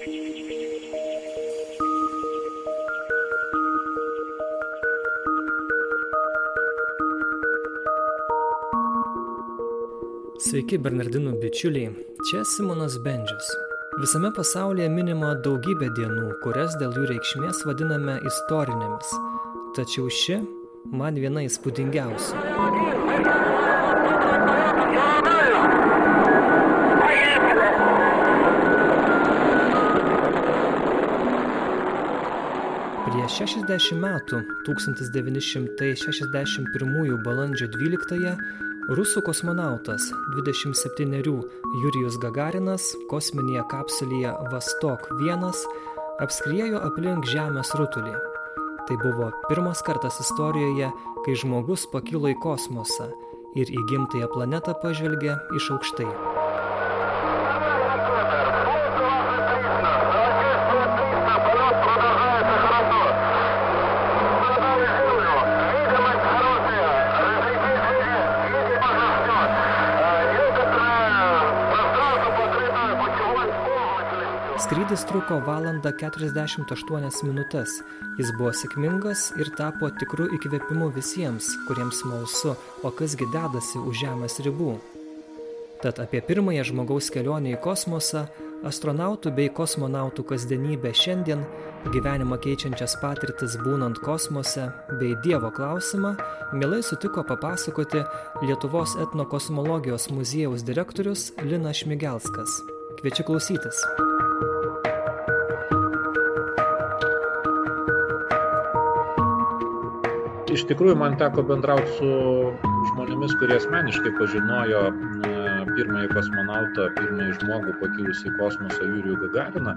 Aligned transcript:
Sveiki, 0.00 0.16
Bernardinų 10.80 11.34
bičiuliai, 11.42 11.92
čia 12.30 12.40
Simonas 12.48 12.96
Bendžius. 13.04 13.50
Visame 14.00 14.32
pasaulyje 14.32 14.88
minima 14.88 15.34
daugybė 15.44 15.92
dienų, 15.98 16.30
kurias 16.40 16.80
dėl 16.80 16.96
jų 16.96 17.04
reikšmės 17.12 17.60
vadiname 17.68 18.16
istorinėmis. 18.24 19.12
Tačiau 19.76 20.08
ši 20.08 20.40
man 20.96 21.20
viena 21.20 21.44
įspūdingiausių. 21.44 22.40
Prieš 33.10 33.42
60 33.42 33.98
metų, 33.98 34.38
1961 34.68 37.16
balandžio 37.24 37.66
12 37.66 38.38
Rusų 38.94 39.22
kosmonautas 39.26 40.14
27 40.36 41.18
Jurijus 41.82 42.14
Gagarinas 42.22 42.94
kosminėje 43.10 43.66
kapsulėje 43.72 44.30
Vastok 44.52 45.00
1 45.18 45.42
apskriejo 46.22 46.78
aplink 46.86 47.26
Žemės 47.26 47.74
rutulį. 47.80 48.14
Tai 48.86 48.96
buvo 49.02 49.34
pirmas 49.48 49.82
kartas 49.82 50.22
istorijoje, 50.22 50.88
kai 51.26 51.34
žmogus 51.34 51.90
pakilo 51.90 52.30
į 52.30 52.38
kosmosą 52.46 53.10
ir 53.58 53.66
į 53.66 53.90
gimtąją 53.90 54.30
planetą 54.30 54.70
pažvelgė 54.84 55.34
iš 55.58 55.64
aukštai. 55.74 56.39
Skrydis 74.70 75.02
truko 75.02 75.40
valandą 75.42 75.90
48 75.98 77.24
minutės. 77.26 77.72
Jis 78.20 78.28
buvo 78.38 78.52
sėkmingas 78.54 79.24
ir 79.42 79.48
tapo 79.58 79.88
tikrų 79.98 80.28
įkvėpimu 80.36 80.92
visiems, 80.94 81.48
kuriems 81.66 82.04
smalsu, 82.04 82.52
o 82.86 82.92
kasgi 82.94 83.26
dedasi 83.32 83.80
už 83.82 84.04
Žemės 84.04 84.38
ribų. 84.46 84.76
Tad 85.82 85.98
apie 85.98 86.20
pirmąją 86.22 86.68
žmogaus 86.68 87.10
kelionę 87.10 87.56
į 87.56 87.58
kosmosą, 87.64 88.28
astronautų 88.70 89.32
bei 89.34 89.50
kosmonautų 89.50 90.22
kasdienybę 90.28 90.92
šiandien, 90.94 91.42
gyvenimą 91.90 92.38
keičiančias 92.44 92.94
patirtis 93.02 93.58
būnant 93.64 93.98
kosmose 94.06 94.68
bei 95.00 95.16
Dievo 95.24 95.50
klausimą, 95.50 96.14
mielai 96.54 96.84
sutiko 96.86 97.26
papasakoti 97.26 98.04
Lietuvos 98.44 98.94
etnokosmologijos 99.02 100.12
muziejaus 100.14 100.62
direktorius 100.62 101.32
Linas 101.42 101.82
Šmigelskas. 101.82 102.60
Kviečiu 103.02 103.26
klausytis. 103.26 103.82
Iš 110.54 110.64
tikrųjų 110.70 110.96
man 110.98 111.16
teko 111.20 111.44
bendrauti 111.46 111.92
su 111.98 112.10
žmonėmis, 112.90 113.36
kurie 113.38 113.58
asmeniškai 113.60 114.14
pažinojo 114.18 114.82
pirmąjį 115.76 116.08
kosmonautą, 116.12 116.86
pirmąjį 116.96 117.34
žmogų 117.38 117.74
pakilusį 117.80 118.26
į 118.30 118.32
kosmosą 118.38 118.88
Jurijų 118.88 119.18
Gagariną. 119.22 119.74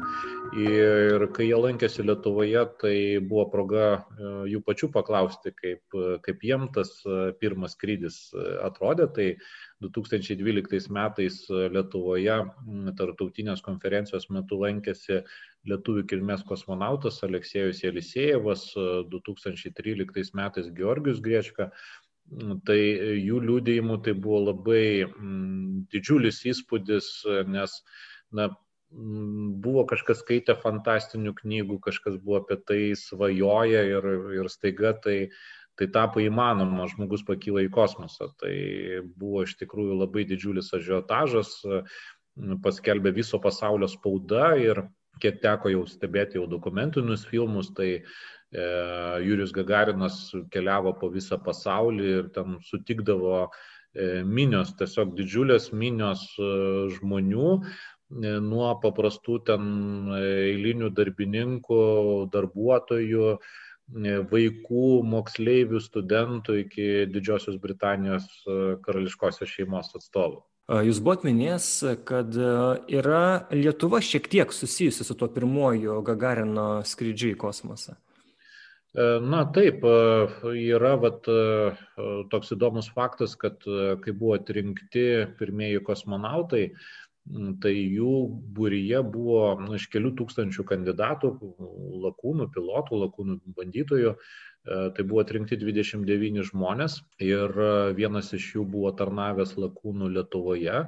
Ir 0.60 1.26
kai 1.36 1.48
jie 1.48 1.60
lankėsi 1.60 2.06
Lietuvoje, 2.06 2.64
tai 2.82 2.96
buvo 3.22 3.46
proga 3.54 3.86
e, 3.94 4.32
jų 4.54 4.64
pačių 4.66 4.90
paklausti, 4.96 5.54
kaip, 5.58 5.98
kaip 6.26 6.46
jiem 6.48 6.68
tas 6.76 6.96
e, 7.06 7.20
pirmas 7.40 7.78
skrydis 7.78 8.20
e, 8.34 8.48
atrodė. 8.68 9.10
Tai 9.16 9.30
2012 9.86 10.92
metais 10.96 11.40
Lietuvoje 11.50 12.40
tarptautinės 13.00 13.64
konferencijos 13.66 14.30
metu 14.34 14.62
lankėsi 14.62 15.22
lietuvių 15.70 16.06
kilmės 16.12 16.44
kosmonautas 16.48 17.22
Aleksėjus 17.26 17.84
Jelisėjevas, 17.86 18.66
2013 19.12 20.36
metais 20.40 20.72
Georgius 20.76 21.22
Griečka. 21.24 21.72
Tai 22.68 22.78
jų 22.80 23.40
liūdėjimų 23.44 23.98
tai 24.06 24.14
buvo 24.16 24.40
labai 24.48 25.04
mm, 25.06 25.88
didžiulis 25.92 26.40
įspūdis, 26.54 27.10
nes 27.52 27.76
na, 28.32 28.48
buvo 28.94 29.84
kažkas 29.90 30.22
skaitę 30.22 30.56
fantastinių 30.62 31.34
knygų, 31.42 31.80
kažkas 31.84 32.20
buvo 32.22 32.40
apie 32.42 32.58
tai 32.68 32.82
svajoja 33.00 33.84
ir, 33.90 34.08
ir 34.40 34.50
staiga 34.54 34.94
tai, 35.04 35.18
tai 35.80 35.90
tapo 35.94 36.22
įmanoma, 36.24 36.88
žmogus 36.92 37.26
pakyla 37.28 37.66
į 37.66 37.72
kosmosą. 37.74 38.32
Tai 38.40 38.54
buvo 39.18 39.44
iš 39.48 39.58
tikrųjų 39.62 40.00
labai 40.04 40.28
didžiulis 40.30 40.72
ažiotažas, 40.78 41.56
paskelbė 42.64 43.14
viso 43.14 43.40
pasaulio 43.42 43.90
spauda 43.90 44.54
ir 44.62 44.86
kiek 45.22 45.42
teko 45.44 45.72
jau 45.74 45.84
stebėti 45.90 46.40
jau 46.40 46.48
dokumentinius 46.50 47.26
filmus, 47.30 47.72
tai 47.78 47.90
e, 47.94 48.04
Jurijus 49.26 49.54
Gagarinas 49.56 50.20
keliavo 50.54 50.96
po 51.00 51.10
visą 51.14 51.40
pasaulį 51.44 52.14
ir 52.20 52.30
ten 52.36 52.60
sutikdavo 52.70 53.36
e, 53.44 54.24
minios, 54.24 54.74
tiesiog 54.80 55.16
didžiulės 55.18 55.72
minios 55.74 56.26
e, 56.38 56.54
žmonių, 56.98 57.50
e, 57.60 58.38
nuo 58.48 58.72
paprastų 58.84 59.40
ten 59.50 59.68
eilinių 60.20 60.94
darbininkų, 60.98 61.84
darbuotojų, 62.34 63.36
e, 63.36 64.18
vaikų, 64.34 64.88
moksleivių, 65.16 65.84
studentų 65.90 66.64
iki 66.66 66.90
Didžiosios 67.14 67.62
Britanijos 67.62 68.30
e, 68.48 68.60
karališkosios 68.86 69.58
šeimos 69.58 69.94
atstovų. 70.00 70.44
Jūs 70.72 71.02
buvot 71.04 71.26
minėjęs, 71.28 71.66
kad 72.08 72.32
yra 72.88 73.24
Lietuva 73.52 74.00
šiek 74.00 74.30
tiek 74.32 74.54
susijusi 74.56 75.04
su 75.04 75.16
tuo 75.20 75.28
pirmoju 75.28 75.98
Gagarino 76.08 76.68
skrydžiu 76.88 77.34
į 77.34 77.40
kosmosą. 77.42 77.98
Na 78.96 79.42
taip, 79.52 79.84
yra 80.56 80.94
vat, 81.02 81.28
toks 82.32 82.54
įdomus 82.56 82.88
faktas, 82.94 83.34
kad 83.36 83.60
kai 83.66 84.14
buvo 84.14 84.38
atrinkti 84.38 85.26
pirmieji 85.40 85.84
kosmonautai, 85.84 86.70
tai 87.64 87.74
jų 87.74 88.16
būryje 88.56 89.02
buvo 89.04 89.44
nu, 89.60 89.76
iš 89.76 89.90
kelių 89.92 90.14
tūkstančių 90.20 90.64
kandidatų, 90.70 91.34
lakūnų, 92.08 92.50
pilotų, 92.56 93.04
lakūnų 93.04 93.38
bandytojų, 93.58 94.16
E, 94.16 94.53
tai 94.64 95.04
buvo 95.04 95.20
atrinkti 95.24 95.58
29 95.60 96.46
žmonės 96.48 97.02
ir 97.20 97.52
e, 97.52 97.72
vienas 97.98 98.32
iš 98.38 98.54
jų 98.56 98.64
buvo 98.76 98.94
tarnavęs 98.96 99.58
lakūnų 99.60 100.08
Lietuvoje. 100.16 100.86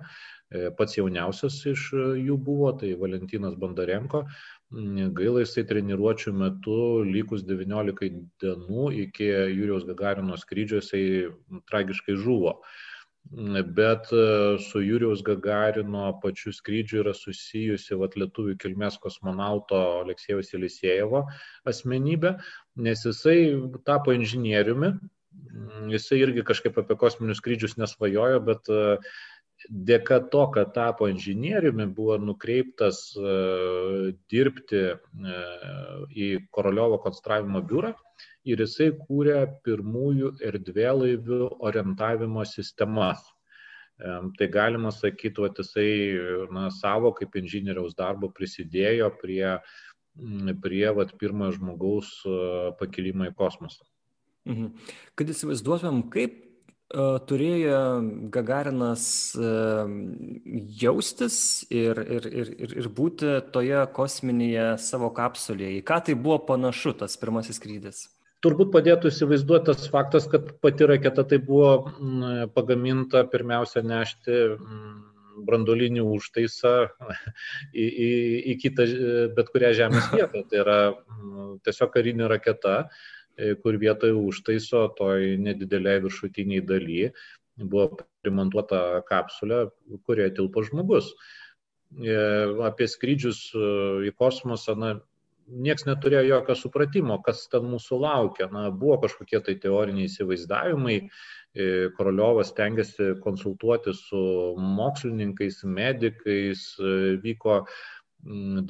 E, 0.56 0.70
pats 0.78 0.96
jauniausias 0.96 1.58
iš 1.74 1.90
jų 2.22 2.38
buvo, 2.40 2.72
tai 2.80 2.94
Valentinas 3.02 3.58
Bandarenko. 3.60 4.24
Mm, 4.72 5.12
gaila, 5.18 5.44
jisai 5.44 5.66
treniruočio 5.68 6.32
metu, 6.40 6.80
likus 7.04 7.44
19 7.44 8.24
dienų 8.44 8.90
iki 9.10 9.28
Jūrijos 9.28 9.88
Gagarino 9.92 10.40
skrydžio, 10.40 10.80
jisai 10.80 11.06
tragiškai 11.68 12.16
žuvo 12.16 12.62
bet 13.32 14.12
e, 14.14 14.58
su 14.62 14.82
Jūriaus 14.86 15.24
Gagarino 15.26 16.20
pačiu 16.22 16.54
skrydžiu 16.54 17.02
yra 17.02 17.14
susijusi 17.18 17.98
vat, 17.98 18.16
lietuvių 18.16 18.56
kilmės 18.62 19.00
kosmonauto 19.02 19.80
Aleksėjaus 20.04 20.54
Elisėjevo 20.54 21.26
asmenybė, 21.66 22.36
nes 22.76 23.06
jisai 23.06 23.38
tapo 23.88 24.14
inžinieriumi, 24.16 24.94
jisai 25.94 26.20
irgi 26.24 26.44
kažkaip 26.48 26.78
apie 26.82 26.98
kosminius 27.00 27.40
skrydžius 27.42 27.78
nesvajojo, 27.80 28.42
bet 28.48 28.72
e, 28.72 28.98
dėka 29.90 30.20
to, 30.34 30.44
kad 30.56 30.74
tapo 30.76 31.08
inžinieriumi, 31.12 31.88
buvo 31.98 32.18
nukreiptas 32.22 33.08
e, 33.16 33.36
dirbti 34.32 34.84
į 36.16 36.30
Koroliovo 36.56 37.00
konstravimo 37.04 37.64
biurą 37.66 37.94
ir 38.46 38.62
jisai 38.62 38.92
kūrė 38.98 39.40
pirmųjų 39.66 40.36
erdvėlaivių 40.52 41.56
orientavimo 41.66 42.46
sistemas. 42.46 43.24
Tai 43.96 44.48
galima 44.52 44.92
sakyti, 44.92 45.40
kad 45.40 45.60
jisai 45.62 45.92
na, 46.52 46.68
savo 46.76 47.14
kaip 47.16 47.38
inžinieriaus 47.40 47.96
darbo 47.96 48.28
prisidėjo 48.28 49.08
prie, 49.22 49.56
prie 50.64 50.88
vat, 50.96 51.14
pirmojo 51.20 51.58
žmogaus 51.60 52.16
pakilimo 52.80 53.28
į 53.30 53.36
kosmosą. 53.36 53.84
Mhm. 54.46 54.74
Kad 55.18 55.32
įsivaizduotumėm, 55.34 56.04
kaip 56.14 56.36
uh, 56.94 57.18
turėjo 57.26 57.80
Gagarinas 58.34 59.06
uh, 59.40 59.90
jaustis 60.82 61.38
ir, 61.74 61.98
ir, 61.98 62.28
ir, 62.30 62.52
ir, 62.68 62.76
ir 62.84 62.90
būti 62.94 63.40
toje 63.56 63.82
kosminėje 63.96 64.76
savo 64.86 65.10
kapsulėje. 65.16 65.80
Į 65.80 65.88
ką 65.88 66.04
tai 66.06 66.18
buvo 66.20 66.44
panašu 66.52 66.94
tas 67.02 67.18
pirmasis 67.22 67.58
skrydis? 67.62 68.06
Turbūt 68.46 68.70
padėtų 68.76 69.10
įsivaizduoti 69.10 69.72
tas 69.72 69.88
faktas, 69.90 70.28
kad 70.30 70.52
pati 70.62 70.86
raketa 70.86 71.24
tai 71.26 71.40
buvo 71.42 71.90
pagaminta 72.54 73.24
pirmiausia 73.32 73.82
nešti 73.82 74.36
brandolinį 75.48 76.04
užtaisą 76.16 76.74
į, 77.74 77.86
į, 77.86 78.10
į 78.54 78.58
kitą, 78.64 78.88
bet 79.38 79.52
kurią 79.54 79.74
žemės 79.78 80.12
vietą. 80.14 80.44
Tai 80.50 80.62
yra 80.64 80.80
tiesiog 81.68 81.94
karinė 81.94 82.30
raketa, 82.32 82.76
kur 83.64 83.80
vietoje 83.82 84.16
užtaiso 84.16 84.86
toj 84.98 85.36
nedideliai 85.44 86.04
viršutiniai 86.06 86.64
daly 86.64 87.10
buvo 87.56 87.90
primontuota 88.24 89.02
kapsulė, 89.08 89.66
kurioje 90.08 90.36
tilpo 90.40 90.64
žmogus. 90.66 91.12
Apie 92.68 92.88
skrydžius 92.92 93.48
į 93.56 94.12
kosmosą, 94.20 94.76
na, 94.80 94.96
nieks 95.48 95.86
neturėjo 95.88 96.26
jokio 96.28 96.56
supratimo, 96.58 97.20
kas 97.24 97.46
ten 97.52 97.68
mūsų 97.70 98.00
laukia. 98.02 98.50
Na, 98.52 98.68
buvo 98.74 98.98
kažkokie 99.06 99.42
tai 99.46 99.56
teoriniai 99.62 100.10
įsivaizdavimai, 100.10 100.98
e, 101.06 101.10
Koroliovas 101.98 102.52
tengiasi 102.56 103.14
konsultuoti 103.24 103.94
su 103.96 104.22
mokslininkais, 104.60 105.62
medikais, 105.64 106.66
e, 106.80 107.16
vyko 107.24 107.62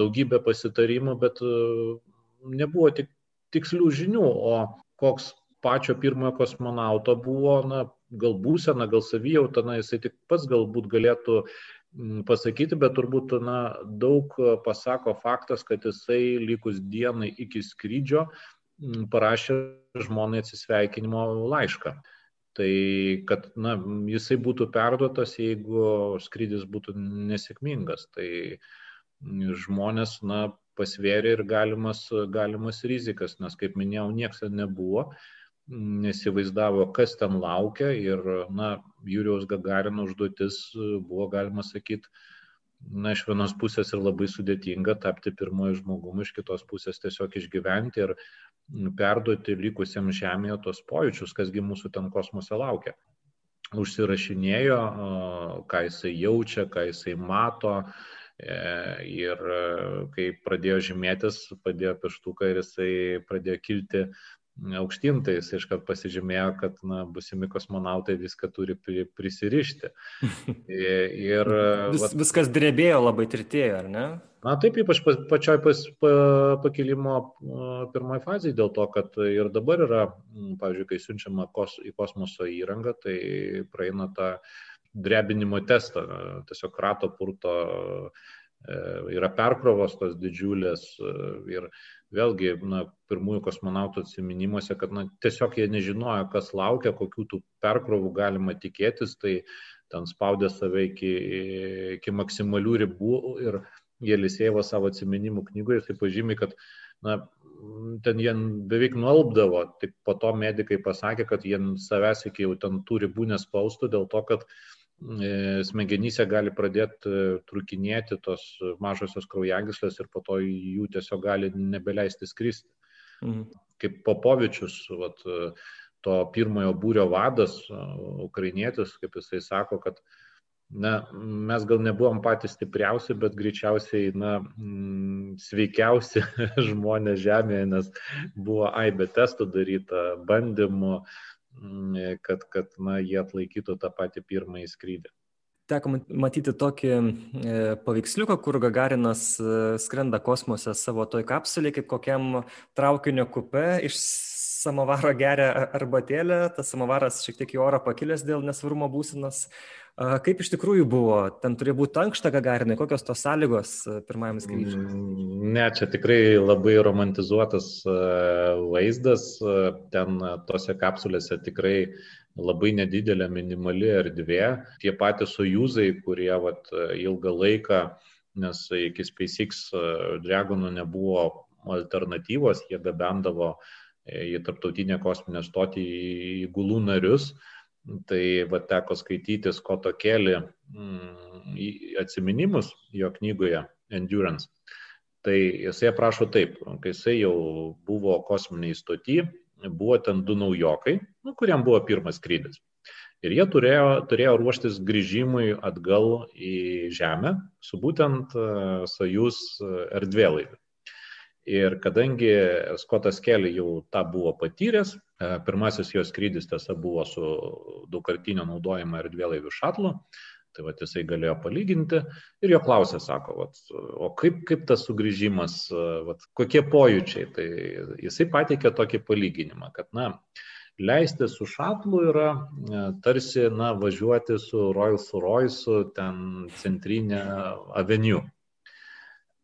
daugybė 0.01 0.41
pasitarimų, 0.45 1.15
bet 1.21 1.41
e, 1.41 1.53
nebuvo 2.61 2.91
tik 2.93 3.09
tikslių 3.55 3.89
žinių, 4.01 4.25
o 4.25 4.55
koks 5.01 5.31
pačio 5.65 5.95
pirmojo 5.97 6.35
kosmonauto 6.37 7.15
buvo, 7.17 7.55
na, 7.65 7.85
gal 8.21 8.35
būsena, 8.41 8.85
gal 8.91 9.01
savijauta, 9.01 9.63
na, 9.65 9.79
jisai 9.79 10.01
tik 10.03 10.13
pats 10.29 10.45
galbūt 10.51 10.89
galėtų 10.91 11.39
pasakyti, 12.27 12.77
bet 12.77 12.97
turbūt 12.97 13.33
na, 13.41 13.59
daug 14.03 14.35
pasako 14.65 15.15
faktas, 15.23 15.63
kad 15.63 15.87
jisai 15.87 16.37
likus 16.43 16.81
dienai 16.83 17.31
iki 17.31 17.63
skrydžio 17.63 18.27
parašė 19.11 19.55
žmonai 20.03 20.43
atsisveikinimo 20.43 21.23
laišką. 21.53 21.95
Tai 22.55 22.71
kad 23.27 23.49
na, 23.59 23.75
jisai 24.07 24.37
būtų 24.39 24.69
perduotas, 24.75 25.35
jeigu 25.41 26.19
skrydis 26.23 26.63
būtų 26.71 26.95
nesėkmingas. 26.97 28.07
Tai 28.15 28.27
žmonės 29.65 30.21
na, 30.23 30.45
pasvėrė 30.79 31.35
ir 31.37 31.43
galimas, 31.47 32.05
galimas 32.31 32.83
rizikas, 32.87 33.39
nes 33.43 33.55
kaip 33.59 33.75
minėjau, 33.79 34.07
niekas 34.15 34.45
nebuvo 34.51 35.09
nesivaizdavo, 35.67 36.85
kas 36.93 37.15
ten 37.17 37.39
laukia 37.41 37.89
ir, 37.97 38.21
na, 38.53 38.77
Jūrijos 39.09 39.47
Gagarino 39.49 40.05
užduotis 40.05 40.59
buvo, 40.75 41.27
galima 41.31 41.63
sakyti, 41.65 42.09
na, 42.91 43.15
iš 43.15 43.23
vienos 43.25 43.55
pusės 43.57 43.93
ir 43.95 44.03
labai 44.03 44.27
sudėtinga 44.29 44.97
tapti 45.01 45.33
pirmoji 45.33 45.79
žmogumi, 45.81 46.25
iš 46.25 46.35
kitos 46.37 46.65
pusės 46.69 47.01
tiesiog 47.01 47.33
išgyventi 47.41 48.03
ir 48.05 48.13
perduoti 48.97 49.55
likusiems 49.59 50.19
Žemėje 50.19 50.59
tos 50.65 50.81
pojūčius, 50.89 51.33
kasgi 51.37 51.63
mūsų 51.63 51.91
ten 51.93 52.09
kosmose 52.13 52.57
laukia. 52.57 52.95
Užsirašinėjo, 53.75 54.79
ką 55.69 55.81
jisai 55.87 56.13
jaučia, 56.13 56.67
ką 56.69 56.85
jisai 56.89 57.15
mato. 57.17 57.81
E, 58.35 58.55
ir 59.07 59.39
kai 60.11 60.25
pradėjo 60.43 60.81
žymėtis, 60.89 61.37
padėjo 61.63 61.93
pieštuką 62.01 62.49
ir 62.51 62.59
jisai 62.59 62.89
pradėjo 63.29 63.61
kilti 63.63 64.01
aukštyn, 64.81 65.21
tai 65.25 65.37
jis 65.37 65.51
iškart 65.57 65.83
pasižymėjo, 65.87 66.51
kad 66.61 66.77
na, 66.87 67.03
busimi 67.09 67.49
kosmonautai 67.51 68.15
viską 68.19 68.49
turi 68.55 68.77
prisirišti. 69.17 69.91
Ir, 70.71 71.51
Vis, 71.91 72.05
vat, 72.05 72.15
viskas 72.17 72.51
drebėjo 72.53 73.01
labai 73.03 73.27
tvirtėjo, 73.31 73.81
ar 73.83 73.91
ne? 73.91 74.05
Na 74.45 74.53
taip, 74.61 74.77
ypač 74.77 74.99
pačioj 75.03 75.57
pas, 75.65 75.79
pa, 76.01 76.09
pakilimo 76.61 77.15
pirmoji 77.95 78.21
fazė, 78.27 78.53
dėl 78.57 78.69
to, 78.75 78.85
kad 78.93 79.17
ir 79.25 79.49
dabar 79.53 79.81
yra, 79.87 80.03
pavyzdžiui, 80.61 80.87
kai 80.91 81.01
siunčiama 81.01 81.47
kos, 81.55 81.79
į 81.81 81.95
kosmoso 81.97 82.45
įrangą, 82.45 82.93
tai 83.01 83.15
praeina 83.73 84.11
tą 84.13 84.35
drebinimo 84.95 85.59
testą, 85.67 86.05
tiesiog 86.47 86.77
rato 86.79 87.09
purto 87.17 87.55
e, 88.05 88.77
yra 89.17 89.31
perkrovos 89.35 89.97
tos 89.99 90.13
didžiulės 90.21 90.85
e, 91.01 91.15
ir 91.55 91.67
vėlgi, 92.15 92.55
na, 92.65 92.85
pirmųjų 93.11 93.43
kosmonautų 93.45 94.03
atsiminimuose, 94.05 94.75
kad 94.79 94.93
na, 94.95 95.05
tiesiog 95.23 95.57
jie 95.59 95.67
nežinojo, 95.71 96.27
kas 96.33 96.51
laukia, 96.57 96.93
kokių 96.95 97.27
tų 97.31 97.41
perkrovų 97.63 98.11
galima 98.17 98.55
tikėtis, 98.57 99.17
tai 99.21 99.37
ten 99.93 100.07
spaudė 100.09 100.49
save 100.49 100.87
iki, 100.89 101.13
iki 101.99 102.13
maksimalių 102.15 102.77
ribų 102.85 103.17
ir 103.45 103.61
Jelisėvas 104.03 104.73
savo 104.73 104.89
atsiminimų 104.91 105.45
knygoje 105.51 105.85
tai 105.85 105.95
pažymė, 105.99 106.35
kad 106.39 106.55
na, 107.05 107.21
ten 108.03 108.19
jie 108.19 108.33
beveik 108.71 108.97
nuolpdavo, 108.99 109.61
tik 109.81 109.93
po 110.07 110.15
to 110.19 110.33
medikai 110.35 110.77
pasakė, 110.83 111.27
kad 111.29 111.45
jie 111.47 111.59
savęs 111.81 112.25
iki 112.29 112.45
jau 112.45 112.55
ten 112.59 112.81
tų 112.87 113.05
ribų 113.05 113.29
nespaustų 113.31 113.91
dėl 113.93 114.09
to, 114.11 114.21
kad 114.27 114.43
smegenyse 115.67 116.25
gali 116.25 116.53
pradėti 116.55 117.11
e, 117.11 117.23
trukinėti 117.49 118.17
tos 118.23 118.43
mažosios 118.79 119.27
kraujagyslės 119.27 119.99
ir 119.99 120.07
po 120.11 120.21
to 120.25 120.39
jų 120.39 120.87
tiesiog 120.93 121.23
gali 121.23 121.51
nebeleisti 121.55 122.27
skristi. 122.27 122.69
Mhm. 123.21 123.43
Kaip 123.81 124.03
Popovičius, 124.07 124.85
vat, 124.95 125.19
to 126.05 126.13
pirmojo 126.31 126.71
būrio 126.79 127.09
vadas, 127.11 127.57
ukrainietis, 128.23 128.93
kaip 129.01 129.17
jisai 129.19 129.41
sako, 129.43 129.81
kad 129.83 129.99
na, 130.69 130.93
mes 131.13 131.65
gal 131.67 131.81
nebuvom 131.83 132.21
patys 132.25 132.55
stipriausi, 132.55 133.17
bet 133.19 133.35
greičiausiai 133.37 134.13
na, 134.17 134.37
sveikiausi 135.41 136.23
žmonės 136.69 137.21
Žemėje, 137.25 137.65
nes 137.73 137.91
buvo 138.35 138.71
aibė 138.71 139.09
testų 139.17 139.49
daryta, 139.53 140.05
bandymų, 140.29 140.99
kad, 142.25 142.47
kad 142.51 142.73
na, 142.79 142.99
jie 143.03 143.19
atlaikytų 143.21 143.77
tą 143.81 143.91
patį 143.95 144.25
pirmąjį 144.27 144.71
skrydį. 144.71 145.13
Teko 145.65 145.95
matyti 146.13 146.53
tokį 146.53 146.89
e, 146.93 147.01
paveiksliuką, 147.81 148.35
kur 148.45 148.59
Gagarinas 148.61 149.23
e, 149.41 149.55
skrenda 149.81 150.19
kosmose 150.21 150.75
savo 150.77 151.07
toj 151.09 151.25
kapsulėje, 151.25 151.79
kaip 151.79 151.87
kokiam 151.89 152.43
traukinio 152.77 153.25
kupe 153.33 153.63
iš 153.87 153.97
samovaro 154.65 155.09
geria 155.17 155.49
arbatėlę, 155.77 156.37
tas 156.53 156.69
samovaras 156.69 157.23
šiek 157.25 157.39
tiek 157.41 157.55
į 157.57 157.63
orą 157.65 157.81
pakilęs 157.85 158.21
dėl 158.27 158.45
nesvarumo 158.45 158.91
būsinos, 158.93 159.47
Kaip 159.95 160.41
iš 160.43 160.49
tikrųjų 160.51 160.83
buvo? 160.91 161.17
Ten 161.39 161.53
turėjo 161.55 161.77
būti 161.79 162.01
ankšta 162.01 162.27
Gagarinai, 162.35 162.75
kokios 162.75 163.05
tos 163.07 163.21
sąlygos 163.23 163.69
pirmajam 164.09 164.41
skrydžiui? 164.43 164.81
Mm, 164.81 165.45
ne, 165.55 165.69
čia 165.71 165.87
tikrai 165.87 166.35
labai 166.35 166.73
romantizuotas 166.83 167.69
vaizdas. 168.73 169.29
Ten 169.95 170.19
tose 170.49 170.75
kapsulėse 170.81 171.39
tikrai 171.45 171.77
labai 172.35 172.73
nedidelė 172.75 173.29
minimali 173.31 173.87
erdvė. 174.01 174.43
Tie 174.83 174.91
patys 174.99 175.37
sojuzai, 175.39 175.93
kurie 176.03 176.33
vat, 176.43 176.67
ilgą 176.75 177.31
laiką, 177.31 177.81
nes 178.43 178.67
iki 178.75 179.07
SpaceX 179.07 179.69
Dragonų 180.27 180.75
nebuvo 180.75 181.23
alternatyvos, 181.71 182.67
jie 182.67 182.83
gabendavo 182.83 183.53
į 184.11 184.43
tarptautinę 184.43 184.99
kosminę 184.99 185.39
stotį 185.47 185.87
į 186.43 186.49
gulų 186.53 186.83
narius 186.91 187.31
Tai 188.09 188.23
va 188.49 188.59
teko 188.65 188.97
skaityti 188.97 189.53
Skoto 189.53 189.91
Kelly 190.01 190.39
mm, 190.73 191.57
atsiminimus 192.01 192.71
jo 192.93 193.11
knygoje 193.13 193.61
Endurance. 193.93 194.49
Tai 195.25 195.35
jisai 195.37 195.89
aprašo 195.91 196.27
taip, 196.33 196.57
kai 196.81 196.93
jisai 196.93 197.19
jau 197.19 197.35
buvo 197.85 198.19
kosminiai 198.25 198.77
stoti, 198.77 199.19
buvo 199.69 199.97
ten 200.01 200.23
du 200.25 200.35
naujokai, 200.37 200.99
nu, 201.25 201.33
kuriam 201.37 201.63
buvo 201.65 201.79
pirmas 201.85 202.19
skrydis. 202.21 202.59
Ir 203.25 203.33
jie 203.33 203.45
turėjo, 203.49 203.87
turėjo 204.09 204.35
ruoštis 204.37 204.77
grįžimui 204.85 205.55
atgal 205.65 206.27
į 206.37 206.53
Žemę 206.93 207.31
su 207.63 207.79
būtent 207.81 208.35
uh, 208.37 208.83
Sojus 208.89 209.39
erdvėlaiviu. 209.97 210.57
Ir 211.45 211.77
kadangi 211.77 212.31
Skotas 212.81 213.19
Kelly 213.21 213.51
jau 213.53 213.83
tą 213.93 214.01
buvo 214.09 214.31
patyręs, 214.39 214.95
e, 214.97 215.27
pirmasis 215.45 215.91
jos 215.93 216.09
skrydis 216.09 216.49
tiesa 216.49 216.73
buvo 216.73 217.03
su 217.05 217.27
daugkartinio 217.93 218.47
naudojimo 218.49 218.97
erdvėlaivių 218.97 219.53
šatlu, 219.53 219.91
tai 220.55 220.65
va 220.65 220.73
jisai 220.79 221.03
galėjo 221.05 221.35
palyginti 221.43 222.01
ir 222.41 222.55
jo 222.55 222.61
klausė, 222.65 222.97
sako, 223.03 223.35
vat, 223.43 223.61
o 223.75 224.09
kaip, 224.17 224.41
kaip 224.49 224.65
tas 224.71 224.87
sugrįžimas, 224.87 225.59
e, 225.69 225.85
vat, 226.09 226.25
kokie 226.33 226.65
pojūčiai, 226.65 227.29
tai 227.37 227.47
jisai 228.01 228.29
pateikė 228.33 228.73
tokį 228.73 229.03
palyginimą, 229.05 229.69
kad, 229.75 229.91
na, 229.93 230.15
leisti 230.81 231.27
su 231.29 231.45
šatlu 231.45 232.01
yra 232.09 232.29
e, 232.33 232.85
tarsi, 233.05 233.45
na, 233.53 233.75
važiuoti 233.85 234.39
su 234.41 234.71
Rolls 234.73 235.11
Royce 235.13 235.83
ten 235.93 236.49
centrinė 236.63 237.21
avenue. 237.77 238.25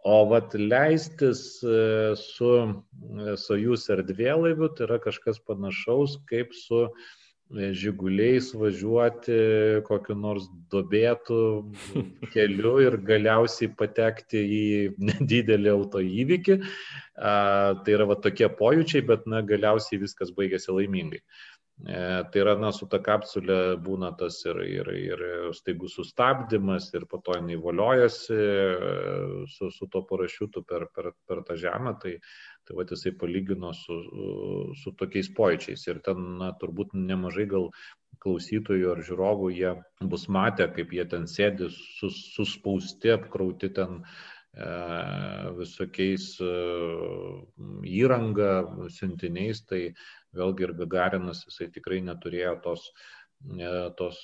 O 0.03 0.25
vat 0.25 0.53
leistis 0.53 1.61
e, 1.63 2.13
su 2.17 2.51
e, 2.57 3.35
Sojus 3.37 3.85
erdvėlaiviu 3.93 4.71
tai 4.73 4.87
yra 4.87 4.97
kažkas 5.01 5.37
panašaus 5.45 6.15
kaip 6.31 6.55
su 6.57 6.87
e, 6.87 7.69
žiguliais 7.77 8.49
važiuoti 8.57 9.37
kokiu 9.85 10.17
nors 10.17 10.47
dobėtų 10.73 11.37
keliu 12.33 12.73
ir 12.81 12.97
galiausiai 13.11 13.69
patekti 13.77 14.41
į 14.41 14.65
nedidelį 15.11 15.73
autoįvykį. 15.75 16.59
Tai 17.21 17.93
yra 17.93 18.07
va 18.09 18.15
tokie 18.17 18.47
pojūčiai, 18.57 19.03
bet 19.05 19.27
na, 19.29 19.43
galiausiai 19.45 19.99
viskas 20.01 20.31
baigėsi 20.33 20.73
laimingai. 20.73 21.19
Tai 21.81 22.37
yra, 22.37 22.53
na, 22.61 22.69
su 22.75 22.85
ta 22.85 22.99
kapsulė 23.01 23.77
būna 23.81 24.11
tas 24.17 24.35
ir, 24.45 24.59
ir, 24.69 24.89
ir 24.93 25.21
staigų 25.57 25.87
sustabdymas, 25.89 26.91
ir 26.93 27.07
po 27.09 27.17
to 27.25 27.33
jinai 27.39 27.57
voliojasi 27.63 28.37
su, 29.49 29.69
su 29.73 29.87
to 29.89 30.03
parašiutu 30.09 30.61
per, 30.69 30.85
per, 30.93 31.09
per 31.25 31.41
tą 31.47 31.57
žemę. 31.57 31.95
Tai, 32.03 32.13
tai 32.67 32.77
va, 32.77 32.85
jisai 32.85 33.15
palygino 33.17 33.73
su, 33.73 33.97
su 34.83 34.93
tokiais 34.99 35.31
pojūčiais. 35.39 35.87
Ir 35.89 36.03
ten, 36.05 36.21
na, 36.43 36.51
turbūt 36.61 36.93
nemažai 36.93 37.47
gal 37.49 37.71
klausytojų 38.21 38.91
ar 38.91 39.01
žiūrovų 39.07 39.49
jie 39.55 39.73
bus 40.05 40.27
matę, 40.29 40.69
kaip 40.75 40.93
jie 40.93 41.07
ten 41.09 41.25
sėdi 41.25 41.71
sus, 41.73 42.27
suspausti, 42.35 43.15
apkrauti 43.15 43.71
ten 43.73 44.03
E, 44.51 44.69
visokiais 45.55 46.25
e, 46.43 46.47
įranga, 47.87 48.49
siuntiniais, 48.91 49.61
tai 49.63 49.79
vėlgi 50.37 50.67
ir 50.67 50.75
Gagarinas 50.79 51.43
jisai 51.47 51.69
tikrai 51.75 51.99
neturėjo 52.05 52.55
tos, 52.65 52.87
e, 53.57 53.71
tos 53.99 54.19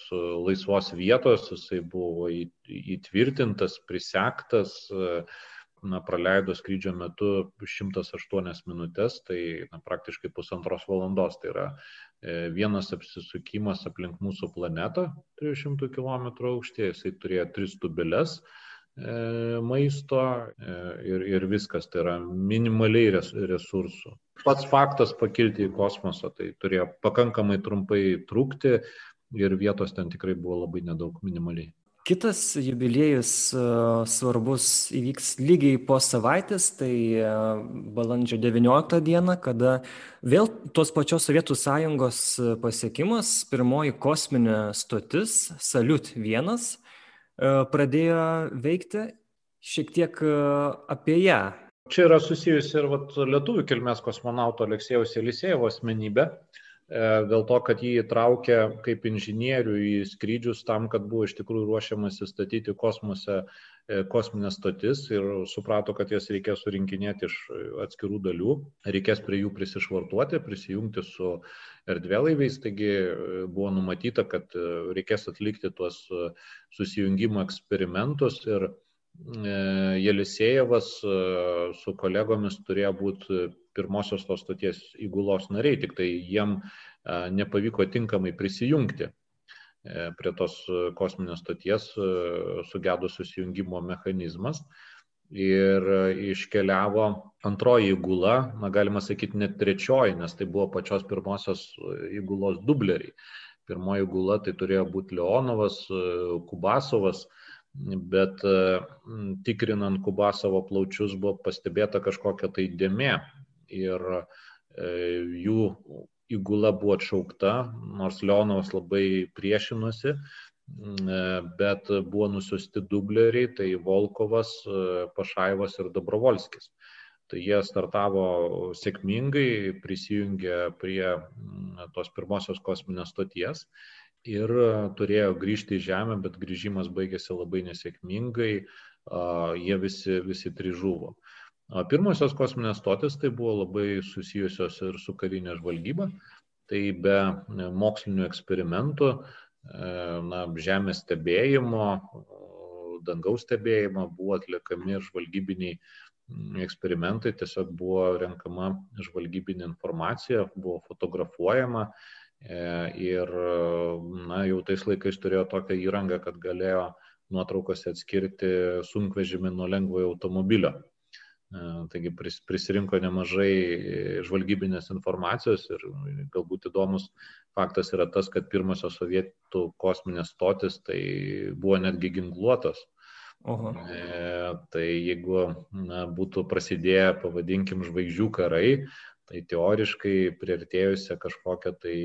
laisvos 0.47 0.93
vietos, 0.97 1.49
jisai 1.53 1.81
buvo 1.95 2.29
įtvirtintas, 2.31 3.79
prisektas, 3.89 4.75
na, 5.87 6.01
praleido 6.01 6.55
skrydžio 6.57 6.95
metu 6.97 7.31
108 7.61 8.63
minutės, 8.69 9.19
tai 9.27 9.39
na, 9.71 9.81
praktiškai 9.85 10.31
pusantros 10.33 10.87
valandos. 10.89 11.37
Tai 11.41 11.51
yra 11.53 11.67
vienas 12.55 12.89
apsisukimas 12.95 13.85
aplink 13.85 14.17
mūsų 14.25 14.49
planetą 14.55 15.11
300 15.43 15.91
km 15.93 16.31
aukštėje, 16.53 16.95
jisai 16.95 17.13
turėjo 17.21 17.45
tris 17.53 17.77
tubelės, 17.83 18.39
E, 18.41 18.66
maisto 19.61 20.19
e, 20.57 20.75
ir, 21.05 21.25
ir 21.29 21.45
viskas, 21.49 21.85
tai 21.91 22.01
yra 22.01 22.15
minimaliai 22.19 23.11
resursų. 23.13 24.15
Pats 24.45 24.65
faktas 24.69 25.13
pakilti 25.17 25.67
į 25.67 25.73
kosmosą, 25.75 26.31
tai 26.33 26.53
turėjo 26.61 26.87
pakankamai 27.05 27.59
trumpai 27.61 28.01
trūkti 28.29 28.79
ir 29.37 29.57
vietos 29.59 29.93
ten 29.93 30.09
tikrai 30.09 30.37
buvo 30.37 30.63
labai 30.63 30.81
nedaug, 30.87 31.19
minimaliai. 31.21 31.69
Kitas 32.07 32.55
jubiliejus 32.55 33.31
e, 33.51 33.61
svarbus 34.07 34.67
įvyks 34.95 35.33
lygiai 35.43 35.77
po 35.83 35.99
savaitės, 35.99 36.69
tai 36.79 36.91
balandžio 37.93 38.39
19 38.39 39.01
dieną, 39.03 39.35
kada 39.43 39.81
vėl 40.23 40.47
tos 40.73 40.93
pačios 40.95 41.27
Sovietų 41.27 41.57
sąjungos 41.59 42.21
pasiekimas, 42.63 43.41
pirmoji 43.51 43.93
kosminė 43.99 44.61
stotis, 44.79 45.51
Salut 45.59 46.13
1, 46.15 46.55
E, 46.55 46.86
pradėjo 47.37 48.21
veikti, 48.63 49.07
šiek 49.63 49.93
tiek 49.93 50.21
e, 50.21 50.33
apie 50.93 51.17
ją. 51.21 51.41
Čia 51.91 52.07
yra 52.09 52.19
susijusi 52.19 52.75
ir 52.79 52.89
vat, 52.91 53.13
lietuvių 53.15 53.63
kilmės 53.69 54.01
kosmonauto 54.03 54.65
Aleksėjaus 54.67 55.15
Elisėjevo 55.21 55.69
asmenybė, 55.71 56.27
e, 56.27 56.66
dėl 56.87 57.41
to, 57.49 57.57
kad 57.67 57.81
jį 57.83 57.97
įtraukė 58.03 58.57
kaip 58.85 59.07
inžinierių 59.09 59.73
į 59.83 59.95
skrydžius 60.07 60.63
tam, 60.67 60.87
kad 60.91 61.09
buvo 61.11 61.25
iš 61.27 61.33
tikrųjų 61.39 61.65
ruošiamasi 61.67 62.27
statyti 62.29 62.75
kosmose 62.79 63.41
kosminės 64.11 64.57
stotis 64.59 65.05
ir 65.13 65.23
suprato, 65.47 65.93
kad 65.95 66.11
jas 66.11 66.27
reikės 66.33 66.65
surinkinėti 66.65 67.27
iš 67.29 67.35
atskirų 67.85 68.19
dalių, 68.25 68.55
reikės 68.83 69.21
prie 69.23 69.39
jų 69.39 69.53
prisišvartuoti, 69.55 70.41
prisijungti 70.43 71.03
su 71.07 71.37
erdvėlaiviais, 71.87 72.59
taigi 72.63 72.89
e, 72.91 73.45
buvo 73.47 73.71
numatyta, 73.77 74.25
kad 74.27 74.51
e, 74.59 74.65
reikės 74.97 75.29
atlikti 75.31 75.71
tuos 75.77 76.01
e, 76.11 76.27
susijungimo 76.75 77.39
eksperimentus 77.45 78.41
ir 78.49 78.67
Jelisėjevas 79.25 80.89
su 81.81 81.93
kolegomis 81.99 82.59
turėjo 82.67 82.91
būti 82.99 83.39
pirmosios 83.77 84.25
tos 84.25 84.43
stoties 84.45 84.81
įgulos 85.03 85.49
nariai, 85.53 85.79
tik 85.81 85.95
tai 85.97 86.07
jiem 86.07 86.59
nepavyko 87.33 87.87
tinkamai 87.93 88.33
prisijungti 88.37 89.09
prie 90.19 90.33
tos 90.37 90.59
kosminės 90.99 91.41
stoties 91.43 91.89
sugedus 92.71 93.17
susijungimo 93.17 93.81
mechanizmas 93.81 94.61
ir 95.31 95.83
iškeliavo 96.31 97.07
antroji 97.47 97.93
įgula, 97.95 98.53
na 98.61 98.69
galima 98.69 99.01
sakyti 99.03 99.39
net 99.41 99.57
trečioji, 99.59 100.15
nes 100.19 100.33
tai 100.35 100.47
buvo 100.47 100.69
pačios 100.71 101.03
pirmosios 101.07 101.67
įgulos 102.15 102.61
dubleriai. 102.67 103.13
Pirmoji 103.67 104.05
įgula 104.05 104.39
tai 104.43 104.53
turėjo 104.55 104.85
būti 104.93 105.17
Leonovas, 105.17 105.81
Kubasovas, 106.47 107.25
bet 107.85 108.41
tikrinant 109.45 110.01
Kubasovo 110.05 110.63
plaučius 110.67 111.15
buvo 111.15 111.37
pastebėta 111.45 112.01
kažkokia 112.03 112.49
tai 112.53 112.67
dėmė 112.73 113.13
ir 113.69 114.05
e, 114.17 114.21
jų 115.45 115.71
įgula 116.33 116.73
buvo 116.75 116.97
atšaukta, 116.97 117.53
nors 117.99 118.21
Leonovas 118.23 118.73
labai 118.75 119.27
priešinosi, 119.37 120.15
bet 121.59 121.91
buvo 122.11 122.27
nusiusti 122.33 122.83
dubleriai, 122.91 123.47
tai 123.55 123.69
Volkovas, 123.79 124.51
Pašaivas 125.15 125.77
ir 125.79 125.91
Dobrovolskis. 125.95 126.67
Tai 127.31 127.39
jie 127.43 127.59
startavo 127.63 128.73
sėkmingai, 128.79 129.79
prisijungė 129.83 130.59
prie 130.79 131.15
tos 131.95 132.11
pirmosios 132.15 132.59
kosminės 132.63 133.11
stoties 133.11 133.65
ir 134.27 134.51
turėjo 134.99 135.33
grįžti 135.41 135.77
į 135.77 135.83
Žemę, 135.87 136.19
bet 136.23 136.37
grįžimas 136.41 136.91
baigėsi 136.93 137.33
labai 137.35 137.63
nesėkmingai, 137.67 138.53
jie 139.63 139.77
visi, 139.81 140.19
visi 140.25 140.51
trys 140.55 140.77
žuvo. 140.81 141.15
Pirmosios 141.91 142.35
kosminės 142.35 142.79
stotis 142.79 143.17
tai 143.19 143.31
buvo 143.35 143.63
labai 143.63 144.01
susijusios 144.03 144.79
ir 144.87 144.99
su 145.03 145.15
karinė 145.19 145.57
žvalgyba, 145.59 146.07
tai 146.71 146.91
be 146.95 147.17
mokslinių 147.83 148.23
eksperimentų 148.27 149.11
na, 150.31 150.43
žemės 150.63 151.03
stebėjimo, 151.03 151.87
dangaus 153.07 153.43
stebėjimo 153.43 154.07
buvo 154.15 154.37
atliekami 154.37 154.99
žvalgybiniai 155.09 155.75
mm, 155.75 156.61
eksperimentai, 156.63 157.33
tiesiog 157.39 157.73
buvo 157.79 158.05
renkama 158.23 158.71
žvalgybinė 159.09 159.67
informacija, 159.67 160.47
buvo 160.55 160.79
fotografuojama 160.87 161.87
e, 161.87 161.91
ir 162.45 163.31
na, 164.29 164.43
jau 164.45 164.61
tais 164.65 164.83
laikais 164.87 165.17
turėjo 165.19 165.45
tokią 165.51 165.77
įrangą, 165.87 166.19
kad 166.23 166.37
galėjo 166.41 166.91
nuotraukose 167.33 167.91
atskirti 167.91 168.51
sunkvežimį 168.87 169.51
nuo 169.55 169.67
lengvojo 169.67 170.13
automobilio. 170.13 170.75
E, 171.47 171.63
taigi 171.91 172.11
prisirinko 172.47 172.99
nemažai 172.99 173.51
žvalgybinės 174.27 174.91
informacijos 174.91 175.65
ir 175.71 175.83
galbūt 176.33 176.67
įdomus 176.69 177.07
faktas 177.55 177.93
yra 177.95 178.07
tas, 178.11 178.27
kad 178.31 178.49
pirmosios 178.51 178.99
sovietų 178.99 179.69
kosminės 179.79 180.33
stotis 180.35 180.81
tai 180.83 180.99
buvo 181.55 181.79
netgi 181.83 182.11
ginkluotos. 182.19 182.83
Oho. 183.47 183.71
E, 183.87 184.57
tai 184.73 184.87
jeigu 184.89 185.43
na, 185.71 186.03
būtų 186.19 186.43
prasidėję, 186.51 187.13
pavadinkim, 187.21 187.85
žvaigždžių 187.87 188.27
karai, 188.35 188.69
tai 189.27 189.41
teoriškai 189.51 190.15
priartėjusią 190.39 191.17
kažkokią 191.19 191.73
tai 191.83 191.97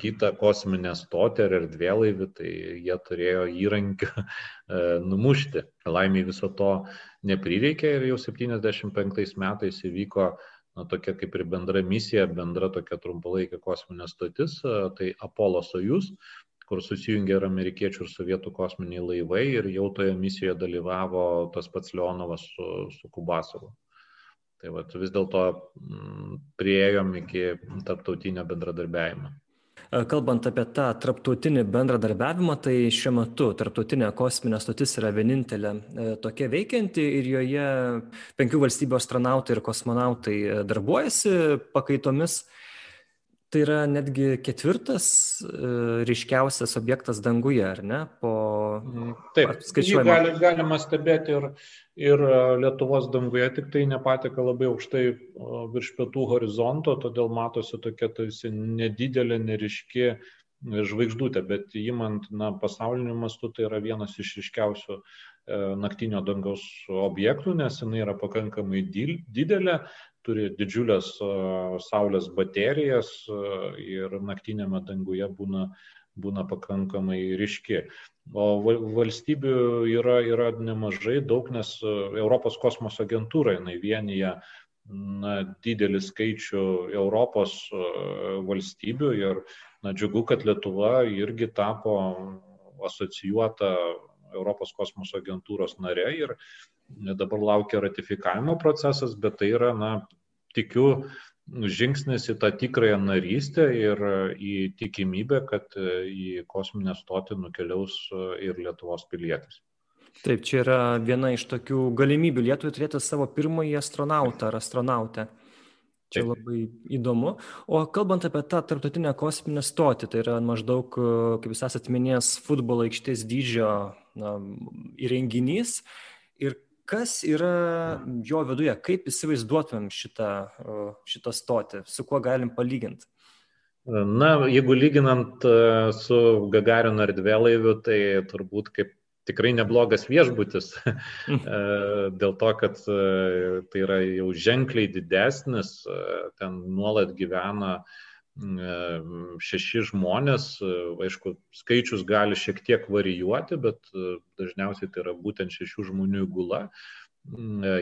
kitą 0.00 0.30
kosminę 0.40 0.94
stotį 0.96 1.44
ar 1.46 1.56
erdvėlaivį, 1.58 2.28
tai 2.36 2.52
jie 2.86 2.96
turėjo 3.08 3.44
įrankių 3.64 4.08
e, 4.16 4.24
numušti. 5.04 5.66
Laimiai 5.88 6.24
viso 6.28 6.48
to 6.56 6.70
neprireikė 7.28 7.96
ir 7.98 8.08
jau 8.12 8.18
75 8.20 9.36
metais 9.40 9.82
įvyko 9.84 10.30
na, 10.76 10.86
tokia 10.88 11.16
kaip 11.20 11.36
ir 11.36 11.44
bendra 11.52 11.82
misija, 11.84 12.24
bendra 12.30 12.70
tokia 12.72 12.96
trumpalaikė 13.02 13.60
kosminė 13.60 14.08
stotis, 14.08 14.60
tai 14.96 15.12
Apollo 15.26 15.64
Sojus, 15.66 16.12
kur 16.70 16.80
susijungė 16.86 17.36
ir 17.36 17.48
amerikiečių 17.48 18.04
ir 18.06 18.10
sovietų 18.12 18.52
kosminiai 18.54 19.02
laivai 19.02 19.44
ir 19.58 19.68
jau 19.74 19.88
toje 19.96 20.14
misijoje 20.16 20.54
dalyvavo 20.60 21.24
tas 21.54 21.68
pats 21.68 21.96
Leonovas 21.98 22.46
su, 22.54 22.66
su 22.96 23.10
Kubasovu. 23.10 23.72
Tai 24.60 24.72
vat, 24.74 24.92
vis 25.00 25.12
dėlto 25.12 25.44
prieėjom 26.60 27.14
iki 27.22 27.44
tarptautinio 27.86 28.44
bendradarbiavimo. 28.48 29.30
Kalbant 29.90 30.44
apie 30.46 30.62
tą 30.70 30.84
tarptautinį 31.02 31.64
bendradarbiavimą, 31.66 32.54
tai 32.62 32.74
šiuo 32.94 33.10
metu 33.16 33.48
tarptautinė 33.58 34.12
kosminė 34.14 34.60
stotis 34.62 34.92
yra 35.00 35.10
vienintelė 35.16 35.72
e, 35.72 36.04
tokia 36.22 36.46
veikianti 36.52 37.02
ir 37.18 37.30
joje 37.32 37.64
penkių 38.38 38.60
valstybių 38.66 38.98
astronautai 39.00 39.56
ir 39.56 39.62
kosmonautai 39.66 40.36
e, 40.44 40.60
darbuojasi 40.70 41.32
pakaitomis. 41.74 42.44
Tai 43.50 43.60
yra 43.64 43.78
netgi 43.90 44.36
ketvirtas 44.46 45.06
e, 45.42 45.70
ryškiausias 46.06 46.76
objektas 46.78 47.18
danguje, 47.24 47.64
ar 47.66 47.80
ne? 47.82 47.98
Po 48.22 48.30
Taip, 49.34 49.64
skaičiuojama. 49.66 50.06
Gali, 50.06 50.34
galima 50.38 50.78
stebėti 50.78 51.34
ir, 51.34 51.48
ir 51.98 52.22
e, 52.28 52.36
Lietuvos 52.62 53.08
danguje, 53.10 53.48
tik 53.56 53.72
tai 53.74 53.82
nepateka 53.90 54.44
labai 54.46 54.68
aukštai 54.70 55.02
virš 55.74 55.94
pietų 55.98 56.28
horizonto, 56.30 56.94
todėl 57.02 57.32
matosi 57.34 57.80
tokia 57.82 58.12
tarsi 58.14 58.52
nedidelė, 58.54 59.40
neriški 59.42 60.12
žvaigždutė, 60.60 61.42
bet 61.50 61.74
įmant 61.74 62.30
na, 62.30 62.52
pasauliniu 62.62 63.16
mastu 63.18 63.50
tai 63.50 63.66
yra 63.66 63.80
vienas 63.82 64.14
iš 64.20 64.36
ryškiausių 64.38 65.00
naktinio 65.80 66.20
dangaus 66.22 66.62
objektų, 66.86 67.54
nes 67.58 67.80
jinai 67.80 68.04
yra 68.04 68.14
pakankamai 68.18 68.84
didelė, 68.92 69.80
turi 70.26 70.50
didžiulės 70.58 71.14
saulės 71.86 72.28
baterijas 72.36 73.10
ir 73.80 74.16
naktinėme 74.30 74.82
danguje 74.86 75.28
būna, 75.38 75.68
būna 76.20 76.46
pakankamai 76.50 77.20
ryški. 77.40 77.84
O 78.34 78.46
valstybių 78.96 79.54
yra, 79.90 80.20
yra 80.22 80.50
nemažai, 80.58 81.20
daug, 81.32 81.50
nes 81.54 81.78
Europos 81.84 82.58
kosmoso 82.62 83.06
agentūra 83.06 83.56
jinai 83.56 83.78
vienyje 83.82 84.34
na, 84.90 85.34
didelį 85.64 86.00
skaičių 86.04 86.62
Europos 86.94 87.56
valstybių 88.46 89.10
ir 89.18 89.42
na, 89.82 89.94
džiugu, 89.94 90.24
kad 90.28 90.44
Lietuva 90.46 91.00
irgi 91.08 91.50
tapo 91.54 91.96
asocijuota 92.86 93.74
Europos 94.34 94.72
kosmoso 94.76 95.18
agentūros 95.18 95.78
nare 95.82 96.06
ir 96.16 96.36
dabar 97.18 97.42
laukia 97.52 97.80
ratifikavimo 97.84 98.56
procesas, 98.60 99.14
bet 99.14 99.38
tai 99.40 99.52
yra, 99.56 99.72
na, 99.76 99.92
tikiu, 100.56 101.06
žingsnis 101.50 102.28
į 102.30 102.36
tą 102.42 102.52
tikrąją 102.60 103.00
narystę 103.02 103.66
ir 103.74 104.02
į 104.36 104.54
tikimybę, 104.78 105.42
kad 105.50 105.74
į 105.78 106.44
kosminę 106.50 106.94
stotį 106.98 107.40
nukeliaus 107.40 107.96
ir 108.42 108.60
Lietuvos 108.60 109.06
pilietis. 109.10 109.60
Taip, 110.24 110.42
čia 110.44 110.62
yra 110.64 110.78
viena 111.02 111.30
iš 111.34 111.46
tokių 111.50 111.90
galimybių 111.98 112.44
Lietuvai 112.48 112.74
turėti 112.74 113.00
savo 113.02 113.26
pirmąjį 113.30 113.76
astronautą 113.78 114.50
ar 114.50 114.58
astronautę. 114.58 115.28
Čia 116.10 116.24
labai 116.26 116.64
įdomu. 116.90 117.36
O 117.70 117.84
kalbant 117.94 118.24
apie 118.26 118.42
tą 118.42 118.58
tarptautinę 118.66 119.12
kosminę 119.14 119.62
stotį, 119.62 120.08
tai 120.10 120.24
yra 120.24 120.40
maždaug, 120.42 120.88
kaip 120.90 121.52
jūs 121.54 121.62
esate 121.68 121.94
minėjęs, 121.94 122.32
futbolo 122.42 122.88
aikštės 122.88 123.22
dydžio 123.30 123.70
na, 124.18 124.32
įrenginys. 124.98 125.84
Ir 126.42 126.58
kas 126.90 127.20
yra 127.28 127.54
jo 128.26 128.42
viduje, 128.48 128.74
kaip 128.82 129.06
įsivaizduotumėm 129.10 129.88
šitą, 129.94 130.30
šitą 131.08 131.34
stotį, 131.36 131.84
su 131.86 132.06
kuo 132.08 132.18
galim 132.24 132.50
palyginti? 132.56 133.06
Na, 133.90 134.34
jeigu 134.46 134.74
lyginant 134.76 135.44
e, 135.48 135.52
su 135.96 136.16
Gagarino 136.52 137.00
erdvėlaiviu, 137.06 137.78
tai 137.86 137.98
turbūt 138.28 138.68
kaip 138.76 138.92
tikrai 139.28 139.54
neblogas 139.56 140.04
viešbutis, 140.10 140.74
e, 140.84 140.90
dėl 142.20 142.36
to, 142.42 142.50
kad 142.60 142.76
e, 142.84 142.98
tai 143.72 143.82
yra 143.86 143.98
jau 144.04 144.28
ženkliai 144.36 144.90
didesnis, 144.92 145.72
ten 146.38 146.60
nuolat 146.76 147.16
gyvena 147.16 147.78
šeši 148.38 149.84
žmonės, 149.90 150.46
aišku, 150.62 151.34
skaičius 151.56 152.06
gali 152.08 152.38
šiek 152.38 152.62
tiek 152.64 152.88
varijuoti, 152.88 153.58
bet 153.60 153.92
dažniausiai 154.40 154.88
tai 154.88 155.04
yra 155.04 155.14
būtent 155.18 155.52
šešių 155.52 155.90
žmonių 155.90 156.26
gula. 156.30 156.68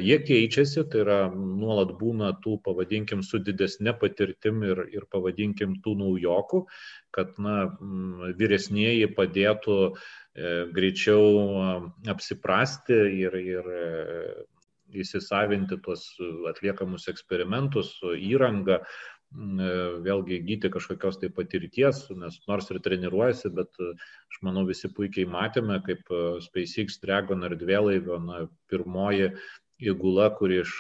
Jie 0.03 0.17
keičiasi, 0.27 0.83
tai 0.91 1.05
yra 1.05 1.19
nuolat 1.31 1.93
būna 2.01 2.33
tų, 2.43 2.57
pavadinkim, 2.65 3.21
su 3.23 3.39
didesnė 3.39 3.95
patirtim 4.01 4.65
ir, 4.67 4.81
ir 4.91 5.05
pavadinkim, 5.13 5.77
tų 5.85 5.95
naujokų, 6.01 6.65
kad 7.15 7.39
na, 7.39 7.69
vyresnėji 8.41 9.13
padėtų 9.15 9.79
E, 10.39 10.51
greičiau 10.71 11.25
apsiprasti 12.13 12.95
ir, 13.25 13.35
ir 13.43 13.71
e, 13.75 13.87
įsisavinti 15.03 15.81
tuos 15.83 16.05
atliekamus 16.53 17.09
eksperimentus, 17.11 17.97
įrangą, 18.15 18.79
e, 18.79 18.87
vėlgi 19.35 20.39
įgyti 20.39 20.71
kažkokios 20.73 21.21
tai 21.21 21.29
patirties, 21.29 22.07
nes 22.17 22.41
nors 22.49 22.71
ir 22.71 22.81
treniruojasi, 22.81 23.53
bet 23.53 23.71
aš 23.81 24.41
manau 24.43 24.65
visi 24.67 24.89
puikiai 24.89 25.29
matėme, 25.29 25.83
kaip 25.85 26.09
SpaceX 26.45 27.01
Dragon 27.03 27.45
erdvėlaivio 27.45 28.19
pirmoji 28.71 29.35
įgula, 29.79 30.31
kuri 30.35 30.63
iš 30.65 30.73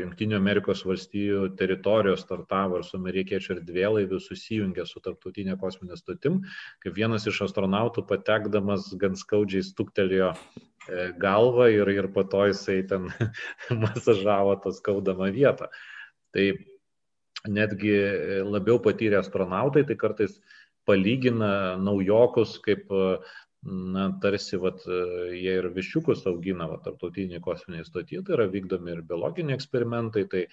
Junktinių 0.00 0.36
Amerikos 0.40 0.82
valstijų 0.86 1.52
teritorijos 1.58 2.24
startavo 2.24 2.80
ir 2.80 2.86
su 2.86 2.96
amerikiečių 2.98 3.58
erdvėlaiviu 3.58 4.18
susijungė 4.22 4.86
su 4.90 5.02
tarptautinė 5.04 5.54
kosminė 5.60 5.98
stotim, 6.00 6.40
kaip 6.82 6.96
vienas 6.98 7.28
iš 7.30 7.44
astronautų 7.46 8.06
patekdamas 8.08 8.90
gan 8.98 9.14
skaudžiai 9.14 9.62
stuktelėjo 9.62 10.32
e, 10.34 11.12
galvą 11.20 11.70
ir, 11.76 11.94
ir 11.94 12.10
po 12.16 12.26
to 12.26 12.48
jisai 12.50 12.80
ten 12.90 13.06
masažavo 13.84 14.58
tą 14.64 14.74
skaudamą 14.74 15.30
vietą. 15.34 15.70
Tai 16.34 16.48
netgi 17.48 17.94
labiau 18.44 18.80
patyrę 18.82 19.20
astronautai, 19.20 19.84
tai 19.88 19.96
kartais 20.00 20.38
palygina 20.88 21.76
naujokus 21.80 22.58
kaip 22.64 22.88
na, 23.64 24.08
tarsi 24.20 24.58
vat, 24.60 24.82
jie 25.32 25.54
ir 25.58 25.70
viščiukus 25.72 26.26
augina 26.28 26.66
vat, 26.68 26.82
tarptautiniai 26.84 27.40
kosminiai 27.44 27.86
stotyje, 27.86 28.22
tai 28.26 28.36
yra 28.36 28.48
vykdomi 28.52 28.92
ir 28.92 29.00
biologiniai 29.08 29.56
eksperimentai, 29.56 30.26
tai 30.30 30.44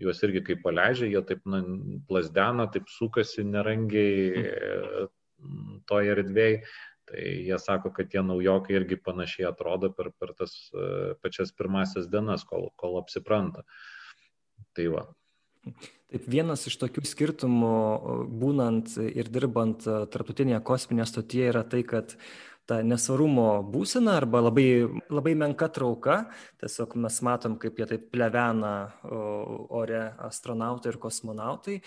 juos 0.00 0.22
irgi 0.26 0.44
kaip 0.46 0.62
paleidžia, 0.66 1.10
jie 1.10 1.24
taip 1.26 1.42
na, 1.50 1.62
plasdena, 2.08 2.68
taip 2.70 2.86
sukasi 2.92 3.44
nerangiai 3.48 5.08
toje 5.90 6.16
erdvėje. 6.16 6.62
Tai 7.10 7.22
jie 7.26 7.56
sako, 7.58 7.90
kad 7.90 8.06
tie 8.12 8.22
naujokai 8.22 8.76
irgi 8.78 9.00
panašiai 9.02 9.48
atrodo 9.48 9.88
per, 9.90 10.12
per 10.14 10.30
tas 10.38 10.52
pačias 11.24 11.50
pirmasis 11.50 12.06
dienas, 12.12 12.44
kol, 12.46 12.68
kol 12.78 13.00
apsipranta. 13.00 13.64
Tai 14.78 14.86
va. 14.94 15.08
Taip, 15.64 16.24
vienas 16.26 16.64
iš 16.66 16.78
tokių 16.80 17.04
skirtumų, 17.06 17.74
būnant 18.40 18.96
ir 18.98 19.28
dirbant 19.30 19.84
tarptautinėje 19.84 20.62
kosminėje 20.66 21.10
stotyje, 21.12 21.50
yra 21.52 21.62
tai, 21.68 21.82
kad 21.86 22.16
ta 22.70 22.80
nesvarumo 22.86 23.60
būsena 23.66 24.16
arba 24.20 24.44
labai, 24.46 24.86
labai 25.10 25.34
menka 25.38 25.68
trauka. 25.74 26.22
Tiesiog 26.62 26.96
mes 27.04 27.20
matom, 27.26 27.56
kaip 27.62 27.78
jie 27.78 27.88
taip 27.92 28.08
plevena 28.14 28.74
ore 29.02 30.02
astronautai 30.26 30.94
ir 30.94 31.00
kosmonautai, 31.02 31.80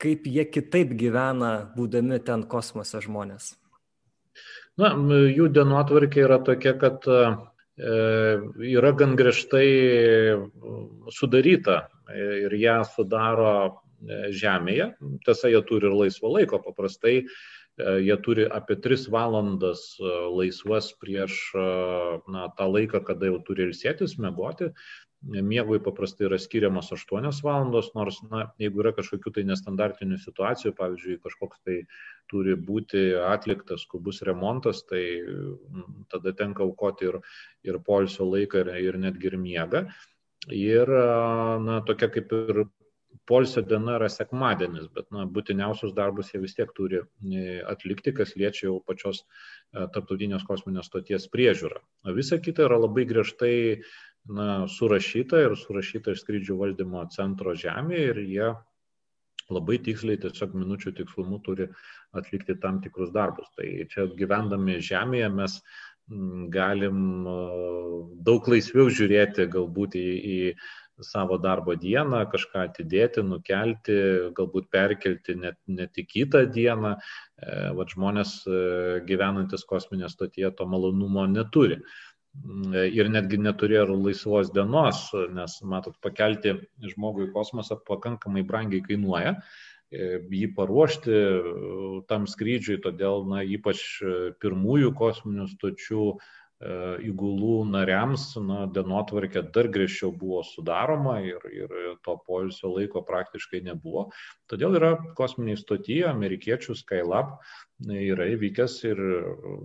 kaip 0.00 0.28
jie 0.28 0.44
kitaip 0.48 0.92
gyvena, 0.98 1.52
būdami 1.76 2.20
ten 2.24 2.44
kosmose 2.48 3.00
žmonės. 3.04 3.54
Na, 4.78 4.92
jų 4.94 5.48
dienotvarkė 5.50 6.22
yra 6.22 6.38
tokia, 6.46 6.76
kad 6.78 7.06
e, 7.10 7.22
yra 7.78 8.90
gan 8.98 9.14
griežtai 9.18 9.68
sudaryta 11.14 11.84
ir 12.14 12.54
ją 12.58 12.80
sudaro 12.88 13.52
e, 13.68 14.32
Žemėje. 14.34 14.92
Tiesa, 15.26 15.50
jie 15.52 15.60
turi 15.68 15.90
ir 15.90 15.94
laisvo 15.94 16.32
laiko. 16.32 16.58
Paprastai 16.64 17.20
E, 17.78 17.90
jie 18.02 18.16
turi 18.26 18.44
apie 18.50 18.74
3 18.82 19.06
valandas 19.14 19.82
e, 20.02 20.12
laisvas 20.34 20.90
prieš 20.98 21.34
e, 21.54 21.66
na, 22.34 22.48
tą 22.58 22.66
laiką, 22.74 23.04
kada 23.06 23.30
jau 23.30 23.38
turi 23.46 23.68
ilsėtis, 23.68 24.16
mėgoti. 24.18 24.72
Miegui 25.22 25.80
paprastai 25.82 26.28
yra 26.28 26.38
skiriamas 26.38 26.92
8 26.94 27.42
valandos, 27.42 27.90
nors, 27.96 28.20
na, 28.30 28.44
jeigu 28.62 28.84
yra 28.84 28.92
kažkokių 28.94 29.32
tai 29.34 29.42
nestandartinių 29.48 30.18
situacijų, 30.22 30.72
pavyzdžiui, 30.78 31.18
kažkoks 31.24 31.64
tai 31.66 31.80
turi 32.30 32.54
būti 32.54 33.02
atliktas 33.26 33.82
skubus 33.82 34.22
remontas, 34.28 34.84
tai 34.86 35.02
tada 36.12 36.32
tenka 36.38 36.62
aukoti 36.62 37.10
ir, 37.10 37.18
ir 37.66 37.80
polsio 37.82 38.28
laiką, 38.30 38.62
ir, 38.62 38.72
ir 38.86 39.00
netgi 39.02 39.32
ir 39.32 39.38
miegą. 39.42 39.88
Ir, 40.54 40.94
na, 41.66 41.80
tokia 41.84 42.12
kaip 42.14 42.32
ir 42.38 42.68
Polsio 43.28 43.60
diena 43.64 43.98
yra 43.98 44.08
sekmadienis, 44.08 44.86
bet 44.96 45.10
na, 45.12 45.26
būtiniausius 45.36 45.92
darbus 45.96 46.30
jie 46.32 46.40
vis 46.40 46.54
tiek 46.56 46.70
turi 46.76 47.02
e, 47.02 47.58
atlikti, 47.72 48.14
kas 48.16 48.32
liečia 48.40 48.68
jau 48.68 48.78
pačios 48.88 49.20
e, 49.20 49.84
tarptautinės 49.94 50.46
kosminės 50.48 50.88
stoties 50.88 51.28
priežiūrą. 51.34 51.82
Visa 52.16 52.38
kita 52.40 52.64
yra 52.68 52.78
labai 52.80 53.04
griežtai 53.10 53.52
na, 54.26 54.66
surašyta 54.68 55.44
ir 55.46 55.56
surašyta 55.56 56.14
iš 56.14 56.24
skrydžių 56.24 56.58
valdymo 56.62 57.04
centro 57.14 57.54
žemėje 57.56 58.08
ir 58.12 58.24
jie 58.24 58.48
labai 59.48 59.78
tiksliai, 59.80 60.20
tiesiog 60.20 60.56
minučių 60.58 60.92
tikslumu 60.98 61.38
turi 61.44 61.68
atlikti 62.16 62.58
tam 62.60 62.82
tikrus 62.84 63.12
darbus. 63.14 63.48
Tai 63.56 63.68
čia 63.92 64.04
gyvendami 64.18 64.76
žemėje 64.84 65.30
mes 65.32 65.60
galim 66.52 67.00
e, 67.28 67.38
daug 68.24 68.48
laisviau 68.48 68.88
žiūrėti 68.88 69.48
galbūt 69.52 69.96
į, 70.00 70.04
į 70.08 71.04
savo 71.04 71.38
darbo 71.38 71.76
dieną, 71.78 72.24
kažką 72.32 72.64
atidėti, 72.68 73.22
nukelti, 73.22 73.96
galbūt 74.34 74.70
perkelti 74.72 75.36
net, 75.38 75.58
net 75.68 76.00
į 76.00 76.06
kitą 76.08 76.44
dieną. 76.52 76.96
E, 76.96 77.58
vat 77.78 77.94
žmonės 77.94 78.40
e, 78.48 78.60
gyvenantis 79.08 79.66
kosminėje 79.68 80.12
stotyje 80.16 80.52
to 80.58 80.66
malonumo 80.66 81.26
neturi. 81.30 81.82
E, 82.74 82.84
ir 82.98 83.10
netgi 83.12 83.40
neturėjo 83.40 83.86
laisvos 83.94 84.52
dienos, 84.54 85.08
nes, 85.34 85.56
matot, 85.72 85.96
pakelti 86.04 86.54
žmogų 86.92 87.28
į 87.28 87.32
kosmosą 87.34 87.80
pakankamai 87.88 88.44
brangiai 88.46 88.84
kainuoja 88.84 89.36
jį 89.90 90.48
paruošti 90.52 91.20
tam 92.10 92.26
skrydžiui, 92.28 92.76
todėl, 92.84 93.24
na, 93.30 93.40
ypač 93.40 93.80
pirmųjų 94.42 94.92
kosminių 94.98 95.46
stočių 95.54 96.02
įgulų 96.58 97.68
nariams 97.70 98.32
na, 98.42 98.64
dienotvarkė 98.74 99.44
dar 99.54 99.68
griežčiau 99.70 100.10
buvo 100.10 100.40
sudaroma 100.42 101.20
ir, 101.22 101.38
ir 101.54 101.74
to 102.02 102.16
poilsio 102.26 102.72
laiko 102.72 103.04
praktiškai 103.06 103.60
nebuvo. 103.62 104.08
Todėl 104.50 104.74
yra 104.80 104.90
kosminiai 105.18 105.58
stotyje, 105.60 106.08
amerikiečių 106.10 106.74
Skylab 106.80 107.36
yra 107.86 108.26
įvykęs 108.34 108.76
ir 108.90 109.04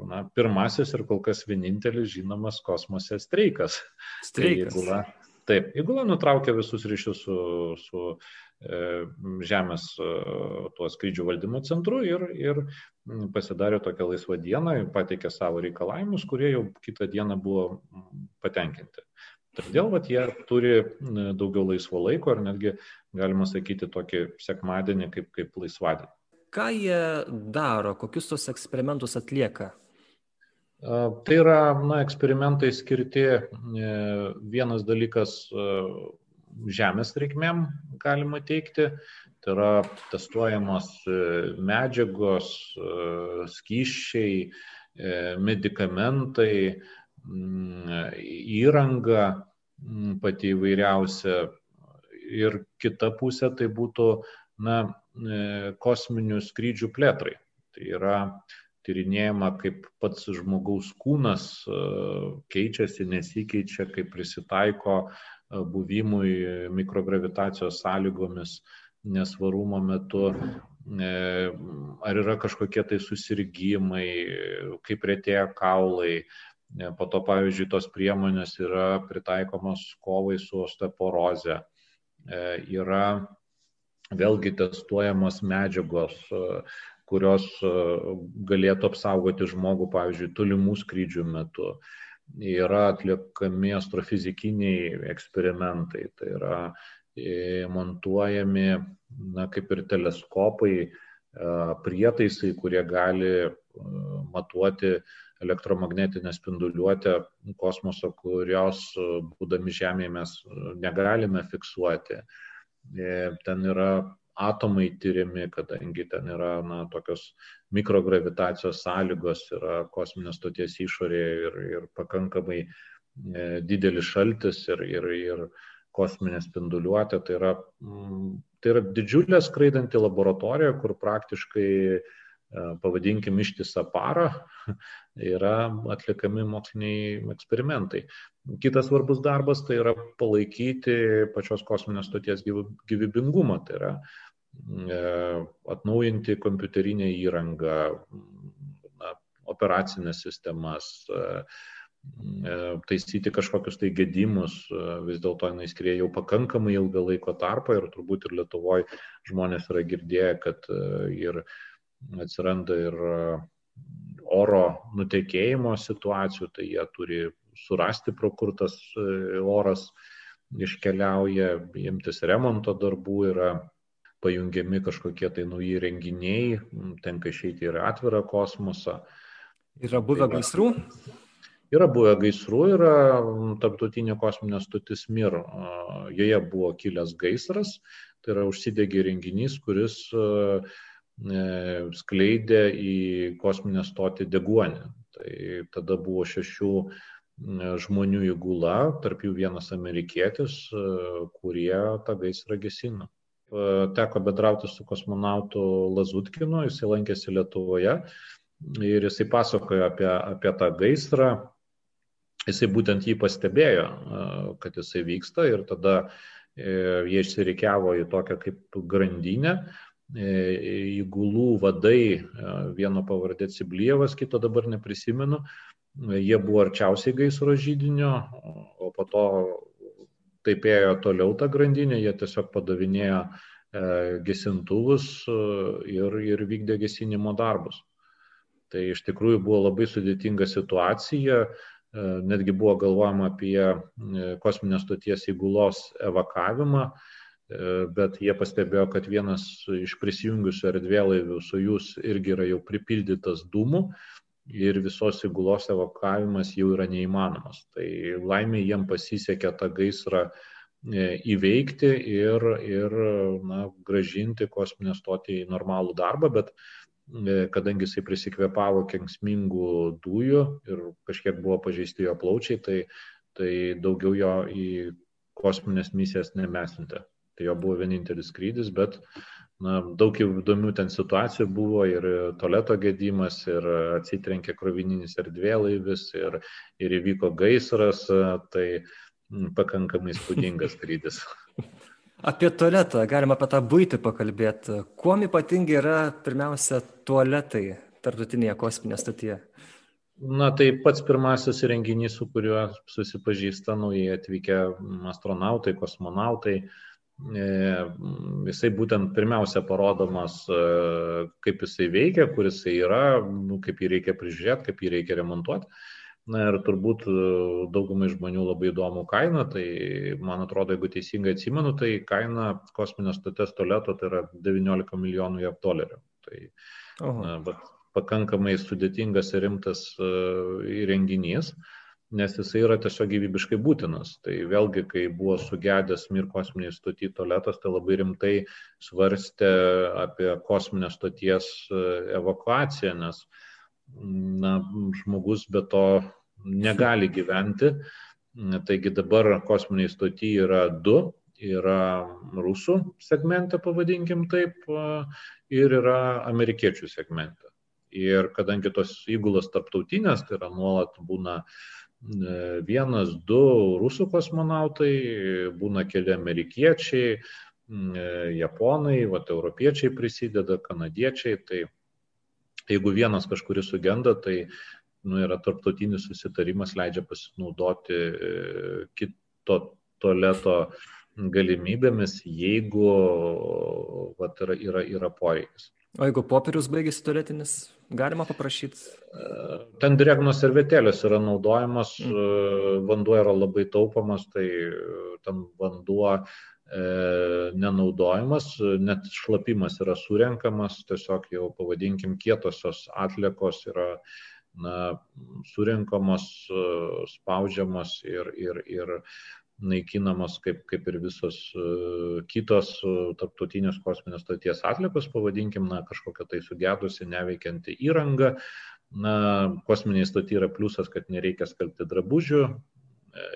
na, 0.10 0.22
pirmasis 0.38 0.94
ir 0.94 1.08
kol 1.10 1.24
kas 1.26 1.48
vienintelis 1.50 2.14
žinomas 2.14 2.62
kosmose 2.62 3.18
streikas. 3.18 3.82
Streikas. 4.30 4.70
Tai 4.70 4.78
įgula, 4.78 5.04
taip, 5.50 5.74
įgula 5.74 6.06
nutraukė 6.06 6.54
visus 6.62 6.86
ryšius 6.86 7.26
su, 7.26 7.38
su 7.88 8.14
E, 8.64 8.78
žemės 9.44 9.90
e, 10.00 10.10
tuo 10.78 10.88
skrydžių 10.92 11.26
valdymo 11.28 11.60
centru 11.68 12.00
ir, 12.08 12.22
ir 12.40 12.62
pasidarė 13.34 13.80
tokią 13.84 14.08
laisvą 14.14 14.38
dieną, 14.42 14.76
pateikė 14.96 15.32
savo 15.34 15.62
reikalavimus, 15.64 16.26
kurie 16.30 16.54
jau 16.54 16.66
kitą 16.86 17.08
dieną 17.12 17.38
buvo 17.42 17.66
patenkinti. 18.44 19.04
Todėl 19.54 19.92
vat, 19.94 20.08
jie 20.10 20.24
turi 20.50 20.74
daugiau 21.38 21.68
laisvo 21.68 22.02
laiko 22.08 22.34
ir 22.34 22.42
netgi, 22.42 22.74
galima 23.14 23.46
sakyti, 23.46 23.90
tokį 23.92 24.26
sekmadienį 24.42 25.12
kaip, 25.14 25.30
kaip 25.36 25.60
laisvadienį. 25.62 26.10
Ką 26.54 26.68
jie 26.74 27.02
daro, 27.54 27.94
kokius 27.98 28.32
tos 28.32 28.48
eksperimentus 28.50 29.18
atlieka? 29.18 29.72
Tai 30.84 31.36
yra 31.38 31.60
na, 31.80 32.02
eksperimentai 32.04 32.74
skirti 32.76 33.24
vienas 34.52 34.84
dalykas 34.84 35.38
žemės 36.74 37.14
reikmėm, 37.20 37.66
galima 38.02 38.42
teikti. 38.46 38.90
Tai 39.44 39.56
yra 39.56 39.72
testuojamos 40.12 40.88
e, 41.04 41.16
medžiagos, 41.68 42.50
e, 42.80 43.48
skyščiai, 43.52 44.38
e, 44.48 45.18
medikamentai, 45.36 46.56
mm, 47.28 48.16
įranga 48.62 49.26
mm, 49.34 50.18
pati 50.24 50.54
įvairiausia. 50.56 51.38
Ir 52.34 52.62
kita 52.80 53.12
pusė 53.20 53.52
tai 53.60 53.68
būtų 53.68 54.08
na, 54.64 54.78
kosminių 55.84 56.40
skrydžių 56.42 56.88
plėtrai. 56.96 57.34
Tai 57.76 57.90
yra 57.98 58.16
tyrinėjama, 58.88 59.52
kaip 59.60 59.90
pats 60.02 60.30
žmogaus 60.34 60.94
kūnas 61.04 61.46
keičiasi, 62.54 63.06
nesikeičia, 63.12 63.86
kaip 63.92 64.10
prisitaiko 64.16 64.96
buvimui 65.74 66.34
mikrogravitacijos 66.74 67.82
sąlygomis 67.84 68.62
nesvarumo 69.04 69.80
metu, 69.84 70.32
e, 71.00 71.52
ar 72.02 72.20
yra 72.24 72.38
kažkokie 72.40 72.84
tai 72.88 73.00
susirgymai, 73.04 74.08
kaip 74.88 75.08
rėtėja 75.10 75.48
kaulai. 75.58 76.24
E, 76.80 76.90
po 76.98 77.08
to, 77.12 77.22
pavyzdžiui, 77.28 77.70
tos 77.72 77.90
priemonės 77.94 78.56
yra 78.64 79.04
pritaikomos 79.10 79.86
kovai 80.04 80.40
su 80.42 80.64
osteoporoze. 80.64 81.60
E, 81.60 82.40
yra 82.72 83.28
vėlgi 84.14 84.54
testuojamos 84.60 85.42
medžiagos, 85.42 86.16
kurios 87.10 87.46
galėtų 88.50 88.88
apsaugoti 88.92 89.48
žmogų, 89.50 89.88
pavyzdžiui, 89.94 90.34
tolimų 90.38 90.76
skrydžių 90.84 91.26
metu 91.28 91.74
yra 92.40 92.88
atliekami 92.92 93.74
astrofizikiniai 93.78 95.10
eksperimentai, 95.12 96.08
tai 96.18 96.30
yra 96.38 96.58
e, 97.16 97.66
montuojami, 97.70 98.70
na, 99.36 99.48
kaip 99.54 99.72
ir 99.76 99.84
teleskopai, 99.90 100.78
e, 100.88 101.52
prietaisai, 101.86 102.54
kurie 102.58 102.84
gali 102.90 103.34
e, 103.44 103.52
matuoti 104.34 104.96
elektromagnetinę 105.44 106.32
spinduliuotę 106.34 107.18
kosmoso, 107.60 108.14
kurios 108.16 108.86
būdami 109.36 109.74
Žemėje 109.76 110.12
mes 110.16 110.36
negalime 110.80 111.44
fiksuoti. 111.52 112.22
Ten 113.44 113.66
yra 113.68 113.90
atomai 114.36 114.90
tyriami, 115.00 115.50
kadangi 115.52 116.08
ten 116.10 116.30
yra 116.34 116.56
na, 116.66 116.84
tokios 116.92 117.34
mikrogravitacijos 117.76 118.82
sąlygos, 118.86 119.46
yra 119.58 119.84
kosminės 119.94 120.40
stoties 120.42 120.80
išorėje 120.82 121.36
ir, 121.48 121.60
ir 121.76 121.86
pakankamai 121.98 122.64
e, 122.64 123.46
didelis 123.62 124.10
šaltis 124.10 124.64
ir, 124.74 124.82
ir, 124.90 125.10
ir 125.14 125.46
kosminė 125.94 126.42
spinduliuotė. 126.42 127.22
Tai 127.26 127.38
yra, 127.38 127.54
mm, 127.86 128.34
tai 128.62 128.74
yra 128.74 128.84
didžiulė 128.98 129.42
skraidanti 129.46 130.02
laboratorija, 130.02 130.74
kur 130.82 130.98
praktiškai 131.02 131.70
e, 131.94 132.02
pavadinkim 132.84 133.40
ištisą 133.42 133.86
parą, 133.94 134.30
yra 135.36 135.56
atliekami 135.94 136.46
moksliniai 136.50 137.22
eksperimentai. 137.34 138.06
Kitas 138.64 138.90
svarbus 138.90 139.22
darbas 139.24 139.64
tai 139.68 139.80
yra 139.82 139.96
palaikyti 140.20 140.96
pačios 141.36 141.64
kosminės 141.68 142.10
stoties 142.12 142.44
gyvybingumą, 142.46 143.62
tai 143.68 143.78
yra 143.80 143.92
e, 143.98 145.04
atnaujinti 145.76 146.40
kompiuterinę 146.44 147.08
įrangą, 147.16 147.78
operacinės 149.54 150.24
sistemas, 150.26 150.90
e, 151.08 151.24
e, 152.48 152.58
taisyti 152.90 153.32
kažkokius 153.34 153.80
tai 153.80 153.92
gedimus, 153.96 154.56
vis 155.08 155.20
dėlto 155.24 155.52
jinai 155.52 155.68
skrieja 155.72 156.04
jau 156.04 156.10
pakankamai 156.16 156.76
ilgą 156.78 157.06
laiko 157.10 157.36
tarpą 157.40 157.78
ir 157.80 157.90
turbūt 157.94 158.28
ir 158.28 158.38
Lietuvoje 158.40 158.88
žmonės 159.30 159.70
yra 159.72 159.86
girdėję, 159.88 160.34
kad 160.44 160.68
ir 161.16 161.46
atsiranda 162.24 162.78
ir 162.88 162.98
oro 164.34 164.64
nutekėjimo 164.98 165.76
situacijų, 165.78 166.50
tai 166.56 166.68
jie 166.70 166.86
turi 166.96 167.22
surasti, 167.66 168.14
pro 168.18 168.32
kur 168.32 168.54
tas 168.58 168.76
e, 168.98 169.40
oras 169.40 169.88
iškeliauja, 170.54 171.50
imtis 171.82 172.22
remonto 172.30 172.74
darbų, 172.78 173.18
yra 173.32 173.50
pajungiami 174.24 174.80
kažkokie 174.86 175.30
tai 175.36 175.46
nauji 175.50 175.76
renginiai, 175.84 176.62
tenka 177.04 177.32
išeiti 177.34 177.68
ir 177.68 177.82
atvirą 177.84 178.24
kosmosą. 178.30 179.02
Yra 179.84 180.02
buvę 180.06 180.28
tai 180.28 180.38
gaisrų? 180.38 180.70
Yra 181.74 181.88
buvę 181.90 182.14
gaisrų, 182.22 182.62
yra 182.76 182.96
tarptautinė 183.62 184.16
kosminė 184.22 184.62
stotis 184.62 185.08
Mir. 185.10 185.40
Joje 186.14 186.40
buvo 186.52 186.70
kilęs 186.78 187.16
gaisras, 187.20 187.80
tai 188.22 188.36
yra 188.36 188.46
užsidegė 188.48 189.08
renginys, 189.10 189.58
kuris 189.66 189.98
e, 190.14 190.62
skleidė 191.94 192.64
į 192.74 192.94
kosminę 193.42 193.84
stotį 193.86 194.28
deguonį. 194.34 194.86
Tai 195.14 195.34
tada 195.72 195.98
buvo 196.02 196.26
šešių 196.26 196.72
žmonių 197.82 198.24
įgula, 198.34 199.00
tarp 199.02 199.24
jų 199.26 199.34
vienas 199.38 199.72
amerikietis, 199.74 200.70
kurie 201.40 201.76
tą 202.06 202.16
gaisrą 202.18 202.58
gesino. 202.62 203.10
Teko 203.94 204.20
bedrauti 204.26 204.68
su 204.68 204.86
kosmonautu 204.86 205.62
Lazutkinu, 205.94 206.64
jisai 206.66 206.90
lankėsi 206.90 207.34
Lietuvoje 207.34 208.00
ir 208.82 209.04
jisai 209.04 209.28
pasakojo 209.30 209.86
apie, 209.86 210.08
apie 210.08 210.54
tą 210.58 210.72
gaisrą. 210.78 211.32
Jisai 212.48 212.68
būtent 212.68 213.06
jį 213.08 213.16
pastebėjo, 213.22 213.86
kad 214.60 214.76
jisai 214.76 215.04
vyksta 215.08 215.46
ir 215.48 215.62
tada 215.68 215.94
e, 216.58 217.06
jie 217.08 217.22
išsirikiavo 217.24 217.94
į 218.02 218.08
tokią 218.12 218.36
kaip 218.42 218.80
grandinę. 218.90 219.54
E, 220.14 220.32
įgulų 221.00 221.60
vadai, 221.64 222.22
vieno 222.78 223.02
pavardė 223.08 223.48
Ciblievas, 223.50 224.14
kito 224.20 224.38
dabar 224.42 224.68
neprisimenu, 224.70 225.40
jie 226.20 226.38
buvo 226.42 226.66
arčiausiai 226.68 227.16
gaisro 227.18 227.56
žydinio, 227.56 228.12
o 228.84 228.92
po 228.94 229.06
to 229.10 229.24
taip 230.44 230.66
ėjo 230.68 230.98
toliau 231.04 231.34
tą 231.40 231.48
grandinę, 231.52 232.00
jie 232.02 232.14
tiesiog 232.20 232.52
padavinėjo 232.54 233.20
e, 233.24 233.30
gesintuvus 234.28 235.08
e, 235.32 235.38
ir, 235.96 236.18
ir 236.34 236.46
vykdė 236.50 236.78
gesinimo 236.82 237.34
darbus. 237.38 237.80
Tai 238.74 238.84
iš 238.92 239.04
tikrųjų 239.08 239.40
buvo 239.46 239.62
labai 239.68 239.88
sudėtinga 239.90 240.48
situacija, 240.50 241.40
e, 241.46 242.08
netgi 242.28 242.56
buvo 242.58 242.76
galvojama 242.84 243.32
apie 243.32 243.58
kosminės 244.44 244.84
stoties 244.88 245.28
įgulos 245.32 245.86
evakavimą, 246.04 246.90
bet 247.98 248.20
jie 248.24 248.34
pastebėjo, 248.38 248.88
kad 248.94 249.08
vienas 249.12 249.46
iš 249.76 249.98
prisijungusių 250.02 250.70
erdvėlaivių 250.72 251.40
Sojus 251.44 251.94
irgi 252.02 252.34
yra 252.36 252.48
jau 252.50 252.60
pripildytas 252.66 253.44
dūmų, 253.54 253.88
ir 254.52 254.80
visos 254.84 255.24
įgulos 255.24 255.70
evakuavimas 255.72 256.54
jau 256.58 256.74
yra 256.76 256.88
neįmanomas. 256.90 257.64
Tai 257.76 257.88
laimė 258.24 258.64
jiem 258.64 258.86
pasisekė 258.90 259.54
tą 259.60 259.70
gaisrą 259.76 260.26
e, 260.28 261.20
įveikti 261.36 261.92
ir, 262.14 262.48
ir 262.68 262.98
na, 263.48 263.68
gražinti 263.88 264.50
kosminę 264.52 264.96
stotį 264.98 265.44
į 265.44 265.50
normalų 265.52 265.96
darbą, 266.00 266.32
bet 266.34 266.52
e, 266.52 267.48
kadangi 267.54 267.88
jisai 267.88 268.04
prisikvėpavo 268.10 268.84
kenksmingų 268.92 269.72
dujų 270.04 270.44
ir 270.68 270.84
kažkiek 271.08 271.40
buvo 271.40 271.62
pažeisti 271.70 272.10
jo 272.10 272.18
plaučiai, 272.20 272.60
tai, 272.60 272.84
tai 273.38 273.54
daugiau 273.80 274.14
jo 274.18 274.36
į 274.52 274.68
kosminės 275.40 275.94
misijas 275.98 276.36
nemesinte. 276.38 277.06
Tai 277.38 277.48
jo 277.48 277.56
buvo 277.58 277.80
vienintelis 277.82 278.30
skrydis, 278.30 278.70
bet 278.74 279.00
na, 279.64 279.80
daug 280.00 280.18
įdomių 280.22 280.74
ten 280.78 280.92
situacijų 280.94 281.48
buvo 281.50 281.86
ir 281.90 282.06
toleto 282.42 282.78
gedimas, 282.82 283.40
ir 283.50 283.66
atsitrenkė 284.00 284.54
krovininis 284.60 285.18
erdvėlaivis, 285.22 286.10
ir, 286.20 286.38
ir 286.84 286.98
įvyko 287.00 287.32
gaisras, 287.40 288.06
tai 288.54 288.68
pakankamai 289.58 290.14
spūdingas 290.18 290.74
skrydis. 290.78 291.24
Apie 292.24 292.52
tualetą, 292.56 293.02
galima 293.10 293.36
apie 293.36 293.50
tą 293.52 293.60
būtį 293.74 294.00
pakalbėti. 294.04 294.84
Kuom 295.00 295.26
ypatingi 295.26 295.76
yra 295.80 295.98
pirmiausia 296.24 296.80
tualetai 297.08 297.66
tarptautinėje 298.06 298.56
kosminėje 298.62 299.02
stotyje? 299.02 299.42
Na, 300.24 300.52
tai 300.56 300.70
pats 300.86 301.02
pirmasis 301.04 301.64
renginys, 301.68 302.14
su 302.20 302.30
kuriuo 302.32 302.68
susipažįsta 302.94 303.76
naujai 303.76 304.14
atvykę 304.14 304.60
astronautai, 305.12 305.74
kosmonautai. 305.76 306.60
E, 306.62 306.93
jisai 307.22 308.70
būtent 308.74 309.14
pirmiausia 309.16 309.62
parodomas, 309.68 310.44
e, 310.50 311.28
kaip 311.46 311.62
jisai 311.62 311.90
veikia, 311.94 312.28
kur 312.34 312.46
jisai 312.50 312.78
yra, 312.82 313.22
nu, 313.24 313.60
kaip 313.62 313.80
jį 313.80 313.92
reikia 313.98 314.16
prižiūrėti, 314.18 314.66
kaip 314.68 314.82
jį 314.82 314.94
reikia 314.98 315.20
remontuoti. 315.22 315.68
Na 316.34 316.46
ir 316.50 316.58
turbūt 316.64 317.04
e, 317.12 317.14
daugumai 317.76 318.10
žmonių 318.12 318.48
labai 318.48 318.72
įdomu 318.72 319.06
kaina, 319.06 319.44
tai 319.52 320.16
man 320.20 320.44
atrodo, 320.46 320.74
jeigu 320.74 320.90
teisingai 320.90 321.36
atsimenu, 321.36 321.76
tai 321.80 321.98
kaina 322.08 322.60
kosminės 322.74 323.20
stoties 323.20 323.54
tualeto 323.58 323.96
tai 324.00 324.10
yra 324.10 324.26
19 324.34 325.00
milijonų 325.00 325.44
jav 325.44 325.60
dolerių. 325.64 326.00
Tai 326.24 326.42
na, 327.04 327.56
pakankamai 327.94 328.56
sudėtingas 328.58 329.34
ir 329.36 329.44
rimtas 329.46 329.84
uh, 330.00 330.64
įrenginys, 330.66 331.52
nes 332.14 332.36
jisai 332.38 332.62
yra 332.68 332.78
tiesiog 332.82 333.10
gyvybiškai 333.14 333.58
būtinas. 333.66 334.18
Tai 334.26 334.36
vėlgi, 334.52 334.86
kai 334.90 335.08
buvo 335.10 335.40
sugedęs 335.42 336.10
Mir 336.14 336.28
kosminiai 336.34 336.74
stotį 336.76 337.14
tualetas, 337.18 337.58
tai 337.64 337.74
labai 337.74 337.98
rimtai 338.04 338.36
svarstė 338.84 339.50
apie 340.04 340.36
kosminės 340.48 341.00
stoties 341.00 341.50
e, 341.72 341.82
evakuaciją, 342.20 342.94
nes 343.02 343.24
uh, 343.24 343.42
na, 343.96 344.62
žmogus 345.04 345.48
be 345.50 345.62
to 345.70 345.86
negali 346.46 347.10
gyventi. 347.10 347.74
Taigi 348.68 348.90
dabar 348.90 349.42
kosminiai 349.48 349.92
stoti 349.92 350.34
yra 350.46 350.68
du. 350.70 351.12
Yra 351.44 352.06
rusų 352.40 352.76
segmente, 353.04 353.58
pavadinkim 353.60 354.28
taip, 354.32 354.64
ir 355.52 355.74
yra 355.82 355.98
amerikiečių 356.30 356.88
segmente. 356.88 357.50
Ir 357.94 358.30
kadangi 358.38 358.72
tos 358.74 358.94
įgulos 359.12 359.50
tarptautinės, 359.52 360.24
tai 360.30 360.38
yra 360.38 360.48
nuolat 360.54 360.96
būna 361.04 361.42
e, 361.42 361.44
vienas, 362.68 363.14
du 363.28 363.44
rusų 363.80 364.10
kosmonautai, 364.12 364.94
būna 365.60 365.86
keli 365.88 366.12
amerikiečiai, 366.16 367.14
e, 367.16 367.22
japonai, 368.40 369.06
vat, 369.12 369.32
europiečiai 369.32 369.94
prisideda, 369.96 370.58
kanadiečiai, 370.60 371.38
tai 371.48 371.64
Jeigu 372.70 372.94
vienas 372.96 373.28
kažkuris 373.28 373.68
sugenda, 373.74 374.14
tai 374.16 374.46
nu, 375.04 375.20
yra 375.20 375.38
tarptautinis 375.44 376.08
susitarimas, 376.08 376.78
leidžia 376.80 377.04
pasinaudoti 377.08 377.96
e, 377.98 378.34
kito 378.96 379.58
tualeto 380.00 380.56
galimybėmis, 381.34 382.22
jeigu 382.24 382.88
vat, 384.20 384.40
yra, 384.46 384.56
yra, 384.56 384.86
yra 384.96 385.12
poreikis. 385.14 385.74
O 386.00 386.08
jeigu 386.08 386.24
popierius 386.26 386.68
baigėsi 386.74 387.04
tualetinis, 387.06 387.52
galima 387.94 388.26
paprašyti? 388.26 388.80
E, 389.14 389.28
ten 389.84 389.98
drėgnos 390.00 390.40
servetėlės 390.42 391.04
yra 391.06 391.20
naudojamas, 391.22 392.00
mm. 392.02 392.16
E, 392.18 392.80
vanduo 392.90 393.20
yra 393.20 393.36
labai 393.38 393.68
taupamas, 393.70 394.26
tai 394.34 394.48
ten 395.24 395.46
vanduo 395.62 396.18
E, 396.74 396.84
nenaudojamas, 397.60 398.46
net 398.82 399.06
šlapimas 399.14 399.76
yra 399.84 399.94
surenkamas, 400.00 400.80
tiesiog 400.90 401.28
jau 401.36 401.50
pavadinkim 401.58 402.16
kietosios 402.22 402.86
atliekos 403.04 403.60
yra 403.70 403.88
na, 404.64 404.78
surinkamos, 405.52 406.26
e, 406.50 406.64
spaudžiamos 407.18 407.94
ir, 408.10 408.32
ir, 408.48 408.62
ir 408.80 408.96
naikinamos 409.62 410.40
kaip, 410.44 410.64
kaip 410.70 410.88
ir 410.90 411.00
visos 411.04 411.38
e, 411.56 411.66
kitos 412.32 412.76
tarptautinės 413.20 413.80
kosminės 413.86 414.26
stoties 414.26 414.64
atlikos, 414.68 415.08
pavadinkim, 415.14 415.70
na, 415.70 415.84
kažkokia 415.88 416.28
tai 416.30 416.42
sugedusi, 416.46 417.08
neveikianti 417.10 417.78
įranga. 417.90 418.36
Na, 418.94 419.16
kosminiai 419.66 420.06
stoti 420.06 420.38
yra 420.38 420.50
pliusas, 420.54 420.90
kad 420.94 421.08
nereikia 421.10 421.48
skalbti 421.50 421.88
drabužių, 421.90 422.44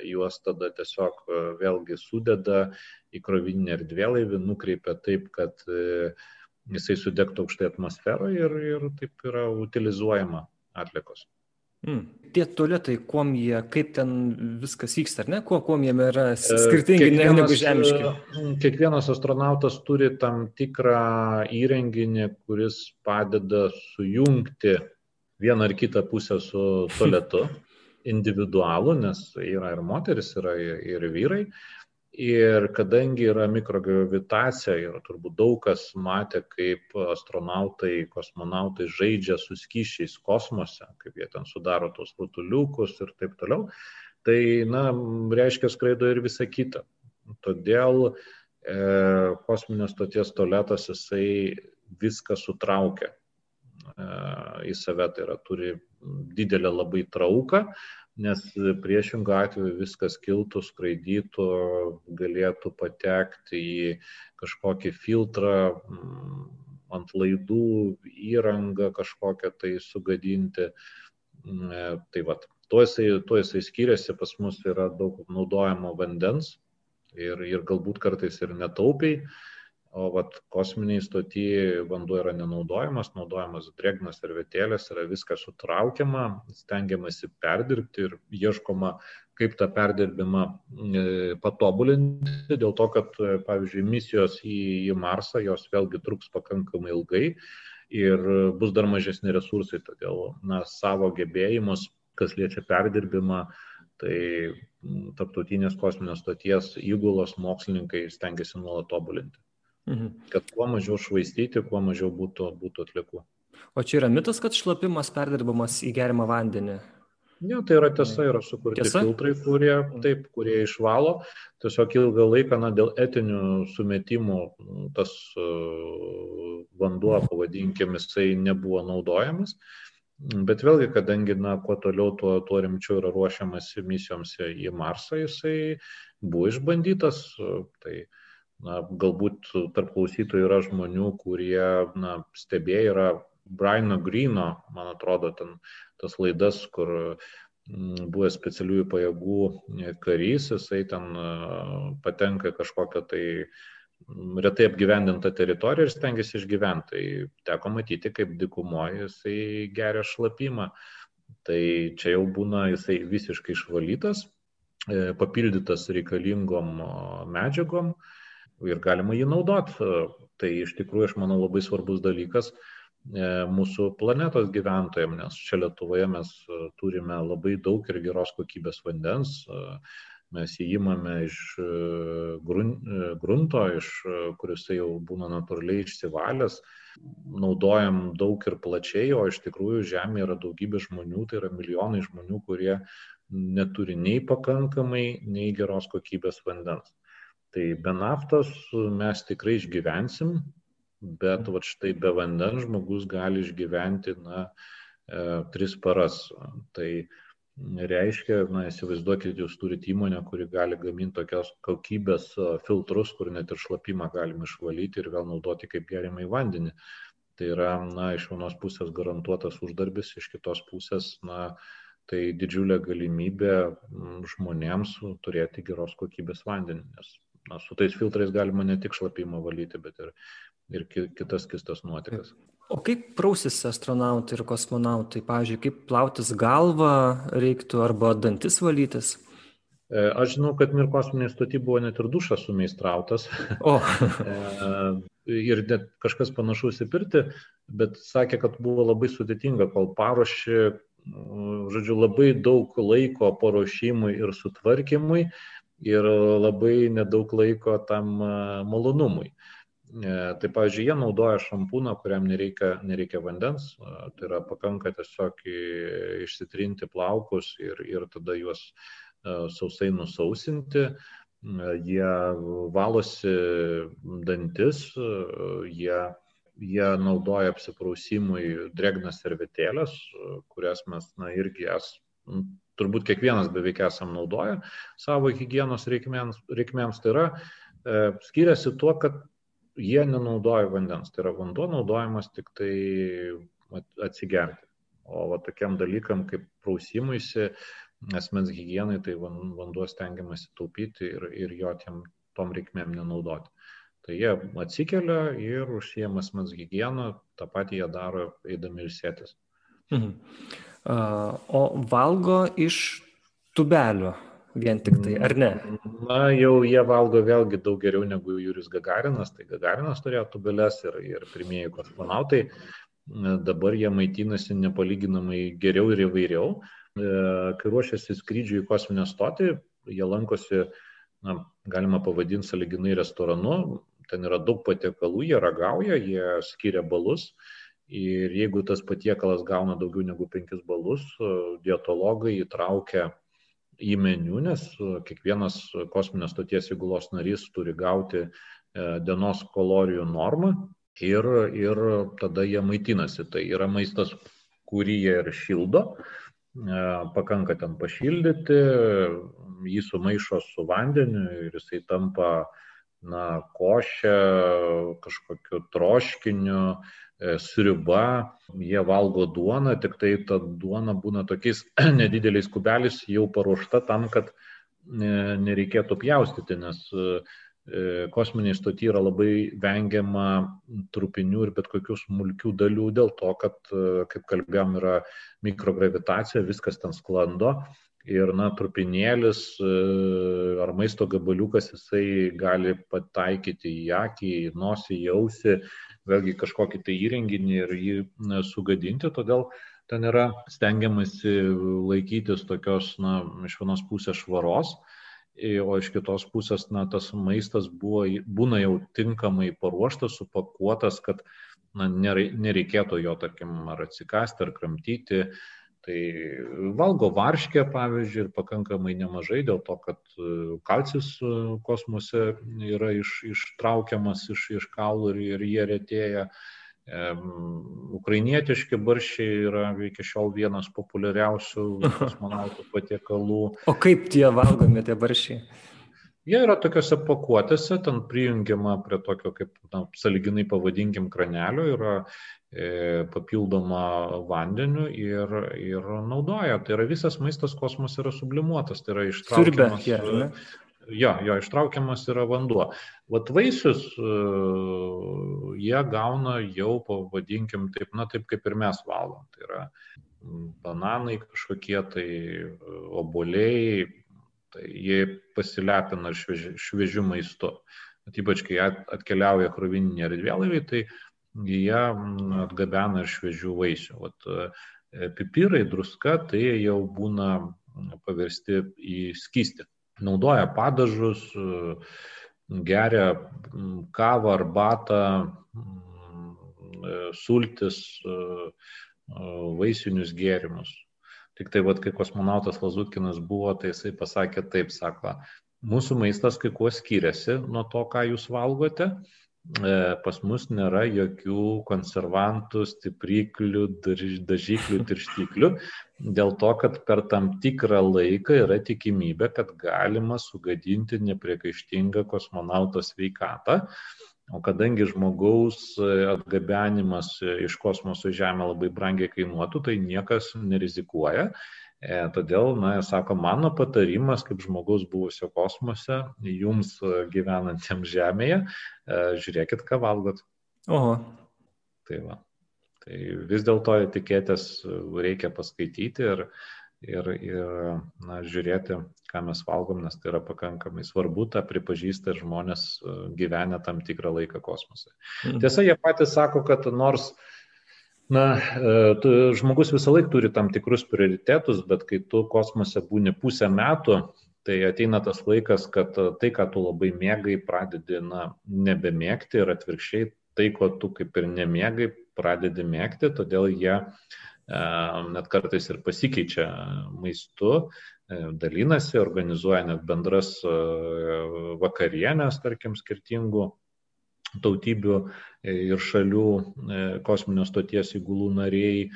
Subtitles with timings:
[0.06, 2.60] juos tada tiesiog e, vėlgi sudeda
[3.14, 6.14] į krovininį erdvėlaivį, nukreipia taip, kad e,
[6.74, 10.46] jisai sudegtų aukštai atmosferoje ir, ir taip yra utilizuojama
[10.78, 11.28] atlikos.
[11.86, 12.06] Mm.
[12.36, 14.10] Tie tualetai, kuom jie, kaip ten
[14.62, 18.12] viskas vyksta, ar ne, kuo, kuom jie yra e, skirtingi negu žemiški?
[18.62, 24.76] Kiekvienas astronautas turi tam tikrą įrenginį, kuris padeda sujungti
[25.42, 26.62] vieną ar kitą pusę su
[26.98, 27.46] tualetu.
[28.08, 31.44] individualų, nes yra ir moteris, yra ir vyrai.
[32.18, 40.16] Ir kadangi yra mikrogravitacija ir turbūt daug kas matė, kaip astronautai, kosmonautai žaidžia su skyšiais
[40.26, 43.68] kosmose, kaip jie ten sudaro tos rutuliukus ir taip toliau,
[44.26, 44.88] tai, na,
[45.38, 46.82] reiškia skraido ir visa kita.
[47.46, 48.16] Todėl e,
[49.46, 51.54] kosminės stoties tualetas jisai
[52.02, 54.10] viską sutraukia e,
[54.72, 55.76] į save, tai yra turi
[56.34, 57.68] didelę labai trauką,
[58.22, 58.44] nes
[58.84, 61.48] priešingų atveju viskas kiltų, skraidytų,
[62.20, 63.90] galėtų patekti į
[64.42, 66.46] kažkokį filtrą mm,
[66.98, 67.98] ant laidų,
[68.32, 70.72] įrangą kažkokią tai sugadinti.
[71.46, 76.56] Mm, e, tai vad, tuo jisai, tuo jisai skiriasi, pas mus yra daug naudojamo vandens
[77.16, 79.22] ir, ir galbūt kartais ir netaupiai
[79.98, 81.44] O vat, kosminiai stoti
[81.90, 88.92] vanduo yra nenaudojamas, naudojamas drėgnas servetėlės, yra viskas sutraukiama, stengiamasi perdirbti ir ieškoma,
[89.40, 90.44] kaip tą perdirbimą
[91.02, 91.06] e,
[91.42, 94.60] patobulinti, dėl to, kad, e, pavyzdžiui, misijos į,
[94.92, 97.24] į Marsą, jos vėlgi truks pakankamai ilgai
[98.04, 98.30] ir
[98.62, 101.88] bus dar mažesni resursai, todėl na, savo gebėjimus,
[102.20, 103.48] kas liečia perdirbimą,
[104.02, 104.18] tai
[105.18, 109.42] tarptautinės kosminės stoties įgulos mokslininkai stengiasi nuolat tobulinti.
[109.88, 110.12] Mhm.
[110.34, 113.24] Kad kuo mažiau švaistyti, kuo mažiau būtų, būtų atlikų.
[113.78, 116.78] O čia yra mitas, kad šlapimas perdirbamas į gerimą vandenį?
[117.38, 119.04] Ne, tai yra tiesa, yra sukurti tiesa?
[119.06, 121.20] filtrai, kurie, taip, kurie išvalo.
[121.62, 123.42] Tiesiog ilgą laiką, na, dėl etinių
[123.76, 124.40] sumetimų
[124.98, 129.54] tas uh, vanduo, pavadinkim, jisai nebuvo naudojamas.
[130.18, 135.58] Bet vėlgi, kadangi, na, kuo toliau, tuo, tuo rimčiau yra ruošiamas misijoms į Marsą, jisai
[136.26, 137.22] buvo išbandytas.
[137.86, 138.26] Tai uh,
[138.66, 141.66] na, galbūt tarp klausytojų yra žmonių, kurie
[142.00, 143.08] na, stebėjo yra
[143.48, 145.58] Briano Greeno, man atrodo, ten
[146.02, 146.90] tas laidas, kur
[147.70, 149.40] mm, buvęs specialiųjų pajėgų
[150.04, 151.10] karys, jisai ten
[152.04, 153.24] patenka kažkokią tai
[154.44, 156.92] retai apgyvendinta teritorija ir stengiasi išgyventi.
[156.92, 157.04] Tai
[157.50, 159.40] teko matyti, kaip dikumoje jisai
[159.74, 160.70] geria šlapimą.
[161.48, 161.62] Tai
[162.00, 164.28] čia jau būna jisai visiškai išvalytas,
[164.88, 166.78] e, papildytas reikalingom
[167.34, 167.96] medžiagom
[168.66, 169.78] ir galima jį naudoti.
[170.38, 176.06] Tai iš tikrųjų, aš manau, labai svarbus dalykas e, mūsų planetos gyventojams, nes čia Lietuvoje
[176.14, 176.34] mes
[176.82, 179.40] turime labai daug ir geros kokybės vandens,
[180.36, 186.60] mes jį įmame iš e, e, grunto, iš e, kuris jau būna natūraliai išsivalęs,
[187.44, 192.42] naudojam daug ir plačiai, o iš tikrųjų Žemė yra daugybė žmonių, tai yra milijonai žmonių,
[192.50, 192.80] kurie
[193.32, 196.92] neturi nei pakankamai, nei geros kokybės vandens.
[197.56, 198.50] Tai be naftos
[199.00, 200.34] mes tikrai išgyvensim,
[201.22, 204.44] bet va štai be vandens žmogus gali išgyventi, na,
[205.08, 206.20] e, tris paras.
[206.78, 207.08] Tai e,
[207.92, 212.30] reiškia, na, įsivaizduokit, jūs turite įmonę, kuri gali gaminti tokios kokybės
[212.68, 216.74] filtrus, kur net ir šlapimą galima išvalyti ir vėl naudoti kaip gerimą į vandenį.
[217.38, 221.54] Tai yra, na, iš vienos pusės garantuotas uždarbis, iš kitos pusės, na,
[222.10, 223.56] tai didžiulė galimybė
[224.34, 227.16] žmonėms turėti geros kokybės vandenį, nes
[227.50, 230.14] na, su tais filtrais galima ne tik šlapimą valyti, bet ir,
[230.74, 232.34] ir kitas kistas nuotekas.
[232.68, 235.22] O kaip prausis astronautai ir kosmonautai?
[235.24, 236.92] Pavyzdžiui, kaip plautis galvą
[237.32, 239.14] reiktų arba dantis valytis?
[239.88, 243.30] E, aš žinau, kad Mir kosminėje stotyje buvo net ir dušas sumeistrautas.
[243.62, 243.80] O.
[245.28, 247.22] E, ir net kažkas panašus į pirtį,
[247.68, 250.60] bet sakė, kad buvo labai sudėtinga, kol paruošė,
[251.74, 255.26] žodžiu, labai daug laiko paruošimui ir sutvarkymui
[255.80, 256.04] ir
[256.42, 258.32] labai nedaug laiko tam e,
[258.66, 259.30] malonumui.
[259.88, 265.46] E, tai, pavyzdžiui, jie naudoja šampūną, kuriam nereikia, nereikia vandens, e, tai yra pakanka tiesiog
[266.26, 268.72] išsitrinti plaukus ir, ir tada juos
[269.28, 270.90] sausai nusausinti.
[271.86, 272.12] Jie
[272.74, 273.34] valosi
[274.26, 274.80] dantis,
[275.70, 275.98] jie,
[276.58, 279.94] jie naudoja apsiprausimui drėgnas servetėlės,
[280.50, 281.92] kurias mes na, irgi jas
[282.80, 284.60] turbūt kiekvienas beveik esam naudoję
[285.02, 286.40] savo hygienos reikmėms.
[286.60, 287.02] reikmėms.
[287.04, 287.26] Tai yra,
[288.28, 289.18] skiriasi tuo, kad
[289.78, 292.74] jie nenaudoja vandens, tai yra vanduo naudojamas tik tai
[294.04, 294.64] atsigerti.
[295.08, 297.48] O va, tokiam dalykam kaip prausimuisi,
[298.18, 302.02] asmens hygienai, tai vanduo stengiamasi taupyti ir, ir jo tiem,
[302.36, 303.50] tom reikmėm nenaudoti.
[304.06, 307.10] Tai jie atsikelia ir užsijama asmens hygieną,
[307.40, 309.36] tą patį jie daro eidami ilsėtis.
[309.92, 310.14] Mhm.
[310.86, 313.02] O valgo iš
[313.58, 314.14] tubelio
[314.58, 315.52] vien tik tai, ar ne?
[316.08, 320.98] Na, jau jie valgo vėlgi daug geriau negu Jurijus Gagarinas, tai Gagarinas turėjo tubelės ir,
[321.06, 322.44] ir pirmieji kosmonautai,
[323.48, 326.50] dabar jie maitinasi nepalyginamai geriau ir įvairiau.
[326.98, 327.12] E,
[327.60, 329.54] kai ruošiasi skrydžiui į kosminę stotį,
[329.94, 330.66] jie lankosi,
[331.26, 331.38] na,
[331.70, 337.30] galima pavadinti saliginai restoranu, ten yra daug patiekalų, jie ragauja, jie skiria balus.
[337.88, 341.06] Ir jeigu tas patiekalas gauna daugiau negu 5 balus,
[341.64, 343.14] dietologai įtraukia
[343.78, 345.60] į meniu, nes e, kiekvienas
[345.94, 348.30] kosminės stoties įgulos narys turi gauti e,
[349.06, 350.52] dienos kalorijų normą
[351.00, 351.82] ir, ir
[352.20, 353.28] tada jie maitinasi.
[353.32, 354.16] Tai yra maistas,
[354.68, 358.62] kurį jie ir šildo, e, pakanka ten pašildyti,
[359.68, 362.48] jį sumaišo su vandeniu ir jisai tampa
[363.08, 364.18] na, košė,
[365.04, 367.07] kažkokiu troškiniu, E,
[367.42, 371.64] sriuba, jie valgo duoną, tik tai ta duona būna tokiais
[372.02, 374.30] nedideliais kubeliais jau paruošta tam, kad
[374.88, 377.08] nereikėtų pjaustyti, nes e,
[378.14, 380.28] kosminiai stoti yra labai vengiama
[380.96, 385.02] trupinių ir bet kokių smulkių dalių dėl to, kad, e, kaip kalbėjom, yra
[385.44, 387.58] mikrogravitacija, viskas ten sklando
[388.08, 389.42] ir, na, trupinėlis
[390.64, 395.58] ar maisto gabaliukas jisai gali pataikyti į akį, į nosį, į ausį
[396.08, 397.98] vėlgi kažkokį tai įrenginį ir jį
[398.48, 399.48] sugadinti, todėl
[399.92, 401.36] ten yra stengiamasi
[401.88, 404.76] laikytis tokios, na, iš vienos pusės švaros,
[405.38, 408.08] o iš kitos pusės, na, tas maistas buvo,
[408.40, 411.22] būna jau tinkamai paruoštas, supakuotas, kad
[411.78, 415.28] na, nereikėtų jo, tarkim, ar atsikasti, ar kramtyti,
[415.88, 416.00] Tai
[416.76, 421.30] valgo varškę, pavyzdžiui, ir pakankamai nemažai dėl to, kad e, kalcis e,
[421.64, 422.24] kosmose
[422.68, 426.30] yra iš, ištraukiamas iš, iš kaulų ir, ir jie retėja.
[427.98, 431.66] Ukrainietiški barščiai yra iki šiol vienas populiariausių
[432.00, 433.42] kosmonautų patiekalų.
[433.68, 435.42] O kaip tie valgomi tie barščiai?
[436.28, 441.94] Jie yra tokiuose pakuotėse, ten prijungiama prie tokio, kaip, na, saliginai pavadinkim, kranelio, yra
[442.52, 443.84] e, papildoma
[444.28, 446.60] vandeniu ir, ir naudoja.
[446.60, 449.84] Tai yra visas maistas kosmos yra sublimuotas, tai yra ištraukiamas.
[449.88, 450.32] Siurbė,
[450.88, 452.70] Jo, jo ištraukiamas yra vanduo.
[453.12, 454.12] Vat vaisius e,
[455.60, 459.26] jie gauna jau, pavadinkim, taip, na, taip kaip ir mes valom.
[459.36, 459.64] Tai yra
[460.64, 462.46] bananai kažkokie, tai e,
[463.04, 463.88] oboliai,
[464.54, 465.02] tai jie
[465.38, 467.54] pasilepina švieži, šviežių maistu.
[468.08, 470.84] Bet ypač kai atkeliauja krovininiai erdvėlaiviai, tai
[471.48, 471.82] jie
[472.46, 473.98] atgabena ir šviežių vaisių.
[474.04, 477.32] Vat, e, pipirai, druska, tai jau būna
[478.08, 479.68] paversti į skystį
[480.00, 481.22] naudoja padažus,
[482.48, 483.08] geria
[483.96, 485.04] kavą, arbatą,
[487.18, 487.80] sultis,
[489.60, 490.72] vaisinius gėrimus.
[491.38, 495.14] Tik tai, vad, kai kosmonautas Lazutkinas buvo, tai jisai pasakė taip, sako,
[495.74, 498.92] mūsų maistas kai kuo skiriasi nuo to, ką jūs valgote,
[499.48, 499.74] E,
[500.04, 505.50] pas mus nėra jokių konservantų, stipriklių, dažyklių, tirštiklių,
[506.18, 513.62] dėl to, kad per tam tikrą laiką yra tikimybė, kad galima sugadinti nepriekaištingą kosmonauto sveikatą.
[514.36, 515.78] O kadangi žmogaus
[516.12, 517.14] atgabenimas
[517.46, 521.30] iš kosmoso į Žemę labai brangiai kainuotų, tai niekas nerizikuoja.
[521.78, 529.02] E, todėl, na, sako, mano patarimas kaip žmogaus buvusio kosmose, jums e, gyvenantiems Žemėje, e,
[529.22, 530.24] žiūrėkit, ką valgot.
[530.74, 530.96] Oho.
[531.88, 532.18] Tai va.
[532.82, 532.98] Tai
[533.30, 534.48] vis dėlto etiketės
[534.98, 536.26] reikia paskaityti ir,
[536.86, 537.56] ir, ir
[538.06, 542.68] na, žiūrėti, ką mes valgom, nes tai yra pakankamai svarbu, tą pripažįsta žmonės
[543.18, 544.92] gyvenę tam tikrą laiką kosmose.
[545.26, 545.42] Mm.
[545.44, 547.14] Tiesa, jie patys sako, kad nors
[548.08, 553.50] Na, e, žmogus visą laiką turi tam tikrus prioritetus, bet kai tu kosmose būni pusę
[553.52, 553.98] metų,
[554.48, 560.08] tai ateina tas laikas, kad tai, ką tu labai mėgai, pradedi na, nebemėgti ir atvirkščiai
[560.38, 563.86] tai, ko tu kaip ir nemėgai, pradedi mėgti, todėl jie e,
[564.48, 566.48] net kartais ir pasikeičia
[567.04, 567.54] maistu,
[568.08, 570.38] e, dalinasi, organizuoja net bendras
[571.64, 573.50] vakarienės, tarkim, skirtingų
[574.44, 578.90] tautybių e, ir šalių e, kosminės stoties įgulų nariai.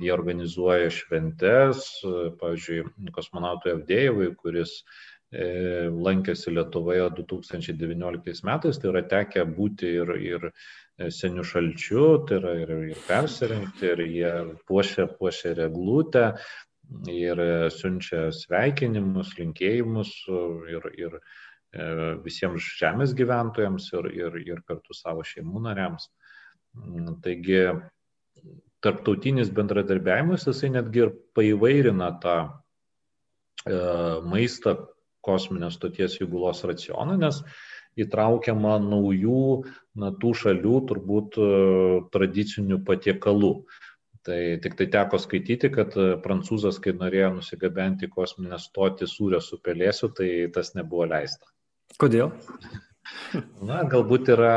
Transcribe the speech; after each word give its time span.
Jie 0.00 0.12
organizuoja 0.14 0.88
šventes, 0.94 1.86
e, 2.04 2.30
pavyzdžiui, 2.40 2.84
kosmonautui 3.16 3.74
Avdėjevui, 3.76 4.34
kuris 4.40 4.82
lankėsi 5.30 6.50
Lietuvoje 6.50 7.04
2019 7.14 8.40
metais, 8.48 8.80
tai 8.82 8.88
yra 8.90 9.02
tekę 9.06 9.44
būti 9.46 9.92
ir, 10.00 10.08
ir 10.26 10.46
senių 11.08 11.44
šalčių, 11.48 12.06
tai 12.28 12.40
yra 12.40 12.56
ir, 12.60 12.72
ir 12.92 13.04
persirinkti, 13.06 13.92
ir 13.94 14.02
jie 14.04 14.32
puošia, 14.68 15.06
puošia 15.18 15.54
reglutę, 15.56 16.26
ir 17.08 17.44
siunčia 17.72 18.28
sveikinimus, 18.34 19.36
linkėjimus 19.38 20.12
ir, 20.28 20.90
ir 20.98 21.20
E, 21.70 21.82
visiems 22.24 22.66
žemės 22.80 23.12
gyventojams 23.14 23.92
ir, 23.94 24.08
ir, 24.10 24.38
ir 24.42 24.62
kartu 24.66 24.94
savo 24.96 25.22
šeimų 25.26 25.62
nariams. 25.68 26.08
Mm, 26.74 27.20
taigi 27.22 27.60
tarptautinis 28.82 29.52
bendradarbiavimas, 29.54 30.48
jisai 30.48 30.72
netgi 30.74 31.04
ir 31.04 31.12
paįvairina 31.38 32.08
tą 32.24 32.36
e, 32.42 33.76
maistą 34.32 34.74
kosminės 35.22 35.76
stoties 35.78 36.18
įgulos 36.24 36.64
racioną, 36.66 37.14
nes 37.20 37.38
įtraukiama 37.98 38.78
naujų, 38.84 39.44
na, 39.98 40.10
tų 40.22 40.34
šalių 40.42 40.74
turbūt 40.90 41.38
e, 41.40 41.48
tradicinių 42.14 42.82
patiekalų. 42.86 43.54
Tai 44.26 44.40
tik 44.60 44.76
tai 44.76 44.86
teko 44.92 45.16
skaityti, 45.16 45.70
kad 45.72 45.94
prancūzas, 46.24 46.76
kai 46.84 46.92
norėjo 46.92 47.30
nusigabenti 47.38 48.10
kosminę 48.12 48.58
stotį 48.60 49.08
sūrio 49.08 49.40
su 49.40 49.56
pelėsiu, 49.64 50.10
tai 50.12 50.28
tas 50.52 50.74
nebuvo 50.76 51.08
leista. 51.08 51.48
Kodėl? 52.00 52.28
Na, 53.68 53.80
galbūt 53.88 54.28
yra, 54.34 54.54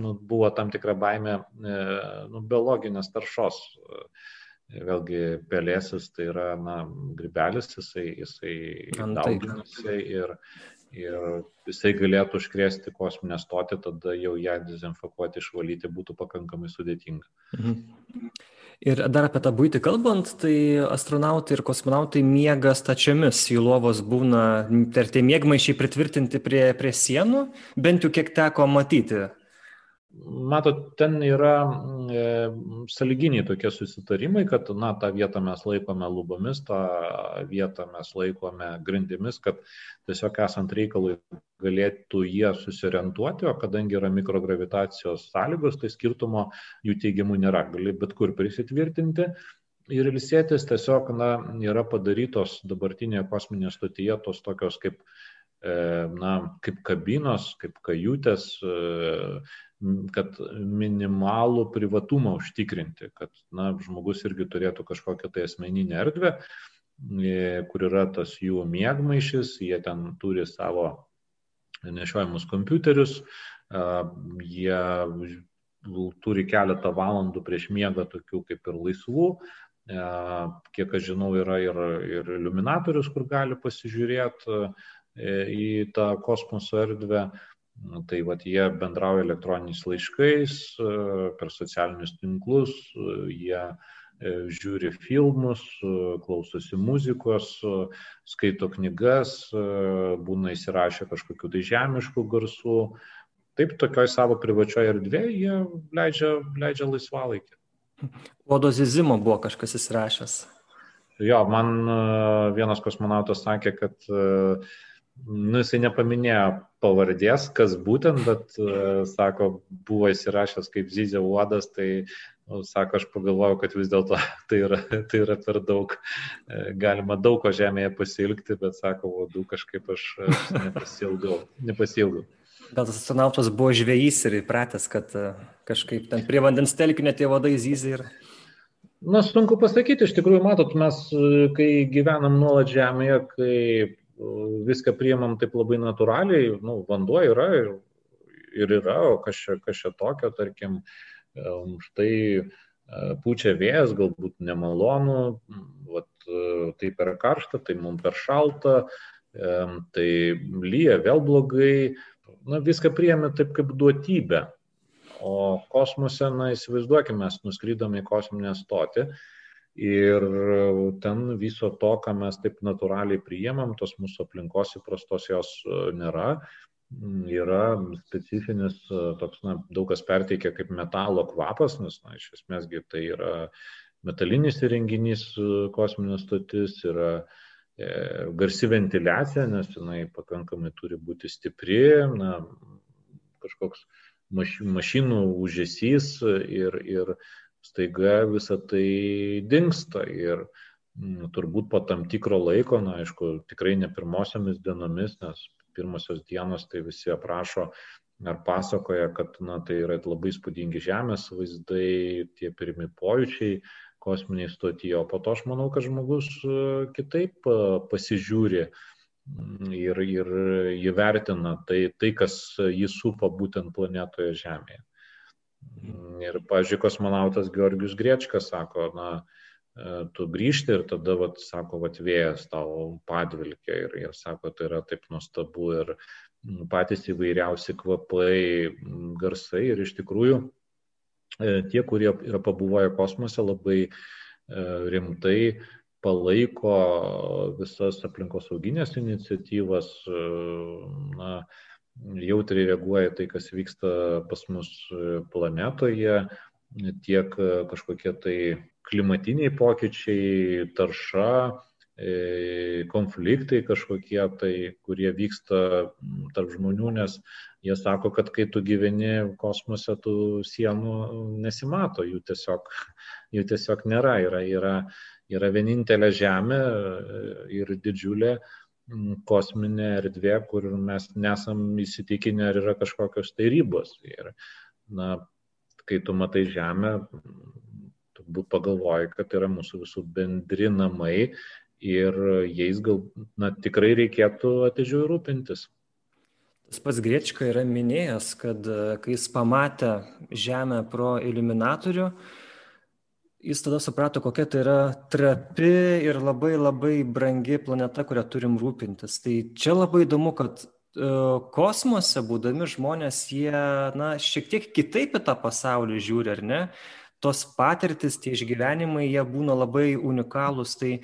nu, 0.00 0.14
buvo 0.32 0.50
tam 0.56 0.72
tikra 0.74 0.96
baime 0.98 1.38
e, 1.38 1.78
nu, 2.32 2.42
biologinės 2.50 3.12
taršos. 3.14 3.60
Vėlgi 4.70 5.22
pelėsis 5.50 6.12
tai 6.14 6.28
yra, 6.30 6.50
na, 6.58 6.84
grybelis, 7.18 7.72
jisai, 7.74 8.04
jisai 8.20 8.54
dauginasi 9.16 9.96
ir, 10.14 10.36
ir 10.94 11.42
jisai 11.68 11.92
galėtų 11.94 12.40
užkrėsti 12.40 12.92
kosminę 12.96 13.38
stotį, 13.38 13.80
tada 13.84 14.14
jau 14.18 14.36
ją 14.40 14.58
dezinfekuoti, 14.66 15.42
išvalyti 15.42 15.90
būtų 15.90 16.16
pakankamai 16.18 16.70
sudėtinga. 16.72 17.26
Mhm. 17.58 18.32
Ir 18.80 19.02
dar 19.12 19.26
apie 19.28 19.42
tą 19.44 19.50
būtį 19.52 19.82
kalbant, 19.84 20.30
tai 20.40 20.80
astronautai 20.88 21.58
ir 21.58 21.62
kosmonautai 21.68 22.22
miega 22.24 22.72
stačiomis, 22.72 23.42
jų 23.52 23.60
lovos 23.66 24.00
būna, 24.00 24.70
ir 24.72 25.10
tie 25.12 25.20
mėgmaišiai 25.20 25.76
pritvirtinti 25.76 26.40
prie, 26.40 26.62
prie 26.78 26.94
sienų, 26.96 27.50
bent 27.76 28.06
jau 28.06 28.10
kiek 28.14 28.32
teko 28.32 28.64
matyti 28.72 29.26
Matot, 30.10 30.96
ten 30.98 31.20
yra 31.22 31.52
e, 32.10 32.22
saliginiai 32.90 33.44
tokie 33.46 33.70
susitarimai, 33.70 34.42
kad, 34.50 34.66
na, 34.74 34.90
tą 34.98 35.12
vietą 35.14 35.38
mes 35.46 35.62
laikome 35.62 36.08
lubomis, 36.10 36.64
tą 36.66 36.80
vietą 37.50 37.86
mes 37.92 38.10
laikome 38.18 38.72
grindimis, 38.86 39.38
kad 39.44 39.60
tiesiog 40.10 40.40
esant 40.46 40.74
reikalui 40.74 41.14
galėtų 41.62 42.24
jie 42.26 42.50
susiorientuoti, 42.58 43.46
o 43.46 43.54
kadangi 43.62 44.00
yra 44.00 44.10
mikrogravitacijos 44.16 45.28
sąlygos, 45.30 45.78
tai 45.78 45.92
skirtumo 45.94 46.48
jų 46.82 46.98
teigiamų 47.06 47.38
nėra. 47.46 47.62
Gali 47.70 47.94
bet 48.02 48.18
kur 48.18 48.34
prisitvirtinti. 48.34 49.30
Ir 49.94 50.10
ilsėtis 50.10 50.66
tiesiog, 50.66 51.14
na, 51.14 51.32
yra 51.62 51.86
padarytos 51.86 52.58
dabartinėje 52.66 53.28
kosminėje 53.30 53.76
stotyje 53.78 54.18
tos 54.26 54.42
tokios 54.42 54.82
kaip, 54.82 54.98
e, 55.62 55.72
na, 56.18 56.36
kaip 56.66 56.82
kabinos, 56.86 57.52
kaip 57.62 57.78
kajutės, 57.86 58.52
e, 58.62 59.40
kad 60.14 60.36
minimalų 60.60 61.66
privatumą 61.74 62.34
užtikrinti, 62.40 63.10
kad 63.16 63.30
na, 63.56 63.70
žmogus 63.80 64.24
irgi 64.28 64.48
turėtų 64.52 64.84
kažkokią 64.88 65.30
tai 65.32 65.46
asmeninę 65.48 65.96
erdvę, 66.02 66.34
e, 66.36 67.62
kur 67.70 67.86
yra 67.88 68.04
tas 68.12 68.36
jų 68.42 68.66
mėgmaišis, 68.68 69.56
jie 69.64 69.78
ten 69.84 70.10
turi 70.20 70.44
savo 70.48 70.90
nešiojimus 71.80 72.44
kompiuterius, 72.50 73.22
jie 74.44 74.80
turi 76.20 76.44
keletą 76.44 76.92
valandų 76.92 77.42
prieš 77.46 77.70
miegą 77.72 78.04
tokių 78.10 78.42
kaip 78.48 78.68
ir 78.68 78.78
laisvų, 78.84 79.28
kiek 80.76 80.94
aš 80.94 81.06
žinau, 81.12 81.32
yra 81.40 81.58
ir, 81.62 81.78
ir 82.04 82.32
iliuminatorius, 82.36 83.08
kur 83.10 83.24
gali 83.26 83.56
pasižiūrėti 83.58 84.58
e, 84.60 84.68
į 85.50 85.68
tą 85.96 86.12
kosmoso 86.22 86.78
erdvę. 86.84 87.30
Tai 87.80 88.20
vad 88.28 88.42
jie 88.44 88.66
bendrauja 88.76 89.24
elektroniniais 89.24 89.86
laiškais, 89.88 90.56
e, 90.76 90.90
per 91.40 91.48
socialinius 91.50 92.12
tinklus, 92.20 92.72
e, 92.92 93.14
jie 93.32 93.62
e, 93.64 94.32
žiūri 94.52 94.90
filmus, 95.00 95.62
klausosi 96.26 96.76
muzikos, 96.76 97.54
skaito 98.28 98.68
knygas, 98.74 99.32
būna 100.26 100.52
įsirašę 100.52 101.08
kažkokiu 101.08 101.48
tai 101.54 101.62
žemiškų 101.64 102.26
garsų. 102.34 102.76
Taip, 103.56 103.72
tokioj 103.80 104.10
savo 104.12 104.36
privačioje 104.42 104.92
erdvėje 104.92 105.32
jie 105.38 105.56
leidžia, 105.96 106.34
leidžia 106.60 106.90
laisvalaikį. 106.90 107.56
Odo 108.44 108.68
zizimo 108.76 109.16
buvo 109.16 109.38
kažkas 109.48 109.78
įsirašęs. 109.80 110.36
Jo, 111.24 111.40
man 111.48 111.80
vienas 112.56 112.80
kosmonautas 112.84 113.40
sakė, 113.44 113.72
kad 113.80 114.12
nu, 115.26 115.60
jisai 115.60 115.80
nepaminėjo 115.84 116.44
pavardės, 116.80 117.48
kas 117.56 117.76
būtent, 117.76 118.22
bet, 118.26 118.56
uh, 118.60 119.02
sako, 119.08 119.52
buvo 119.88 120.10
įsirašęs 120.12 120.70
kaip 120.72 120.90
Zizė 120.92 121.20
Uodas, 121.20 121.68
tai, 121.76 122.06
nu, 122.50 122.62
sako, 122.66 123.00
aš 123.00 123.06
pagalvojau, 123.12 123.58
kad 123.60 123.76
vis 123.76 123.90
dėlto 123.92 124.18
tai, 124.50 124.62
yra, 124.66 124.80
tai 125.10 125.22
yra 125.24 125.36
per 125.40 125.60
daug, 125.66 125.94
e, 126.48 126.72
galima 126.80 127.18
daug 127.20 127.40
ko 127.44 127.52
žemėje 127.54 127.92
pasilgti, 127.98 128.58
bet, 128.60 128.78
sako, 128.80 129.12
uodų 129.22 129.46
kažkaip 129.52 129.92
aš, 129.94 130.06
aš 130.26 130.50
nepasilgau. 130.68 131.40
nepasilgau. 131.70 132.26
Gal 132.70 132.86
tas 132.86 132.98
astronautas 133.00 133.48
buvo 133.50 133.72
žvėjys 133.74 134.20
ir 134.28 134.40
įpratęs, 134.44 134.84
kad 134.90 135.14
e, 135.18 135.30
kažkaip 135.66 136.10
ten 136.10 136.26
prie 136.26 136.42
vandens 136.42 136.74
telkinio 136.78 137.14
tie 137.16 137.30
vadai 137.30 137.56
zyzi 137.58 137.96
ir... 137.96 138.04
Na, 139.00 139.22
sunku 139.24 139.56
pasakyti, 139.56 140.04
iš 140.04 140.12
tikrųjų, 140.18 140.42
matot, 140.44 140.76
mes, 140.78 140.98
e, 141.14 141.48
kai 141.56 141.70
gyvenam 141.90 142.36
nuolat 142.38 142.70
žemėje, 142.70 143.16
kai 143.32 143.56
e, 143.56 143.88
viską 144.68 144.94
priemam 144.98 145.36
taip 145.40 145.54
labai 145.56 145.78
natūraliai, 145.80 146.52
nu, 146.64 146.80
vanduo 146.88 147.22
yra 147.24 147.48
ir, 147.56 147.70
ir 148.56 148.74
yra, 148.80 148.98
o 149.14 149.18
kas 149.24 149.38
čia, 149.40 149.56
kas 149.64 149.80
čia 149.80 149.92
tokio, 149.96 150.32
tarkim, 150.36 150.80
štai 151.86 152.12
pučia 153.24 153.54
vėjas, 153.58 153.94
galbūt 153.96 154.34
nemalonu, 154.42 155.40
vat, 155.90 156.08
tai 156.80 156.92
per 156.96 157.14
karštą, 157.22 157.62
tai 157.64 157.76
mums 157.78 158.02
per 158.02 158.16
šalta, 158.18 158.76
tai 159.94 160.08
lyja 160.64 160.98
vėl 161.04 161.22
blogai, 161.22 161.74
na, 162.50 162.58
viską 162.58 162.90
priėmė 162.96 163.32
taip 163.38 163.54
kaip 163.56 163.76
duotybę. 163.78 164.48
O 165.20 165.60
kosmose, 165.70 166.30
na, 166.32 166.50
įsivaizduokime, 166.54 167.26
mes 167.26 167.36
nuskrydome 167.44 168.00
į 168.00 168.08
kosminę 168.08 168.54
stotį 168.56 169.10
ir 169.80 170.26
ten 171.04 171.22
viso 171.40 171.70
to, 171.82 171.92
ką 172.04 172.14
mes 172.18 172.38
taip 172.42 172.58
natūraliai 172.66 173.22
priėmam, 173.24 173.76
tos 173.80 173.96
mūsų 174.00 174.26
aplinkos 174.26 174.76
įprastos 174.80 175.30
jos 175.32 175.52
e, 175.64 175.82
nėra. 175.96 176.32
Yra 177.30 177.64
specifinis, 178.08 178.80
e, 178.90 179.02
toks, 179.20 179.44
na, 179.46 179.58
daug 179.70 179.88
kas 179.92 180.02
perteikia 180.06 180.52
kaip 180.56 180.72
metalo 180.74 181.24
kvapas, 181.30 181.78
nes, 181.82 182.00
na, 182.04 182.16
iš 182.18 182.32
esmėsgi 182.40 182.82
tai 182.90 183.04
yra 183.14 183.34
metalinis 184.06 184.62
įrenginys 184.66 185.28
e, 185.38 185.46
kosminės 185.76 186.26
stotis, 186.26 186.80
yra 186.88 187.12
E, 187.80 187.88
garsi 188.36 188.68
ventiliacija, 188.68 189.46
nes 189.48 189.68
jinai 189.72 190.02
pakankamai 190.12 190.72
turi 190.76 190.98
būti 191.00 191.30
stipri, 191.32 191.80
na, 192.12 192.34
kažkoks 193.40 193.86
mašinų 194.76 195.20
užėsys 195.46 196.10
ir, 196.58 196.76
ir 196.96 197.14
staiga 197.64 198.24
visa 198.30 198.58
tai 198.70 199.42
dinksta. 199.46 200.04
Ir 200.10 200.44
m, 200.98 201.30
turbūt 201.34 201.70
po 201.72 201.82
tam 201.88 202.06
tikro 202.10 202.40
laiko, 202.42 202.80
na, 202.84 203.00
aišku, 203.04 203.40
tikrai 203.50 203.76
ne 203.80 203.90
pirmosiomis 203.94 204.60
dienomis, 204.64 205.18
nes 205.24 205.48
pirmosios 205.76 206.24
dienos 206.28 206.66
tai 206.68 206.82
visi 206.86 207.12
aprašo 207.14 207.70
ar 208.26 208.40
pasakoja, 208.44 209.12
kad 209.16 209.38
na, 209.40 209.60
tai 209.64 209.78
yra 209.84 209.96
labai 210.04 210.32
spūdingi 210.36 210.82
žemės 210.84 211.30
vaizdai, 211.32 212.26
tie 212.36 212.50
pirmi 212.52 212.90
pojūčiai, 213.00 213.62
kosminiai 214.00 214.48
stotyje, 214.48 214.96
o 214.96 215.04
po 215.08 215.20
to 215.20 215.34
aš 215.36 215.44
manau, 215.48 215.68
kad 215.72 215.84
žmogus 215.84 216.28
e, 216.44 216.52
kitaip 216.96 217.48
e, 217.48 217.56
pasižiūri 217.92 218.62
mm, 218.64 219.72
ir, 219.76 220.00
ir 220.04 220.30
įvertina 220.88 221.58
tai, 221.68 221.82
tai, 222.00 222.12
kas 222.16 222.36
jį 222.60 222.88
supa 222.88 223.28
būtent 223.28 223.74
planetoje 223.76 224.32
Žemėje. 224.40 224.80
Ir, 226.20 226.40
pažiūrėjau, 226.50 226.82
kosmonautas 226.82 227.48
Georgius 227.54 227.96
Griečkas 227.96 228.50
sako, 228.52 228.90
na, 228.96 229.08
e, 229.76 230.04
tu 230.16 230.26
grįžti 230.28 230.76
ir 230.76 230.86
tada, 230.90 231.16
vat, 231.20 231.40
sako, 231.40 231.80
vat, 231.84 232.00
vėjas 232.04 232.46
tau 232.52 233.00
padvilkia 233.08 233.84
ir, 233.86 233.98
ir 234.04 234.16
sako, 234.16 234.52
tai 234.52 234.68
yra 234.68 234.82
taip 234.84 235.06
nuostabu 235.12 235.72
ir 235.80 235.94
patys 236.72 237.06
įvairiausi 237.12 237.76
kvapai, 237.80 238.36
garsai 239.20 239.66
ir 239.72 239.84
iš 239.84 239.96
tikrųjų 239.98 240.40
E, 241.40 241.62
tie, 241.70 241.82
kurie 241.82 242.10
yra 242.26 242.38
pabuvoję 242.42 242.90
kosmose, 242.96 243.42
labai 243.42 243.80
e, 243.86 243.90
rimtai 244.92 245.60
palaiko 246.04 246.74
visas 247.58 248.00
aplinkosauginės 248.08 248.96
iniciatyvas, 249.00 249.90
na, 251.18 251.32
jautriai 252.20 252.68
reaguoja 252.70 253.14
tai, 253.16 253.26
kas 253.30 253.50
vyksta 253.54 253.90
pas 254.30 254.44
mus 254.52 254.70
planetoje, 255.32 256.22
tiek 257.06 257.34
kažkokie 257.70 258.14
tai 258.22 258.36
klimatiniai 258.88 259.52
pokyčiai, 259.56 260.70
tarša, 260.76 261.32
konfliktai 262.88 263.60
kažkokie 263.68 264.22
tai, 264.40 264.54
kurie 264.86 265.10
vyksta 265.12 265.60
tarp 266.32 266.54
žmonių, 266.54 266.94
nes 266.96 267.18
Jie 267.60 267.76
sako, 267.76 268.08
kad 268.16 268.30
kai 268.32 268.46
tu 268.48 268.62
gyveni 268.64 269.36
kosmose, 269.40 269.92
tų 270.00 270.40
sienų 270.48 270.94
nesimato, 271.44 272.06
jų 272.08 272.22
tiesiog, 272.30 272.70
jų 273.36 273.44
tiesiog 273.52 273.84
nėra. 273.92 274.14
Yra, 274.24 274.40
yra, 274.48 274.74
yra 275.28 275.50
vienintelė 275.52 276.08
Žemė 276.16 276.60
ir 277.52 277.74
didžiulė 277.84 278.38
kosminė 279.28 279.88
erdvė, 280.00 280.36
kur 280.50 280.66
mes 280.76 281.08
nesam 281.16 281.62
įsitikinę, 281.82 282.50
ar 282.50 282.60
yra 282.62 282.74
kažkokios 282.78 283.34
tai 283.36 283.50
ribos. 283.52 283.96
Ir, 284.06 284.32
na, 284.90 285.16
kai 285.86 286.00
tu 286.04 286.14
matai 286.16 286.44
Žemę, 286.50 286.94
turbūt 288.18 288.50
pagalvoji, 288.52 289.10
kad 289.16 289.30
tai 289.30 289.40
yra 289.42 289.50
mūsų 289.50 289.84
visų 289.84 290.04
bendri 290.16 290.70
namai 290.72 291.32
ir 291.80 292.16
jais 292.46 292.80
gal 292.84 293.02
na, 293.40 293.50
tikrai 293.50 293.94
reikėtų 293.98 294.54
atidžiau 294.68 295.06
rūpintis. 295.10 295.68
Tas 296.70 296.82
pats 296.84 297.00
Griečka 297.02 297.48
yra 297.50 297.64
minėjęs, 297.66 298.28
kad 298.38 298.66
e, 298.70 298.94
kai 299.02 299.16
jis 299.16 299.24
pamatė 299.34 300.04
Žemę 300.30 300.84
pro 300.92 301.16
iliuminatorių, 301.18 302.12
jis 303.42 303.62
tada 303.62 303.80
suprato, 303.80 304.20
kokia 304.20 304.46
tai 304.46 304.60
yra 304.64 304.78
trapi 305.12 305.72
ir 306.04 306.20
labai 306.20 306.54
labai 306.58 307.00
brangi 307.04 307.58
planeta, 307.62 308.04
kurią 308.04 308.24
turim 308.30 308.58
rūpintis. 308.60 309.20
Tai 309.24 309.34
čia 309.56 309.74
labai 309.76 310.04
įdomu, 310.04 310.34
kad 310.36 310.64
e, 310.64 310.68
kosmose 311.54 312.22
būdami 312.26 312.68
žmonės, 312.74 313.24
jie, 313.32 313.64
na, 313.96 314.14
šiek 314.20 314.50
tiek 314.52 314.70
kitaip 314.76 315.16
į 315.16 315.24
tą 315.26 315.36
pasaulį 315.40 316.00
žiūri, 316.06 316.34
ar 316.36 316.42
ne? 316.44 316.62
Tos 317.20 317.42
patirtis, 317.56 318.16
tie 318.20 318.32
išgyvenimai, 318.32 319.04
jie 319.08 319.24
būna 319.28 319.56
labai 319.58 319.92
unikalūs. 319.96 320.76
Tai 320.80 320.94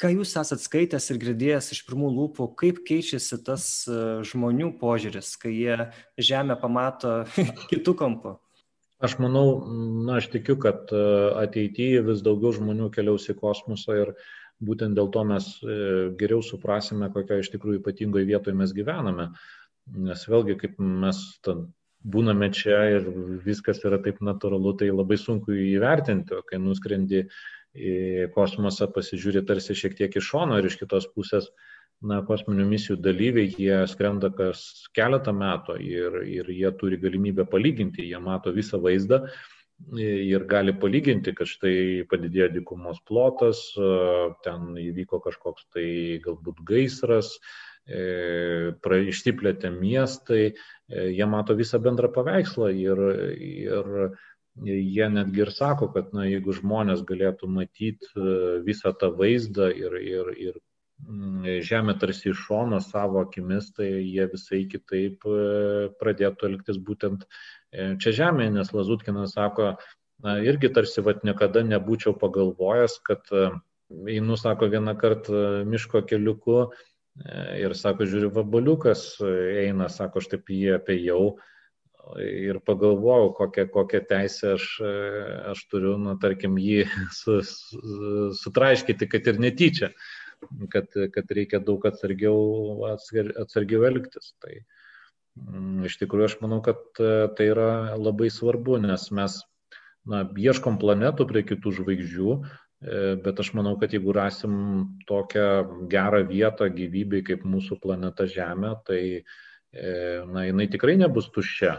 ką 0.00 0.10
jūs 0.18 0.34
esat 0.40 0.60
skaitęs 0.60 1.08
ir 1.12 1.20
girdėjęs 1.22 1.72
iš 1.76 1.84
pirmų 1.88 2.12
lūpų, 2.18 2.48
kaip 2.60 2.82
keičiasi 2.88 3.40
tas 3.46 3.66
e, 3.88 3.98
žmonių 4.28 4.74
požiūris, 4.80 5.36
kai 5.40 5.54
jie 5.56 5.78
Žemę 6.20 6.58
pamato 6.60 7.22
kitų 7.72 7.96
kampų? 8.00 8.36
Aš 9.02 9.16
manau, 9.18 9.46
na, 10.06 10.20
aš 10.20 10.28
tikiu, 10.30 10.54
kad 10.62 10.92
e, 10.94 11.02
ateityje 11.42 12.04
vis 12.06 12.22
daugiau 12.22 12.52
žmonių 12.54 12.86
keliaus 12.94 13.26
į 13.32 13.34
kosmosą 13.40 13.96
ir 13.98 14.12
būtent 14.62 14.94
dėl 14.94 15.10
to 15.14 15.24
mes 15.26 15.48
e, 15.58 15.76
geriau 16.20 16.44
suprasime, 16.46 17.08
kokioje 17.10 17.46
iš 17.46 17.50
tikrųjų 17.56 17.80
ypatingoje 17.80 18.28
vietoje 18.28 18.58
mes 18.60 18.74
gyvename. 18.76 19.32
Nes 20.06 20.22
vėlgi, 20.30 20.54
kaip 20.60 20.78
mes 20.78 21.18
būname 22.14 22.50
čia 22.54 22.78
ir 22.96 23.08
viskas 23.42 23.82
yra 23.86 23.98
taip 24.02 24.22
natūralu, 24.22 24.76
tai 24.78 24.92
labai 24.92 25.18
sunku 25.18 25.54
įvertinti, 25.54 26.38
kai 26.46 26.62
nuskrendi 26.62 27.24
į 27.74 27.96
kosmosą 28.36 28.86
pasižiūri 28.94 29.42
tarsi 29.48 29.74
šiek 29.78 29.98
tiek 29.98 30.14
iš 30.18 30.30
šono 30.30 30.58
ir 30.60 30.68
iš 30.68 30.78
kitos 30.78 31.10
pusės, 31.10 31.50
na, 32.02 32.20
kosminių 32.26 32.66
misijų 32.68 32.98
dalyviai, 33.02 33.50
jie 33.58 33.80
skrenda 33.90 34.32
kas 34.34 34.62
keletą 34.96 35.34
metų 35.36 35.78
ir, 35.86 36.20
ir 36.26 36.52
jie 36.52 36.70
turi 36.78 36.98
galimybę 37.02 37.46
palyginti, 37.50 38.08
jie 38.10 38.20
mato 38.22 38.52
visą 38.54 38.80
vaizdą 38.82 39.24
ir 39.98 40.44
gali 40.46 40.74
palyginti, 40.78 41.34
kad 41.34 41.50
štai 41.50 42.04
padidėjo 42.10 42.48
dykumos 42.58 43.00
plotas, 43.08 43.64
ten 44.44 44.76
įvyko 44.78 45.20
kažkoks 45.24 45.66
tai 45.74 45.86
galbūt 46.22 46.62
gaisras, 46.68 47.34
e, 47.86 48.72
išsiplėtė 49.12 49.72
miestai, 49.74 50.52
e, 50.52 51.08
jie 51.10 51.26
mato 51.26 51.56
visą 51.58 51.80
bendrą 51.82 52.12
paveikslą 52.14 52.70
ir, 52.78 53.02
ir 53.34 54.14
jie 54.62 55.08
netgi 55.08 55.42
ir 55.42 55.50
sako, 55.50 55.88
kad 55.94 56.12
na, 56.14 56.26
jeigu 56.28 56.54
žmonės 56.54 57.02
galėtų 57.08 57.48
matyti 57.48 58.06
e, 58.14 58.60
visą 58.66 58.94
tą 58.94 59.10
vaizdą 59.16 59.72
ir, 59.74 59.98
ir, 59.98 60.30
ir 60.38 60.60
žemę 61.62 61.94
tarsi 61.98 62.30
iš 62.30 62.44
šono 62.46 62.80
savo 62.80 63.20
akimis, 63.22 63.72
tai 63.74 63.88
jie 64.06 64.26
visai 64.30 64.62
kitaip 64.70 65.26
e, 65.26 65.88
pradėtų 65.98 66.48
elgtis 66.50 66.78
būtent 66.78 67.26
e, 67.26 67.96
čia 67.98 68.12
žemėje, 68.12 68.54
nes 68.54 68.72
Lazutkinas 68.72 69.34
sako, 69.34 69.74
na, 70.22 70.38
irgi 70.38 70.70
tarsi 70.72 71.02
vat 71.02 71.24
niekada 71.24 71.64
nebūčiau 71.66 72.14
pagalvojęs, 72.18 73.00
kad 73.06 73.26
einu, 74.08 74.36
sako, 74.38 74.70
vieną 74.72 74.94
kartą 74.96 75.64
miško 75.68 76.04
keliuku 76.08 76.70
ir 77.60 77.74
sako, 77.76 78.06
žiūri, 78.08 78.30
vabaliukas 78.32 79.18
eina, 79.20 79.90
sako, 79.92 80.22
aš 80.22 80.30
taip 80.32 80.48
jį 80.48 80.78
apėjau 80.78 81.34
ir 82.22 82.58
pagalvojau, 82.66 83.30
kokią, 83.36 83.66
kokią 83.74 84.00
teisę 84.08 84.54
aš, 84.56 84.66
aš 85.52 85.60
turiu, 85.70 85.96
na, 86.02 86.16
tarkim, 86.22 86.56
jį 86.58 86.86
su, 87.20 87.40
su, 87.46 88.32
sutraiškyti, 88.40 89.10
kad 89.10 89.28
ir 89.30 89.40
netyčia. 89.42 89.92
Kad, 90.72 90.88
kad 91.14 91.34
reikia 91.36 91.60
daug 91.62 91.84
atsargiau, 91.88 92.84
atsargiau 92.92 93.86
elgtis. 93.88 94.32
Tai 94.42 94.54
mm, 94.58 95.86
iš 95.88 95.98
tikrųjų 96.02 96.28
aš 96.30 96.36
manau, 96.42 96.60
kad 96.64 96.82
tai 96.98 97.48
yra 97.52 97.70
labai 98.00 98.30
svarbu, 98.32 98.80
nes 98.82 99.08
mes 99.14 99.38
na, 100.08 100.24
ieškom 100.26 100.80
planetų 100.82 101.28
prie 101.30 101.44
kitų 101.46 101.74
žvaigždžių, 101.78 102.36
bet 103.22 103.38
aš 103.38 103.52
manau, 103.54 103.76
kad 103.78 103.92
jeigu 103.94 104.14
rasim 104.16 104.54
tokią 105.06 105.86
gerą 105.90 106.24
vietą 106.26 106.66
gyvybei 106.74 107.22
kaip 107.26 107.44
mūsų 107.46 107.78
planeta 107.82 108.26
Žemė, 108.26 108.72
tai 108.88 109.02
na, 109.72 110.48
jinai 110.48 110.66
tikrai 110.72 110.96
nebus 110.98 111.30
tuščia. 111.32 111.76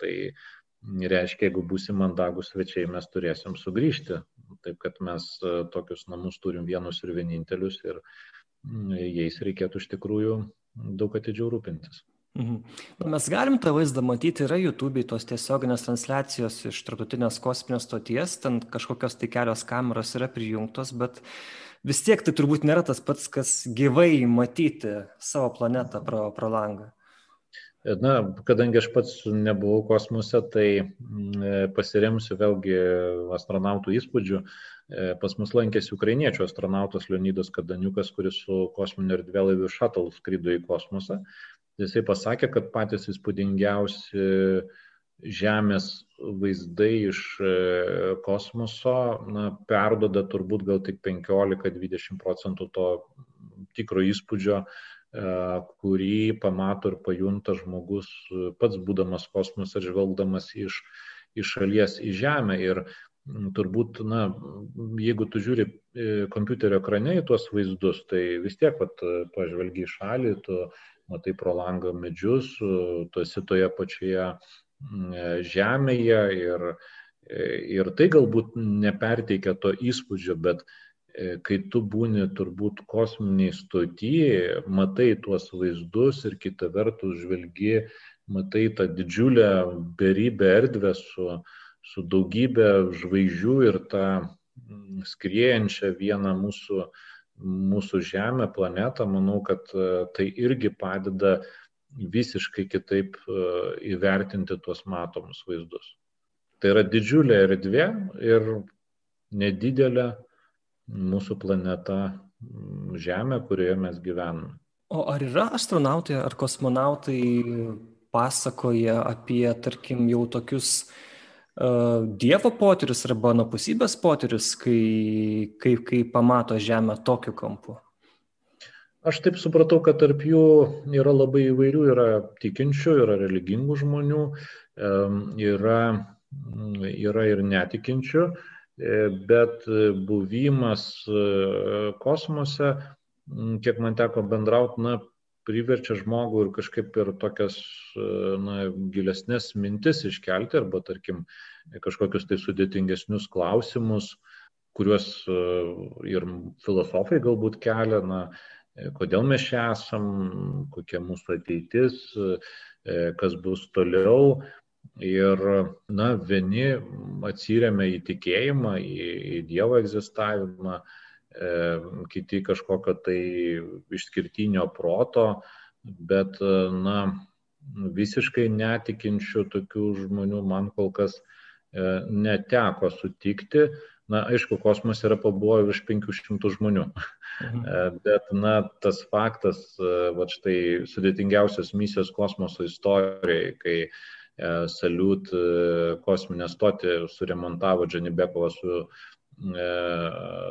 Tai 0.00 0.12
reiškia, 1.12 1.50
jeigu 1.50 1.62
būsim 1.68 2.00
mandagus 2.00 2.54
svečiai, 2.54 2.88
mes 2.88 3.06
turėsim 3.12 3.56
sugrįžti. 3.60 4.22
Taip 4.64 4.78
kad 4.82 4.98
mes 5.04 5.26
e, 5.42 5.52
tokius 5.72 6.06
namus 6.10 6.38
turim 6.42 6.66
vienus 6.68 7.02
ir 7.04 7.14
vienintelius 7.16 7.80
ir 7.84 8.00
mm, 8.66 8.96
jais 8.98 9.40
reikėtų 9.46 9.82
iš 9.82 9.90
tikrųjų 9.94 10.38
daug 11.00 11.16
atidžiau 11.18 11.50
rūpintis. 11.54 12.04
Mhm. 12.38 12.60
Mes 13.10 13.26
galim 13.28 13.56
tą 13.58 13.72
vaizdą 13.74 14.04
matyti, 14.06 14.44
yra 14.46 14.58
YouTube 14.60 15.02
tos 15.10 15.26
tiesioginės 15.26 15.82
transliacijos 15.82 16.60
iš 16.70 16.78
tarptautinės 16.86 17.40
kosminės 17.42 17.88
stoties, 17.88 18.36
ten 18.44 18.60
kažkokios 18.62 19.18
tai 19.18 19.28
kelios 19.32 19.64
kameros 19.66 20.14
yra 20.18 20.28
prijungtos, 20.30 20.94
bet 20.94 21.18
vis 21.82 22.04
tiek 22.06 22.22
tai 22.22 22.34
turbūt 22.36 22.62
nėra 22.68 22.84
tas 22.86 23.02
pats, 23.02 23.26
kas 23.26 23.50
gyvai 23.66 24.22
matyti 24.30 24.94
savo 25.18 25.50
planetą 25.58 26.04
pro, 26.06 26.28
pro 26.36 26.52
langą. 26.54 26.92
Na, 27.80 28.18
kadangi 28.44 28.76
aš 28.76 28.90
pats 28.92 29.12
nebuvau 29.24 29.80
kosmose, 29.88 30.42
tai 30.52 30.66
mm, 30.84 31.70
pasiremsiu 31.72 32.36
vėlgi 32.36 32.74
astronautų 33.32 33.94
įspūdžių. 33.96 34.40
E, 34.40 35.06
pas 35.22 35.36
mus 35.40 35.54
lankėsi 35.56 35.94
ukrainiečių 35.96 36.44
astronautas 36.44 37.08
Leonidas 37.08 37.48
Kadaniukas, 37.54 38.12
kuris 38.12 38.42
su 38.44 38.66
kosminiu 38.76 39.16
erdvėlaiviu 39.16 39.72
Shuttle 39.72 40.12
skrido 40.12 40.52
į 40.52 40.60
kosmosą. 40.68 41.22
Jisai 41.80 42.04
pasakė, 42.04 42.52
kad 42.52 42.68
patys 42.76 43.08
įspūdingiausi 43.14 44.28
Žemės 45.20 45.88
vaizdai 46.20 46.92
iš 47.08 47.18
e, 47.40 47.56
kosmoso 48.24 48.94
na, 49.32 49.50
perdoda 49.68 50.26
turbūt 50.28 50.68
gal 50.68 50.84
tik 50.84 51.00
15-20 51.04 52.20
procentų 52.20 52.68
to 52.76 52.86
tikro 53.76 54.04
įspūdžio 54.04 54.64
E, 54.64 54.99
kurį 55.12 56.38
pamato 56.42 56.92
ir 56.92 56.96
pajunta 57.02 57.56
žmogus 57.58 58.08
pats 58.60 58.78
būdamas 58.78 59.26
kosmose 59.34 59.82
žvelgdamas 59.82 60.52
iš, 60.54 60.82
iš 61.34 61.56
šalies 61.56 61.98
į 61.98 62.12
Žemę. 62.14 62.58
Ir 62.62 62.84
turbūt, 63.56 64.00
na, 64.06 64.30
jeigu 64.98 65.26
tu 65.30 65.42
žiūri 65.42 65.66
e, 65.66 65.72
kompiuterio 66.30 66.78
ekrane 66.80 67.18
į 67.18 67.26
tuos 67.26 67.48
vaizdus, 67.52 68.04
tai 68.10 68.38
vis 68.42 68.56
tiek, 68.58 68.78
pat, 68.78 69.02
pažvelgi 69.34 69.84
į 69.84 69.90
šalį, 69.90 70.32
tu 70.46 70.62
matai 71.10 71.34
pro 71.34 71.52
langą 71.58 71.92
medžius, 71.92 72.54
tu 72.58 73.22
esi 73.22 73.42
toje 73.46 73.68
pačioje 73.76 74.30
žemėje 75.44 76.20
ir, 76.38 76.64
ir 77.76 77.90
tai 77.98 78.06
galbūt 78.14 78.54
neperteikia 78.56 79.56
to 79.58 79.74
įspūdžio, 79.74 80.38
bet 80.38 80.64
E, 80.64 80.89
kai 81.46 81.58
tu 81.72 81.82
būni 81.92 82.26
turbūt 82.36 82.84
kosminiai 82.90 83.52
stotyje, 83.56 84.62
matai 84.66 85.12
tuos 85.24 85.48
vaizdus 85.52 86.24
ir 86.28 86.36
kita 86.40 86.70
vertus 86.74 87.18
žvelgi, 87.22 87.86
matai 88.30 88.68
tą 88.76 88.86
didžiulę 88.94 89.48
beribę 89.98 90.50
erdvę 90.60 90.94
su, 90.98 91.28
su 91.82 92.04
daugybė 92.12 92.68
žvaigždžių 93.00 93.56
ir 93.68 93.78
tą 93.92 94.04
mm, 94.20 95.00
skriejančią 95.12 95.94
vieną 95.98 96.34
mūsų, 96.44 96.84
mūsų 97.72 98.02
Žemę, 98.10 98.50
planetą, 98.54 99.06
manau, 99.08 99.40
kad 99.42 99.72
e, 99.74 99.88
tai 100.16 100.28
irgi 100.30 100.70
padeda 100.70 101.40
visiškai 101.90 102.66
kitaip 102.70 103.16
e, 103.26 103.46
įvertinti 103.94 104.58
tuos 104.64 104.84
matomus 104.86 105.42
vaizdus. 105.48 105.94
Tai 106.60 106.74
yra 106.74 106.84
didžiulė 106.84 107.38
erdvė 107.46 107.86
ir 108.20 108.50
nedidelė 109.32 110.10
mūsų 110.90 111.38
planeta 111.40 112.00
Žemė, 112.40 113.42
kurioje 113.48 113.76
mes 113.76 113.98
gyvename. 114.00 114.54
O 114.90 115.04
ar 115.12 115.22
yra 115.22 115.50
astronautai 115.54 116.16
ar 116.18 116.34
kosmonautai 116.34 117.20
pasakoja 118.10 118.96
apie, 119.06 119.44
tarkim, 119.62 120.06
jau 120.10 120.24
tokius 120.26 120.70
uh, 120.88 122.06
Dievo 122.16 122.50
potyrius 122.56 123.04
arba 123.06 123.34
napusybės 123.36 123.94
potyrius, 124.00 124.54
kai, 124.58 125.52
kai, 125.60 125.76
kai 125.84 126.02
pamato 126.08 126.58
Žemę 126.58 126.96
tokiu 127.06 127.36
kampu? 127.36 127.76
Aš 129.04 129.22
taip 129.24 129.38
supratau, 129.40 129.78
kad 129.84 130.00
tarp 130.00 130.24
jų 130.24 130.44
yra 130.96 131.12
labai 131.12 131.46
įvairių, 131.50 131.84
yra 131.92 132.08
tikinčių, 132.42 132.96
yra 133.04 133.16
religingų 133.20 133.76
žmonių, 133.80 134.24
yra, 135.40 135.80
yra 136.90 137.28
ir 137.30 137.44
netikinčių. 137.44 138.24
E, 138.26 138.50
bet 138.78 139.66
e, 139.68 139.90
buvimas 139.92 141.04
e, 141.08 141.92
kosmose, 142.00 142.74
kiek 143.62 143.80
man 143.82 143.96
teko 143.98 144.22
bendrauti, 144.26 144.82
na, 144.82 144.98
priverčia 145.48 145.96
žmogų 145.98 146.44
ir 146.44 146.50
kažkaip 146.54 146.96
ir 147.00 147.12
tokias 147.18 147.56
na, 147.96 148.68
gilesnės 148.92 149.54
mintis 149.56 150.04
iškelti 150.06 150.58
arba, 150.60 150.82
tarkim, 150.84 151.24
kažkokius 151.82 152.26
tai 152.28 152.36
sudėtingesnius 152.38 153.26
klausimus, 153.32 154.12
kuriuos 154.76 155.08
ir 156.06 156.26
filosofai 156.62 157.22
galbūt 157.24 157.56
kelia, 157.64 158.02
na, 158.04 158.20
kodėl 159.00 159.24
mes 159.26 159.48
čia 159.48 159.70
esam, 159.72 160.68
kokia 160.76 161.00
mūsų 161.02 161.40
ateitis, 161.40 161.98
kas 163.18 163.34
bus 163.42 163.64
toliau. 163.74 164.42
Ir, 165.00 165.40
na, 165.88 166.08
vieni 166.28 166.66
atsiriamia 167.24 167.86
į 167.94 168.00
tikėjimą, 168.04 168.74
į, 168.84 169.06
į 169.38 169.40
Dievo 169.48 169.78
egzistavimą, 169.80 170.80
e, 170.80 171.54
kiti 172.12 172.42
kažkokio 172.44 172.96
tai 173.06 173.20
išskirtinio 173.96 174.66
proto, 174.76 175.26
bet, 175.84 176.36
na, 176.84 176.98
visiškai 177.96 178.48
netikinčių 178.52 179.46
tokių 179.52 179.86
žmonių 180.02 180.42
man 180.48 180.68
kol 180.76 180.92
kas 180.96 181.16
e, 181.20 181.22
neteko 182.10 182.92
sutikti. 182.92 183.70
Na, 184.10 184.24
aišku, 184.26 184.56
kosmos 184.58 185.04
yra 185.06 185.14
pabuvoję 185.22 185.68
virš 185.68 185.84
500 185.86 186.50
žmonių. 186.56 186.86
Mhm. 187.46 187.60
E, 187.62 187.82
bet, 188.04 188.32
na, 188.34 188.54
tas 188.82 189.04
faktas, 189.12 189.62
e, 189.78 190.10
va 190.16 190.26
štai 190.28 190.56
sudėtingiausios 190.90 191.70
misijos 191.78 192.10
kosmoso 192.16 192.66
istorijai, 192.66 193.54
kai 193.60 193.76
Saliut 194.72 195.30
e, 195.36 195.44
kosminę 196.04 196.48
stotį 196.48 197.06
suremontavo 197.12 197.86
Džanibekovas 197.86 198.58
su, 198.60 198.80
e, 199.52 199.68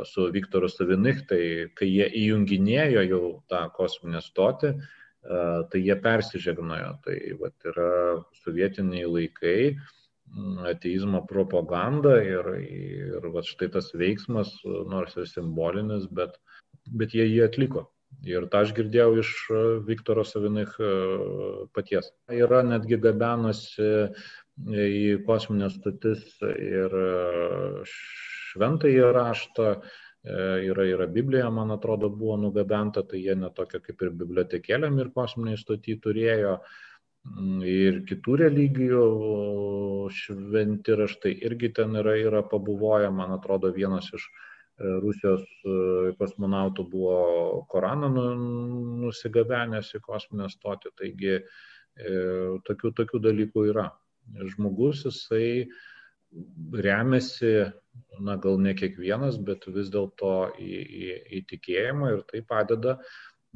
su 0.05 0.29
Viktoru 0.35 0.69
Savinich, 0.69 1.25
tai 1.29 1.43
kai 1.77 1.89
jie 1.89 2.09
įjunginėjo 2.23 3.05
jau 3.09 3.21
tą 3.51 3.65
kosminę 3.75 4.21
stotį, 4.25 4.75
tai 5.19 5.79
jie 5.83 5.95
persižegnojo. 5.99 6.91
Tai 7.03 7.15
vat, 7.41 7.55
yra 7.67 7.89
sovietiniai 8.39 9.03
laikai, 9.03 9.57
ateizmo 10.69 11.25
propaganda 11.27 12.15
ir, 12.23 12.47
ir 12.63 13.29
vat, 13.33 13.47
štai 13.49 13.67
tas 13.73 13.91
veiksmas, 13.97 14.53
nors 14.63 15.17
ir 15.17 15.27
simbolinis, 15.27 16.07
bet, 16.07 16.37
bet 16.87 17.15
jie 17.17 17.25
jį 17.27 17.43
atliko. 17.49 17.89
Ir 18.27 18.45
tą 18.51 18.65
aš 18.65 18.73
girdėjau 18.75 19.13
iš 19.21 19.31
e, 19.53 19.61
Viktoro 19.87 20.25
Savinich 20.27 20.73
e, 20.83 20.89
paties. 21.75 22.11
Yra 22.35 22.59
netgi 22.67 22.99
gabenusi 22.99 23.87
į 24.67 25.21
kosminės 25.27 25.77
stotis 25.79 26.25
ir 26.43 26.95
e, 26.99 27.13
šventąjį 27.93 29.09
raštą, 29.15 29.71
yra, 30.19 30.83
yra 30.83 31.05
Biblija, 31.07 31.47
man 31.53 31.71
atrodo, 31.71 32.09
buvo 32.11 32.35
nugabenta, 32.41 33.05
tai 33.07 33.21
jie 33.23 33.37
netokia 33.39 33.79
kaip 33.79 34.01
ir 34.03 34.11
bibliotekėlėm 34.19 34.99
ir 34.99 35.13
kosminiai 35.15 35.61
stotį 35.61 35.95
turėjo. 36.03 36.57
Mm, 37.29 37.61
ir 37.63 38.01
kitų 38.09 38.35
religijų 38.41 39.05
šventi 40.17 40.97
raštai 40.99 41.31
irgi 41.47 41.71
ten 41.79 41.95
yra, 42.01 42.17
yra 42.19 42.43
pabuvoję, 42.51 43.13
man 43.15 43.37
atrodo, 43.37 43.71
vienas 43.75 44.11
iš 44.11 44.27
uh, 44.27 44.43
Rusijos 44.79 45.43
e, 45.67 45.75
kosmonautų 46.19 46.85
buvo 46.91 47.15
Koraną 47.71 48.09
nu, 48.13 48.25
nusigabenęs 49.03 49.91
į 49.97 50.01
kosminę 50.05 50.47
stotį, 50.51 50.93
taigi 50.99 51.33
e, 51.35 51.43
tokių, 52.67 52.93
tokių 53.01 53.21
dalykų 53.27 53.65
yra. 53.73 53.89
Žmogus 54.53 55.03
jisai 55.07 55.67
remiasi, 56.85 57.53
na 58.21 58.37
gal 58.39 58.59
ne 58.61 58.75
kiekvienas, 58.77 59.39
bet 59.43 59.65
vis 59.73 59.89
dėlto 59.91 60.33
į, 60.61 60.71
į, 61.01 61.09
į 61.39 61.43
tikėjimą 61.49 62.13
ir 62.13 62.23
tai 62.29 62.43
padeda, 62.45 62.99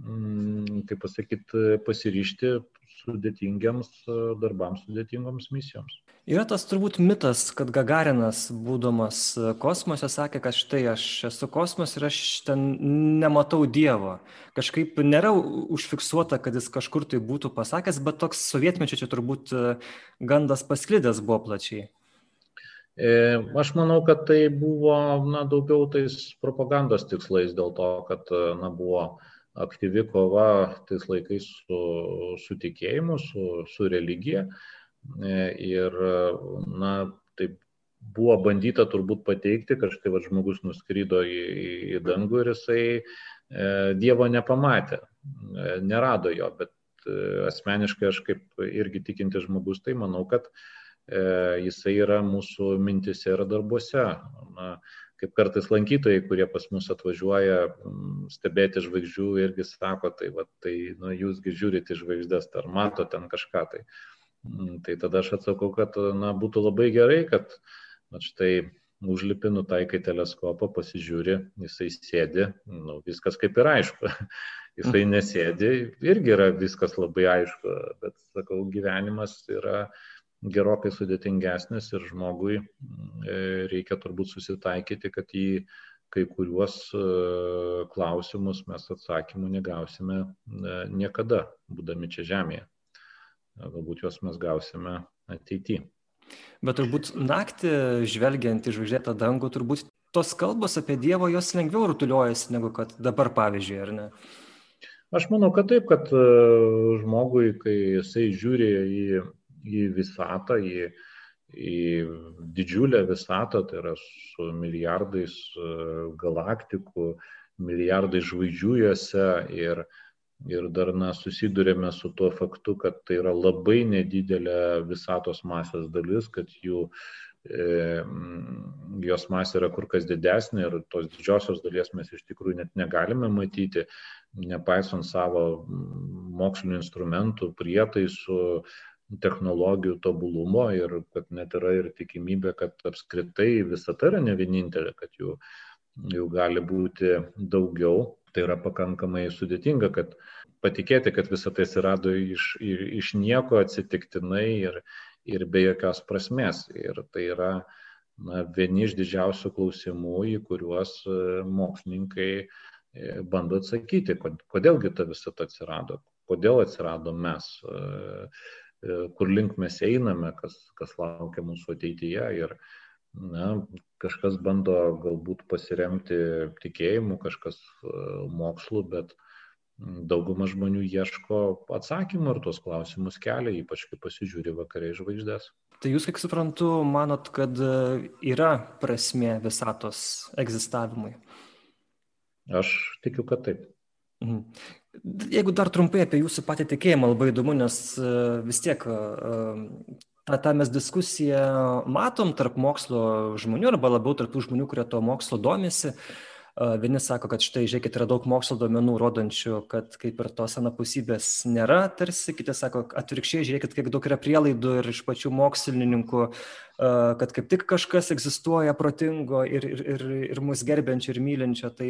mm, 0.01 0.83
kaip 0.89 1.03
pasakyti, 1.05 1.65
pasiryšti 1.85 2.55
sudėtingiams 3.01 3.89
darbams, 4.41 4.83
sudėtingoms 4.87 5.49
misijoms. 5.55 6.01
Yra 6.23 6.45
tas 6.47 6.63
turbūt 6.63 7.01
mitas, 7.03 7.49
kad 7.51 7.67
Gagarinas, 7.75 8.45
būdamas 8.47 9.17
kosmose, 9.59 10.07
sakė, 10.07 10.39
kad 10.45 10.55
štai 10.55 10.79
aš 10.93 11.07
esu 11.27 11.49
kosmos 11.51 11.97
ir 11.99 12.05
aš 12.07 12.19
ten 12.47 12.61
nematau 13.19 13.65
Dievo. 13.67 14.21
Kažkaip 14.55 15.01
nėra 15.03 15.33
užfiksuota, 15.35 16.39
kad 16.39 16.55
jis 16.55 16.69
kažkur 16.71 17.03
tai 17.11 17.19
būtų 17.19 17.51
pasakęs, 17.57 17.99
bet 18.05 18.21
toks 18.23 18.45
sovietmečio 18.53 19.01
čia 19.01 19.11
turbūt 19.11 19.51
gandas 20.23 20.63
pasklidęs 20.69 21.19
buvo 21.19 21.41
plačiai. 21.49 21.89
E, 22.95 23.11
aš 23.59 23.73
manau, 23.75 23.99
kad 24.07 24.23
tai 24.29 24.47
buvo 24.47 24.95
na, 25.27 25.43
daugiau 25.49 25.89
tais 25.91 26.37
propagandos 26.39 27.03
tikslais 27.09 27.51
dėl 27.57 27.75
to, 27.75 27.89
kad 28.07 28.31
na, 28.61 28.71
buvo 28.71 29.17
aktyvi 29.53 30.05
kova 30.11 30.47
tais 30.89 31.05
laikais 31.09 31.49
su, 31.63 31.81
su 32.41 32.57
tikėjimu, 32.61 33.19
su, 33.21 33.49
su 33.69 33.89
religija. 33.91 34.47
E, 35.19 35.35
ir, 35.61 35.97
na, 36.79 36.93
taip 37.37 37.59
buvo 38.15 38.35
bandyta 38.43 38.85
turbūt 38.89 39.23
pateikti, 39.27 39.77
štai 39.77 40.11
va, 40.13 40.21
žmogus 40.23 40.61
nuskrydo 40.65 41.23
į, 41.23 41.41
į 41.95 42.01
dangų 42.03 42.43
ir 42.43 42.51
jisai 42.53 42.83
e, 42.99 43.03
Dievo 43.99 44.27
nepamatė, 44.31 44.99
e, 44.99 45.77
nerado 45.85 46.33
jo, 46.33 46.49
bet 46.59 46.73
e, 47.07 47.17
asmeniškai 47.49 48.09
aš 48.09 48.21
kaip 48.27 48.65
irgi 48.67 49.03
tikinti 49.09 49.43
žmogus, 49.45 49.83
tai 49.85 49.95
manau, 49.99 50.25
kad 50.29 50.49
e, 50.49 51.63
jisai 51.67 51.95
yra 52.03 52.19
mūsų 52.25 52.75
mintise 52.83 53.33
ir 53.35 53.45
darbuose. 53.49 54.07
Na, 54.57 54.75
kaip 55.23 55.33
kartais 55.37 55.69
lankytojai, 55.71 56.25
kurie 56.27 56.45
pas 56.51 56.65
mus 56.75 56.89
atvažiuoja 56.91 57.59
stebėti 58.33 58.83
žvaigždžių 58.83 59.27
irgi 59.45 59.65
sako, 59.69 60.11
tai, 60.19 60.33
va, 60.35 60.43
tai 60.63 60.75
nu, 60.99 61.13
jūsgi 61.15 61.55
žiūrite 61.55 61.95
žvaigždės, 61.95 62.49
ar 62.59 62.67
mato 62.67 63.07
ten 63.07 63.29
kažką. 63.31 63.63
Tai, 63.71 63.83
tai 64.83 64.97
tada 64.99 65.23
aš 65.23 65.37
atsakau, 65.39 65.71
kad 65.75 65.95
na, 66.19 66.33
būtų 66.35 66.65
labai 66.67 66.89
gerai, 66.95 67.21
kad 67.29 67.55
na, 68.11 68.19
štai 68.23 68.73
užlipi, 69.03 69.51
nutaikai 69.51 70.01
teleskopą, 70.03 70.69
pasižiūri, 70.75 71.37
jisai 71.63 71.89
sėdi, 71.93 72.49
nu, 72.67 72.99
viskas 73.07 73.39
kaip 73.39 73.57
ir 73.59 73.71
aišku. 73.77 74.11
Jisai 74.73 75.03
nesėdi, 75.05 75.67
irgi 76.01 76.31
yra 76.33 76.47
viskas 76.57 76.95
labai 76.97 77.27
aišku, 77.29 77.73
bet, 78.01 78.15
sakau, 78.33 78.63
gyvenimas 78.73 79.35
yra 79.53 79.83
gerokai 80.51 80.91
sudėtingesnis 80.91 81.91
ir 81.93 82.05
žmogui 82.09 82.59
e, 82.59 82.65
reikia 83.71 83.97
turbūt 84.01 84.33
susitaikyti, 84.33 85.11
kad 85.13 85.31
į 85.31 85.47
kai 86.13 86.25
kuriuos 86.29 86.75
e, 86.93 87.03
klausimus 87.93 88.65
mes 88.69 88.85
atsakymų 88.95 89.55
negausime 89.55 90.19
e, 90.23 90.77
niekada, 90.91 91.47
būdami 91.71 92.11
čia 92.11 92.27
Žemėje 92.27 92.67
galbūt 93.61 94.03
juos 94.03 94.21
mes 94.25 94.37
gausime 94.41 95.03
ateityje. 95.31 95.83
Bet 96.63 96.79
turbūt 96.79 97.11
naktį 97.19 97.73
žvelgiant 98.09 98.65
į 98.65 98.73
žvaigždėtą 98.77 99.13
dangų, 99.19 99.51
turbūt 99.53 99.85
tos 100.15 100.31
kalbos 100.39 100.79
apie 100.79 100.95
Dievą 100.97 101.29
jos 101.33 101.51
lengviau 101.57 101.89
rutuliuojasi 101.91 102.55
negu 102.55 102.71
kad 102.73 102.95
dabar, 102.97 103.33
pavyzdžiui, 103.35 103.79
ar 103.83 103.91
ne? 103.93 104.07
Aš 105.13 105.27
manau, 105.29 105.51
kad 105.53 105.67
taip, 105.69 105.85
kad 105.91 106.07
žmogui, 106.09 107.51
kai 107.61 107.75
jisai 107.99 108.31
žiūri 108.33 108.69
į, 108.81 109.03
į 109.63 109.87
visatą, 109.97 110.59
į, 110.59 110.89
į 111.53 111.79
didžiulę 112.57 113.03
visatą, 113.09 113.63
tai 113.69 113.81
yra 113.81 113.95
su 113.99 114.51
milijardais 114.57 115.35
e, 115.55 115.73
galaktikų, 116.21 117.13
milijardai 117.63 118.23
žvaigždžių 118.25 118.79
juose 118.83 119.27
ir 119.53 119.85
ir 120.49 120.67
dar 120.75 120.91
na, 120.95 121.11
susidurėme 121.15 121.91
su 121.95 122.11
tuo 122.17 122.29
faktu, 122.35 122.75
kad 122.79 122.99
tai 123.07 123.19
yra 123.21 123.33
labai 123.35 123.83
nedidelė 123.87 124.83
visatos 124.89 125.43
masės 125.47 125.87
dalis, 125.93 126.27
kad 126.33 126.49
jų, 126.63 126.87
e, 127.47 128.03
jos 129.07 129.27
masė 129.31 129.61
yra 129.61 129.69
kur 129.73 129.87
kas 129.91 130.07
didesnė 130.09 130.67
ir 130.67 130.79
tos 130.91 131.07
didžiosios 131.13 131.63
dalies 131.63 131.93
mes 131.95 132.11
iš 132.11 132.25
tikrųjų 132.27 132.59
net 132.59 132.73
negalime 132.79 133.29
matyti, 133.31 133.85
nepaisant 134.33 135.07
savo 135.07 135.63
mokslinių 136.43 136.81
instrumentų, 136.81 137.53
prietaisų, 137.59 138.41
technologijų 139.21 139.99
tobulumo 140.01 140.69
ir 140.73 141.01
kad 141.13 141.29
net 141.29 141.53
yra 141.59 141.75
ir 141.81 141.91
tikimybė, 141.97 142.55
kad 142.57 142.89
apskritai 142.89 143.61
visata 143.69 144.09
yra 144.09 144.23
ne 144.23 144.33
vienintelė, 144.39 144.95
kad 144.97 145.13
jų, 145.19 145.37
jų 146.15 146.27
gali 146.33 146.63
būti 146.73 147.19
daugiau 147.37 148.13
tai 148.33 148.47
yra 148.47 148.57
pakankamai 148.61 149.27
sudėtinga, 149.33 149.89
kad 149.93 150.15
patikėti, 150.65 151.13
kad 151.15 151.29
visą 151.31 151.53
tai 151.53 151.67
atsirado 151.67 152.13
iš, 152.17 152.53
iš 152.63 153.13
nieko 153.19 153.59
atsitiktinai 153.61 154.47
ir, 154.69 154.79
ir 155.29 155.45
be 155.53 155.67
jokios 155.67 156.01
prasmės. 156.09 156.65
Ir 156.73 157.03
tai 157.13 157.27
yra 157.35 157.51
na, 158.17 158.43
vieni 158.57 158.87
iš 158.87 158.97
didžiausių 158.99 159.53
klausimų, 159.57 160.15
į 160.33 160.39
kuriuos 160.49 160.95
e, 161.05 161.19
mokslininkai 161.59 162.31
e, 162.41 162.47
bando 163.29 163.61
atsakyti, 163.61 164.17
kodėlgi 164.53 164.93
ta 164.97 165.07
visata 165.09 165.47
atsirado, 165.47 166.01
kodėl 166.29 166.63
atsirado 166.63 167.13
mes, 167.13 167.49
e, 167.67 167.83
kur 169.17 169.31
link 169.31 169.57
mes 169.61 169.79
einame, 169.85 170.33
kas, 170.39 170.55
kas 170.79 170.95
laukia 170.99 171.43
mūsų 171.45 171.75
ateityje. 171.75 172.29
Ir, 172.39 172.55
na, 173.13 173.49
kažkas 174.03 174.39
bando 174.43 174.75
galbūt 175.03 175.45
pasiremti 175.51 176.17
tikėjimu, 176.63 177.19
kažkas 177.21 177.59
e, 177.61 177.93
mokslu, 178.33 178.83
bet 178.95 179.13
dauguma 179.83 180.45
žmonių 180.49 180.83
ieško 180.85 181.39
atsakymų 181.73 182.35
ir 182.35 182.41
tuos 182.45 182.59
klausimus 182.63 183.17
kelia, 183.21 183.55
ypač 183.63 183.87
kai 183.89 183.99
pasižiūri 184.01 184.53
vakariai 184.57 184.95
žvaigždės. 184.97 185.49
Tai 185.83 185.91
jūs, 185.91 186.05
kaip 186.07 186.19
suprantu, 186.21 186.69
manot, 186.87 187.27
kad 187.35 187.57
e, 187.59 188.11
yra 188.33 188.53
prasme 188.79 189.37
visatos 189.43 190.29
egzistavimui? 190.39 191.15
Aš 192.51 192.71
tikiu, 193.03 193.25
kad 193.27 193.43
taip. 193.47 193.65
Jeigu 195.33 195.51
dar 195.55 195.71
trumpai 195.73 196.03
apie 196.05 196.19
jūsų 196.21 196.43
patį 196.45 196.67
tikėjimą, 196.75 197.09
labai 197.13 197.31
įdomu, 197.31 197.55
nes 197.57 197.77
e, 197.97 198.11
vis 198.45 198.61
tiek 198.61 198.83
tą, 200.27 200.37
tą 200.37 200.53
mes 200.57 200.69
diskusiją 200.71 201.41
matom 201.89 202.33
tarp 202.37 202.59
mokslo 202.61 203.33
žmonių 203.41 203.73
arba 203.73 203.95
labiau 203.95 204.15
tarp 204.17 204.33
tų 204.33 204.45
žmonių, 204.47 204.67
kurie 204.69 204.85
to 204.87 205.01
mokslo 205.03 205.39
domisi. 205.41 205.95
Vieni 206.53 206.99
sako, 207.01 207.31
kad 207.31 207.41
štai, 207.41 207.63
žiūrėkit, 207.65 207.95
yra 207.97 208.05
daug 208.05 208.27
mokslo 208.29 208.59
duomenų 208.61 208.99
rodančių, 209.01 209.63
kad 209.71 209.95
kaip 209.97 210.19
ir 210.21 210.27
tos 210.37 210.53
anapusybės 210.59 211.29
nėra, 211.49 211.79
tarsi, 211.97 212.35
kiti 212.37 212.53
sako, 212.53 212.83
atvirkščiai, 213.01 213.47
žiūrėkit, 213.47 213.73
kiek 213.73 213.89
daug 213.89 214.05
yra 214.05 214.19
prielaidų 214.21 214.75
ir 214.83 214.89
iš 214.91 215.01
pačių 215.07 215.31
mokslininkų, 215.33 216.27
kad 217.23 217.33
kaip 217.33 217.49
tik 217.49 217.65
kažkas 217.73 218.13
egzistuoja 218.13 218.77
protingo 218.77 219.41
ir, 219.49 219.65
ir, 219.65 219.81
ir, 219.95 220.05
ir 220.29 220.43
mus 220.45 220.61
gerbiančio 220.67 221.15
ir 221.15 221.23
mylinčio. 221.25 221.73
Tai 221.73 221.89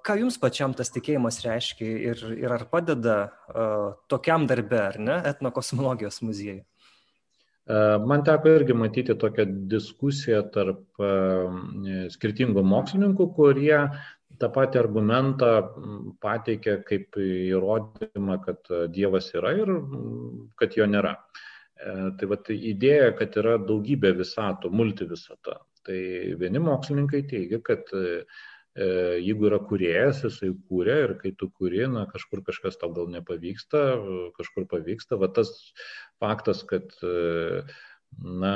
ką 0.00 0.16
jums 0.22 0.40
pačiam 0.40 0.72
tas 0.72 0.88
tikėjimas 0.96 1.42
reiškia 1.44 1.92
ir, 2.14 2.24
ir 2.40 2.56
ar 2.56 2.64
padeda 2.72 3.20
tokiam 4.08 4.48
darbe, 4.48 4.80
ar 4.80 4.96
ne, 4.96 5.20
etnokosmologijos 5.34 6.22
muziejui? 6.24 6.64
E, 7.70 7.74
man 8.10 8.24
teko 8.26 8.54
irgi 8.58 8.74
matyti 8.76 9.14
tokią 9.24 9.46
diskusiją 9.70 10.40
tarp 10.54 11.02
e, 11.04 11.10
skirtingų 12.14 12.64
mokslininkų, 12.66 13.26
kurie 13.36 13.76
tą 14.40 14.48
patį 14.54 14.80
argumentą 14.80 15.50
pateikė 16.24 16.78
kaip 16.88 17.18
įrodymą, 17.20 18.40
kad 18.46 18.70
Dievas 18.94 19.28
yra 19.36 19.52
ir 19.60 19.72
kad 20.60 20.76
jo 20.78 20.88
nėra. 20.88 21.14
E, 21.14 21.96
tai 22.18 22.30
va, 22.30 22.40
tai 22.46 22.56
idėja, 22.72 23.12
kad 23.18 23.36
yra 23.42 23.58
daugybė 23.70 24.14
visatų, 24.22 24.72
multivisata. 24.82 25.60
Tai 25.86 26.00
vieni 26.40 26.60
mokslininkai 26.60 27.22
teigia, 27.28 27.60
kad 27.64 27.86
jeigu 28.76 29.48
yra 29.48 29.58
kuriejas, 29.66 30.22
jisai 30.24 30.52
kūrė 30.70 30.96
ir 31.04 31.14
kai 31.20 31.32
tu 31.36 31.50
kūri, 31.50 31.82
na, 31.90 32.06
kažkur 32.10 32.44
kažkas 32.46 32.78
tau 32.80 32.92
gal 32.94 33.10
nepavyksta, 33.10 33.82
kažkur 34.38 34.68
pavyksta, 34.70 35.18
va 35.20 35.30
tas 35.34 35.50
faktas, 36.22 36.62
kad 36.68 36.94
na, 38.18 38.54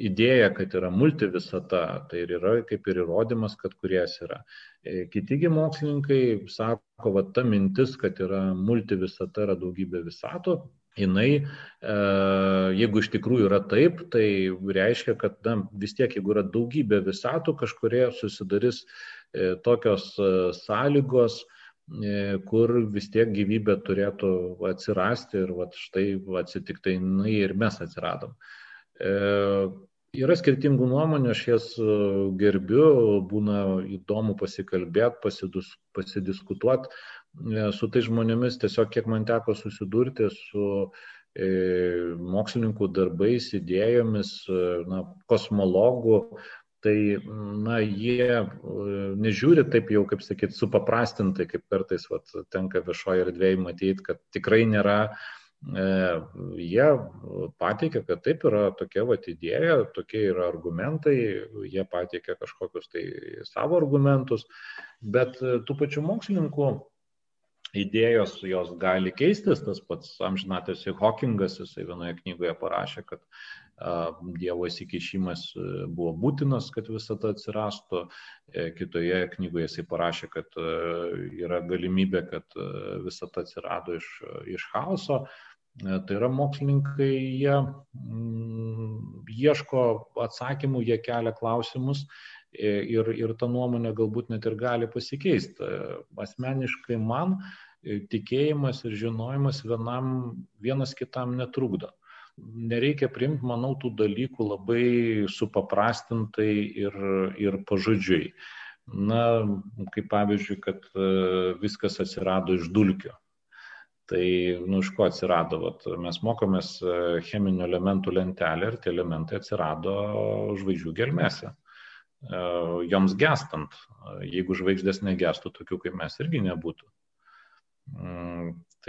idėja, 0.00 0.48
kad 0.56 0.74
yra 0.78 0.90
multivisata, 0.90 1.82
tai 2.10 2.24
ir 2.24 2.34
yra 2.38 2.54
kaip 2.68 2.88
ir 2.88 3.02
įrodymas, 3.04 3.56
kad 3.60 3.76
kuriejas 3.78 4.16
yra. 4.24 4.40
E, 4.82 5.04
kitigi 5.12 5.50
mokslininkai 5.52 6.48
sako, 6.50 7.14
va 7.18 7.24
ta 7.34 7.44
mintis, 7.46 7.96
kad 8.00 8.18
yra 8.24 8.48
multivisata, 8.56 9.44
yra 9.46 9.56
daugybė 9.60 10.02
visatų, 10.08 10.58
jinai, 10.98 11.28
e, 11.38 11.96
jeigu 12.80 13.02
iš 13.02 13.12
tikrųjų 13.14 13.46
yra 13.50 13.60
taip, 13.70 14.02
tai 14.14 14.26
reiškia, 14.80 15.14
kad 15.20 15.38
na, 15.46 15.60
vis 15.78 15.94
tiek, 15.98 16.16
jeigu 16.18 16.34
yra 16.34 16.42
daugybė 16.56 17.02
visatų, 17.06 17.54
kažkurie 17.60 18.08
susidarys 18.18 18.82
e, 18.82 18.88
tokios 19.64 20.10
sąlygos, 20.56 21.42
kur 22.48 22.72
vis 22.92 23.08
tiek 23.10 23.30
gyvybė 23.32 23.78
turėtų 23.86 24.30
atsirasti 24.68 25.40
ir 25.40 25.52
va, 25.56 25.68
štai 25.72 26.06
atsitiktinai 26.42 27.38
ir 27.40 27.54
mes 27.56 27.80
atsiradom. 27.80 28.34
E, 29.00 29.12
yra 30.18 30.36
skirtingų 30.36 30.88
nuomonių, 30.90 31.30
aš 31.32 31.44
jas 31.48 31.68
e, 31.80 31.92
gerbiu, 32.40 33.20
būna 33.30 33.80
įdomu 33.98 34.36
pasikalbėti, 34.36 35.22
pasidiskutuoti. 35.96 36.92
su 37.72 37.88
tai 37.88 38.00
žmonėmis 38.02 38.58
tiesiog 38.58 38.90
kiek 38.90 39.06
man 39.06 39.24
teko 39.24 39.54
susidurti 39.54 40.28
su 40.34 40.90
e, 41.38 41.48
mokslininkų 42.18 42.88
darbais, 42.92 43.52
idėjomis, 43.54 44.32
na, 44.90 45.04
kosmologų, 45.30 46.38
tai 46.84 46.96
na, 47.64 47.80
jie 47.82 48.44
nežiūri 49.18 49.66
taip 49.72 49.90
jau, 49.94 50.04
kaip 50.08 50.22
sakyt, 50.24 50.54
supaprastintai, 50.56 51.48
kaip 51.50 51.66
kartais 51.72 52.06
vat, 52.10 52.30
tenka 52.54 52.84
viešoje 52.86 53.26
erdvėje 53.26 53.60
matyti, 53.64 54.06
kad 54.10 54.22
tikrai 54.34 54.62
nėra 54.68 55.00
E, 55.58 55.84
jie 56.62 56.86
pateikia, 57.58 58.04
kad 58.06 58.20
taip 58.22 58.44
yra 58.46 58.68
tokia 58.78 59.02
vat 59.08 59.24
idėja, 59.30 59.80
tokie 59.94 60.20
yra 60.30 60.46
argumentai, 60.52 61.16
jie 61.66 61.84
pateikia 61.90 62.36
kažkokius 62.38 62.86
tai 62.92 63.02
savo 63.48 63.80
argumentus, 63.80 64.46
bet 65.02 65.34
tų 65.42 65.76
pačių 65.80 66.04
mokslininkų 66.06 66.70
idėjos 67.82 68.38
jos 68.46 68.70
gali 68.80 69.10
keistis, 69.12 69.64
tas 69.66 69.82
pats 69.82 70.14
amžinatės 70.24 70.86
Hawkingas, 71.02 71.58
jisai 71.58 71.88
vienoje 71.90 72.14
knygoje 72.22 72.54
parašė, 72.62 73.02
kad 73.10 73.26
Dievo 74.38 74.66
įsikišimas 74.66 75.44
e, 75.54 75.66
buvo 75.86 76.14
būtinas, 76.24 76.70
kad 76.74 76.90
visata 76.90 77.34
atsirastų. 77.34 78.06
E, 78.52 78.70
kitoje 78.78 79.20
knygoje 79.36 79.68
jisai 79.68 79.84
parašė, 79.90 80.30
kad 80.32 80.58
yra 80.58 81.62
galimybė, 81.68 82.24
kad 82.32 82.58
visata 83.04 83.46
atsirado 83.46 84.00
iš, 84.00 84.10
iš 84.56 84.66
chaoso. 84.72 85.24
E, 85.78 85.98
tai 86.06 86.16
yra 86.18 86.28
mokslininkai, 86.32 87.12
jie 87.38 87.54
mm, 87.54 89.28
ieško 89.30 89.84
atsakymų, 90.24 90.82
jie 90.88 90.96
kelia 91.04 91.32
klausimus 91.36 92.02
e, 92.50 92.72
ir, 92.96 93.12
ir 93.14 93.34
ta 93.38 93.46
nuomonė 93.50 93.92
galbūt 94.00 94.32
net 94.34 94.48
ir 94.50 94.56
gali 94.58 94.88
pasikeisti. 94.90 95.62
E, 95.62 96.00
asmeniškai 96.24 96.98
man 96.98 97.38
tikėjimas 98.10 98.82
ir 98.88 98.96
žinojimas 98.98 99.62
vienam, 99.62 100.08
vienas 100.58 100.96
kitam 100.98 101.36
netrukdo. 101.38 101.92
Nereikia 102.68 103.08
priimti, 103.12 103.46
manau, 103.46 103.74
tų 103.80 103.92
dalykų 103.98 104.48
labai 104.48 104.84
supaprastintai 105.32 106.50
ir, 106.84 106.98
ir 107.40 107.60
pažodžiui. 107.68 108.32
Na, 108.88 109.22
kaip 109.94 110.06
pavyzdžiui, 110.12 110.58
kad 110.64 110.86
viskas 111.60 111.98
atsirado 112.04 112.56
iš 112.56 112.70
dulkio 112.72 113.12
Tai, 114.08 114.24
nu, 114.64 114.80
iš 114.80 114.88
ko 114.96 115.04
atsirado, 115.04 115.58
vat, 115.60 115.82
mes 116.00 116.18
mokomės 116.24 116.70
e, 116.80 116.92
cheminių 117.28 117.66
elementų 117.66 118.14
lentelę 118.16 118.70
ir 118.70 118.76
tie 118.80 118.88
elementai 118.94 119.36
atsirado 119.36 119.96
žvaigždžių 120.56 120.92
gelmėse. 120.96 121.50
E, 121.50 122.40
joms 122.88 123.16
gestant, 123.20 123.76
jeigu 124.24 124.56
žvaigždės 124.56 125.02
negestų, 125.04 125.52
tokių 125.58 125.80
kaip 125.82 125.98
mes 126.00 126.16
irgi 126.24 126.40
nebūtų. 126.46 126.88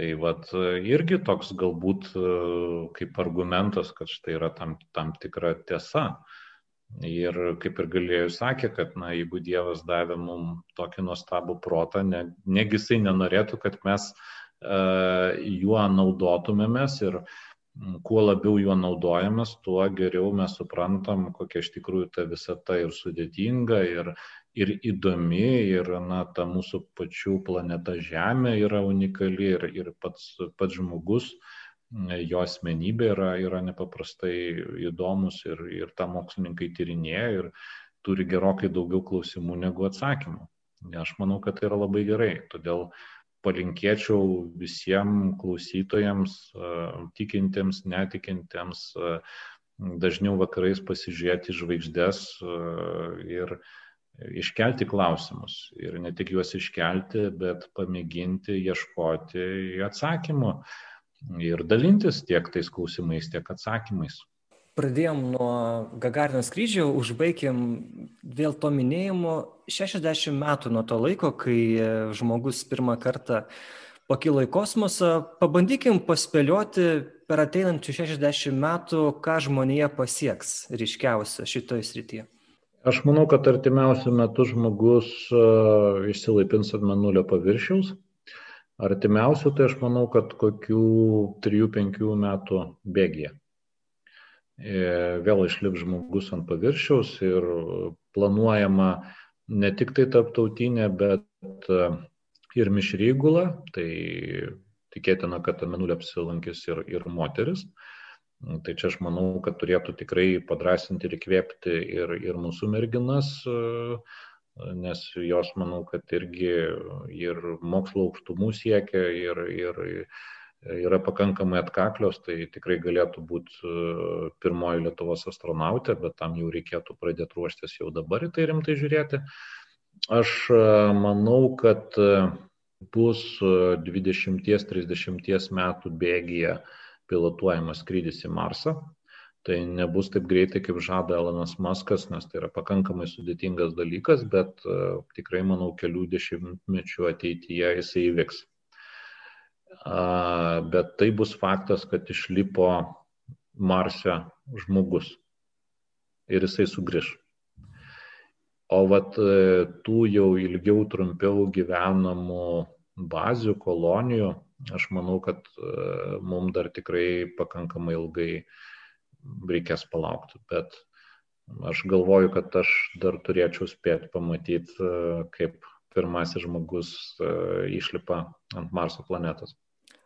Tai 0.00 0.14
vat, 0.16 0.46
irgi 0.88 1.18
toks 1.28 1.50
galbūt 1.60 2.06
kaip 2.96 3.18
argumentas, 3.20 3.90
kad 3.92 4.08
štai 4.08 4.38
yra 4.38 4.48
tam, 4.56 4.78
tam 4.96 5.10
tikra 5.20 5.50
tiesa. 5.68 6.06
Ir 7.04 7.36
kaip 7.60 7.82
ir 7.82 7.88
galėjau 7.92 8.30
sakė, 8.32 8.70
kad 8.78 8.96
na, 8.96 9.10
jeigu 9.12 9.42
Dievas 9.44 9.82
davė 9.84 10.16
mums 10.16 10.62
tokį 10.80 11.04
nuostabų 11.04 11.58
protą, 11.66 12.00
ne, 12.00 12.22
negi 12.48 12.78
jisai 12.78 13.02
nenorėtų, 13.04 13.60
kad 13.60 13.76
mes 13.84 14.08
uh, 14.08 15.36
juo 15.36 15.84
naudotumėmės 15.98 16.96
ir 17.04 17.20
kuo 18.08 18.24
labiau 18.24 18.56
juo 18.56 18.78
naudojamės, 18.80 19.58
tuo 19.68 19.84
geriau 20.00 20.32
mes 20.32 20.56
suprantam, 20.56 21.28
kokia 21.36 21.60
iš 21.60 21.74
tikrųjų 21.76 22.08
ta 22.16 22.24
visata 22.32 22.80
ir 22.80 22.96
sudėtinga, 22.96 23.84
ir, 23.92 24.14
ir 24.58 24.72
įdomi, 24.82 25.46
ir 25.70 25.90
na, 26.04 26.24
ta 26.34 26.46
mūsų 26.48 26.82
pačių 26.98 27.38
planeta 27.46 27.96
Žemė 28.00 28.56
yra 28.64 28.82
unikali, 28.86 29.52
ir, 29.56 29.66
ir 29.74 29.92
pats, 30.02 30.32
pats 30.58 30.78
žmogus, 30.78 31.30
jo 32.30 32.42
asmenybė 32.44 33.12
yra, 33.14 33.30
yra 33.42 33.60
nepaprastai 33.66 34.34
įdomus, 34.90 35.42
ir, 35.46 35.62
ir 35.82 35.94
tą 35.98 36.06
mokslininkai 36.10 36.70
tyrinėja 36.76 37.30
ir 37.38 37.50
turi 38.06 38.26
gerokai 38.26 38.70
daugiau 38.72 39.02
klausimų 39.06 39.58
negu 39.64 39.86
atsakymų. 39.88 40.46
Aš 40.96 41.16
manau, 41.20 41.40
kad 41.44 41.58
tai 41.58 41.68
yra 41.68 41.82
labai 41.82 42.06
gerai. 42.08 42.34
Todėl 42.52 42.88
palinkėčiau 43.44 44.46
visiems 44.60 45.34
klausytojams, 45.40 46.36
tikintiems, 47.18 47.82
netikintiems, 47.88 48.86
dažniau 50.00 50.36
vakarais 50.40 50.80
pasižiūrėti 50.84 51.56
žvaigždės 51.56 52.24
ir 53.28 53.54
iškelti 54.40 54.88
klausimus. 54.90 55.70
Ir 55.80 55.98
ne 56.02 56.12
tik 56.16 56.32
juos 56.34 56.54
iškelti, 56.58 57.28
bet 57.40 57.68
pamėginti 57.76 58.58
ieškoti 58.60 59.80
atsakymų 59.86 60.56
ir 61.44 61.64
dalintis 61.68 62.22
tiek 62.24 62.48
tais 62.52 62.72
klausimais, 62.72 63.28
tiek 63.32 63.46
atsakymais 63.52 64.20
pradėjom 64.80 65.20
nuo 65.34 65.52
Gagarino 66.00 66.42
skrydžio, 66.44 66.88
užbaigėm 66.96 67.60
vėl 68.22 68.56
to 68.56 68.70
minėjimu 68.72 69.34
60 69.70 70.36
metų 70.40 70.72
nuo 70.74 70.84
to 70.86 70.98
laiko, 71.00 71.32
kai 71.36 71.58
žmogus 72.16 72.62
pirmą 72.68 72.96
kartą 73.00 73.44
pakilo 74.10 74.44
į 74.46 74.50
kosmosą. 74.52 75.12
Pabandykim 75.42 76.00
paspėlioti 76.06 76.88
per 77.30 77.44
ateinančius 77.44 78.00
60 78.02 78.56
metų, 78.64 79.04
ką 79.22 79.38
žmonija 79.46 79.90
pasieks 79.94 80.70
ryškiausia 80.72 81.46
šitoje 81.48 81.86
srityje. 81.86 82.26
Aš 82.80 83.02
manau, 83.04 83.26
kad 83.28 83.44
artimiausių 83.44 84.12
metų 84.16 84.46
žmogus 84.54 85.10
uh, 85.36 86.06
išsilaipins 86.08 86.72
ant 86.76 86.86
manulio 86.88 87.26
paviršiaus. 87.28 87.90
Artimiausių 88.80 89.52
tai 89.56 89.66
aš 89.68 89.74
manau, 89.82 90.06
kad 90.08 90.32
kokių 90.40 90.84
3-5 91.44 92.00
metų 92.22 92.62
bėgėje. 92.96 93.34
E, 94.60 94.80
vėl 95.24 95.44
išlips 95.44 95.82
žmogus 95.82 96.30
ant 96.36 96.46
paviršiaus 96.48 97.12
ir 97.24 97.44
planuojama 98.16 98.88
ne 99.62 99.70
tik 99.76 99.92
tai 99.96 100.06
tarptautinė, 100.14 100.88
bet 101.02 101.68
e, 101.68 101.86
ir 102.60 102.72
mišrygula, 102.72 103.44
tai 103.76 103.88
tikėtina, 104.96 105.42
kad 105.44 105.60
Amenulė 105.64 105.96
apsilankys 105.96 106.64
ir, 106.68 106.80
ir 106.88 107.04
moteris. 107.08 107.66
Tai 108.40 108.72
čia 108.72 108.88
aš 108.88 108.96
manau, 109.04 109.36
kad 109.44 109.58
turėtų 109.60 109.92
tikrai 110.00 110.40
padrasinti 110.48 111.04
ir 111.06 111.12
įkvėpti 111.18 111.74
ir, 111.98 112.08
ir 112.24 112.38
mūsų 112.40 112.70
merginas, 112.72 113.28
e, 113.44 113.52
nes 114.80 115.02
jos 115.20 115.50
manau, 115.60 115.84
kad 115.88 116.08
irgi 116.16 116.48
ir 117.20 117.36
mokslo 117.60 118.08
aukštumų 118.08 118.48
siekia 118.56 119.02
ir, 119.18 119.36
ir 119.52 119.74
yra 120.88 120.98
pakankamai 121.04 121.60
atkaklios, 121.60 122.16
tai 122.24 122.48
tikrai 122.54 122.78
galėtų 122.80 123.20
būti 123.28 123.60
e, 123.60 123.62
pirmoji 124.40 124.88
Lietuvos 124.88 125.28
astronautė, 125.28 125.92
bet 126.00 126.16
tam 126.24 126.32
jau 126.40 126.48
reikėtų 126.56 126.96
pradėti 126.96 127.36
ruoštis 127.36 127.76
jau 127.76 127.92
dabar 127.92 128.24
į 128.24 128.32
tai 128.38 128.48
rimtai 128.48 128.80
žiūrėti. 128.80 129.20
Aš 130.16 130.48
e, 130.56 130.64
manau, 130.96 131.52
kad 131.60 131.92
bus 132.96 133.20
20-30 133.44 135.52
metų 135.60 135.92
bėgyje 136.00 136.56
pilotuojamas 137.10 137.82
skrydis 137.84 138.24
į 138.24 138.32
Marsą. 138.38 138.76
Tai 139.48 139.56
nebus 139.64 140.10
taip 140.12 140.26
greitai, 140.28 140.60
kaip 140.60 140.82
žada 140.84 141.16
Elonas 141.16 141.54
Maskas, 141.64 142.10
nes 142.12 142.26
tai 142.28 142.42
yra 142.42 142.50
pakankamai 142.52 143.06
sudėtingas 143.08 143.72
dalykas, 143.78 144.26
bet 144.34 144.60
tikrai, 145.16 145.40
manau, 145.48 145.70
kelių 145.80 146.04
dešimtmečių 146.12 147.08
ateityje 147.08 147.70
jisai 147.78 148.04
įvyks 148.10 148.42
bet 150.70 150.96
tai 150.98 151.10
bus 151.10 151.34
faktas, 151.34 151.84
kad 151.84 152.08
išlipo 152.10 152.96
Marse 153.56 154.24
žmogus 154.64 155.16
ir 156.28 156.42
jisai 156.42 156.66
sugrįž. 156.66 157.16
O 158.70 158.86
vat 158.86 159.18
e, 159.18 159.66
tų 159.84 160.06
jau 160.06 160.36
ilgiau, 160.38 160.84
trumpiau 160.86 161.48
gyvenamų 161.50 162.66
bazių, 163.10 163.56
kolonijų, 163.58 164.30
aš 164.74 164.88
manau, 164.94 165.18
kad 165.24 165.42
e, 165.56 165.72
mums 166.20 166.54
dar 166.56 166.70
tikrai 166.74 167.26
pakankamai 167.38 167.96
ilgai 167.96 168.30
reikės 169.50 169.86
palaukti. 169.92 170.40
Bet 170.52 170.76
aš 171.66 171.82
galvoju, 171.90 172.32
kad 172.36 172.60
aš 172.62 172.74
dar 173.02 173.18
turėčiau 173.26 173.68
spėti 173.70 174.10
pamatyti, 174.12 174.76
e, 174.76 175.24
kaip 175.36 175.58
pirmasis 175.90 176.44
žmogus 176.44 176.92
išlipa 177.74 178.20
ant 178.54 178.70
Marso 178.70 179.02
planetos. 179.08 179.56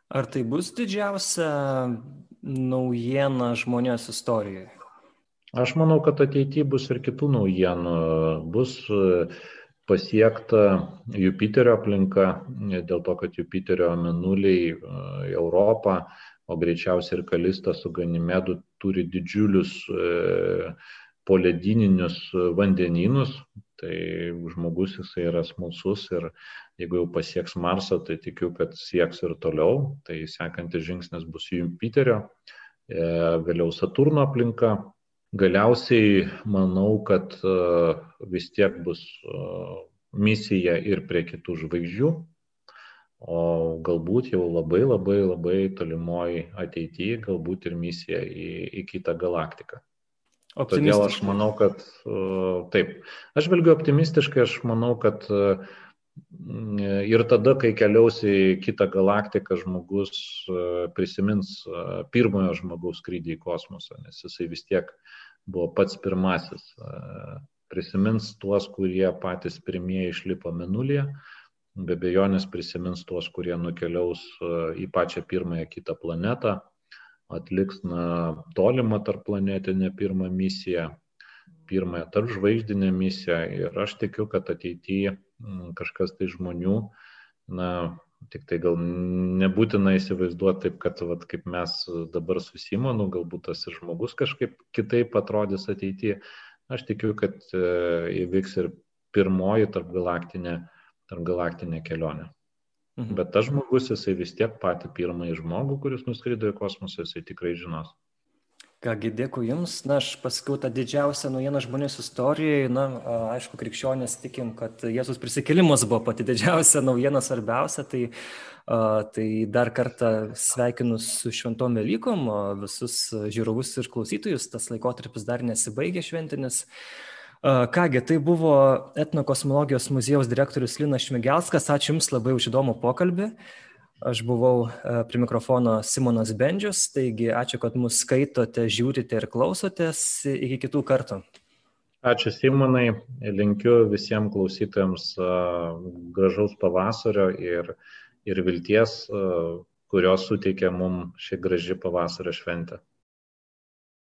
Ar 0.09 0.25
tai 0.31 0.41
bus 0.49 0.71
didžiausia 0.73 1.51
naujiena 2.45 3.51
žmonijos 3.59 4.09
istorijoje? 4.13 4.71
Aš 5.55 5.77
manau, 5.79 6.01
kad 6.03 6.19
ateityje 6.19 6.65
bus 6.67 6.89
ir 6.91 6.99
kitų 7.05 7.29
naujienų. 7.31 7.95
Bus 8.55 8.75
e, 8.91 9.29
pasiekta 9.89 10.61
Jupiterio 11.13 11.77
aplinka, 11.79 12.29
dėl 12.89 13.03
to, 13.05 13.17
kad 13.21 13.37
Jupiterio 13.37 13.93
menuliai 14.01 14.73
e, 14.73 14.77
Europą, 15.35 16.01
o 16.49 16.57
greičiausiai 16.61 17.21
ir 17.21 17.25
Kalistas 17.29 17.83
su 17.83 17.93
Ganimedu 17.93 18.59
turi 18.81 19.07
didžiulius 19.09 19.77
e, 19.89 20.73
poledininius 21.25 22.19
vandenynus, 22.57 23.33
tai 23.81 23.97
žmogus 24.53 24.99
jisai 24.99 25.29
yra 25.31 25.43
smalsus 25.45 26.07
ir 26.13 26.29
jeigu 26.81 27.01
jau 27.01 27.07
pasieks 27.17 27.57
Marsą, 27.61 28.01
tai 28.05 28.19
tikiu, 28.23 28.53
kad 28.57 28.77
sieks 28.79 29.23
ir 29.25 29.37
toliau. 29.41 29.97
Tai 30.07 30.19
sekantis 30.31 30.85
žingsnis 30.87 31.25
bus 31.29 31.49
Jupiterio, 31.53 32.23
e, 32.89 33.09
vėliau 33.47 33.73
Saturno 33.73 34.25
aplinka. 34.25 34.77
Galiausiai 35.35 36.29
manau, 36.47 37.01
kad 37.07 37.35
e, 37.43 37.55
vis 38.31 38.51
tiek 38.55 38.77
bus 38.87 39.03
misija 40.15 40.77
ir 40.79 41.03
prie 41.09 41.25
kitų 41.27 41.57
žvaigždžių, 41.65 42.11
o 43.25 43.41
galbūt 43.87 44.31
jau 44.35 44.45
labai 44.47 44.85
labai 44.85 45.19
labai 45.25 45.57
tolimoji 45.79 46.45
ateityje, 46.61 47.19
galbūt 47.25 47.67
ir 47.71 47.75
misija 47.81 48.21
į, 48.23 48.49
į 48.81 48.87
kitą 48.93 49.17
galaktiką. 49.19 49.81
Todėl 50.55 51.01
aš 51.03 51.17
manau, 51.27 51.49
kad 51.59 51.81
taip, 52.71 53.01
aš 53.35 53.49
velgiu 53.51 53.73
optimistiškai, 53.75 54.45
aš 54.45 54.61
manau, 54.63 54.93
kad 55.03 55.27
ir 57.11 57.25
tada, 57.31 57.57
kai 57.59 57.73
keliaus 57.75 58.21
į 58.23 58.61
kitą 58.63 58.87
galaktiką, 58.93 59.59
žmogus 59.59 60.13
prisimins 60.95 61.57
pirmojo 62.15 62.55
žmogaus 62.61 63.03
skrydį 63.03 63.35
į 63.35 63.41
kosmosą, 63.43 63.99
nes 64.05 64.23
jisai 64.23 64.47
vis 64.53 64.63
tiek 64.69 64.93
buvo 65.47 65.71
pats 65.77 65.97
pirmasis. 66.01 66.67
Prisimins 67.73 68.35
tuos, 68.41 68.69
kurie 68.71 69.07
patys 69.23 69.59
pirmieji 69.65 70.13
išlipo 70.13 70.53
menulyje, 70.55 71.07
be 71.75 71.97
bejonės 71.99 72.47
prisimins 72.51 73.03
tuos, 73.09 73.29
kurie 73.35 73.57
nukeliaus 73.59 74.23
į 74.79 74.87
pačią 74.95 75.25
pirmąją 75.31 75.67
kitą 75.73 75.97
planetą 76.01 76.61
atliks 77.35 77.83
na, 77.85 78.37
tolimą 78.55 79.01
tarp 79.05 79.25
planetinę 79.25 79.91
pirmą 79.97 80.31
misiją, 80.31 80.89
pirmąją 81.67 82.11
tarp 82.13 82.31
žvaigždinę 82.31 82.91
misiją 82.93 83.39
ir 83.59 83.79
aš 83.81 83.97
tikiu, 84.01 84.29
kad 84.31 84.51
ateityje 84.53 85.17
kažkas 85.79 86.15
tai 86.19 86.29
žmonių, 86.31 86.77
na, 87.49 87.71
tik 88.33 88.47
tai 88.49 88.59
gal 88.63 88.79
nebūtina 88.79 89.95
įsivaizduoti 89.99 90.69
taip, 90.69 90.79
kad 90.83 91.03
vat, 91.07 91.27
kaip 91.31 91.47
mes 91.51 91.75
dabar 92.15 92.41
su 92.43 92.61
Simonu, 92.61 93.09
galbūt 93.13 93.49
tas 93.51 93.65
ir 93.69 93.77
žmogus 93.79 94.17
kažkaip 94.19 94.57
kitaip 94.77 95.17
atrodys 95.21 95.69
ateityje. 95.73 96.21
Aš 96.73 96.87
tikiu, 96.89 97.13
kad 97.19 97.37
e, 97.53 97.65
įvyks 98.25 98.57
ir 98.63 98.71
pirmoji 99.15 99.69
tarp 99.75 99.91
galaktinė, 99.95 100.57
tarp 101.11 101.27
galaktinė 101.29 101.83
kelionė. 101.85 102.31
Mhm. 103.01 103.17
Bet 103.19 103.33
tas 103.35 103.49
žmogus, 103.51 103.91
jisai 103.91 104.15
vis 104.19 104.33
tiek 104.39 104.55
patį 104.63 104.93
pirmąjį 104.97 105.41
žmogų, 105.43 105.81
kuris 105.83 106.07
nuskrido 106.07 106.51
į 106.53 106.57
kosmosą, 106.61 107.05
jisai 107.05 107.25
tikrai 107.27 107.57
žinos. 107.59 107.91
Kągi, 108.85 109.09
dėkui 109.17 109.47
Jums. 109.49 109.79
Na, 109.89 109.97
aš 109.97 110.11
pasakiau 110.21 110.59
tą 110.61 110.69
didžiausią 110.69 111.31
naujieną 111.33 111.63
žmonės 111.65 111.95
istorijoje. 112.03 112.67
Na, 112.69 112.83
aišku, 113.33 113.57
krikščionės 113.57 114.19
tikim, 114.21 114.51
kad 114.59 114.85
Jėzus 114.85 115.17
prisikėlimas 115.23 115.87
buvo 115.89 116.03
pati 116.05 116.27
didžiausia 116.29 116.83
naujiena, 116.85 117.23
svarbiausia. 117.25 117.87
Tai, 117.89 118.03
tai 119.17 119.27
dar 119.49 119.73
kartą 119.73 120.13
sveikinu 120.37 121.01
su 121.01 121.33
šventom 121.33 121.81
Velykom 121.81 122.29
visus 122.61 123.09
žiūrovus 123.33 123.73
ir 123.81 123.89
klausytojus. 123.95 124.51
Tas 124.53 124.69
laikotarpis 124.75 125.25
dar 125.25 125.41
nesibaigė 125.41 126.05
šventinis. 126.05 126.67
Kągi, 127.41 128.05
tai 128.05 128.21
buvo 128.21 128.55
etnokosmologijos 129.01 129.89
muziejaus 129.97 130.29
direktorius 130.29 130.77
Linas 130.83 131.09
Šmigelskas. 131.09 131.73
Ačiū 131.73 131.95
Jums 131.95 132.13
labai 132.13 132.37
už 132.37 132.53
įdomų 132.53 132.77
pokalbį. 132.85 133.33
Aš 134.05 134.21
buvau 134.29 134.67
prie 135.09 135.21
mikrofono 135.23 135.79
Simonas 135.81 136.35
Bendžius, 136.37 136.83
taigi 136.93 137.31
ačiū, 137.33 137.57
kad 137.63 137.77
mus 137.81 138.03
skaitote, 138.03 138.67
žiūrite 138.69 139.17
ir 139.17 139.27
klausotės. 139.33 140.01
Iki 140.29 140.59
kitų 140.67 140.83
kartų. 140.91 141.19
Ačiū 142.05 142.29
Simonai, 142.37 142.91
linkiu 143.25 143.87
visiems 143.89 144.29
klausytojams 144.35 145.07
gražaus 146.19 146.53
pavasario 146.61 147.31
ir, 147.41 147.71
ir 148.29 148.43
vilties, 148.45 149.07
kurios 149.89 150.29
suteikia 150.29 150.69
mums 150.69 151.17
ši 151.25 151.41
graži 151.41 151.79
pavasario 151.81 152.37
šventė. 152.37 152.83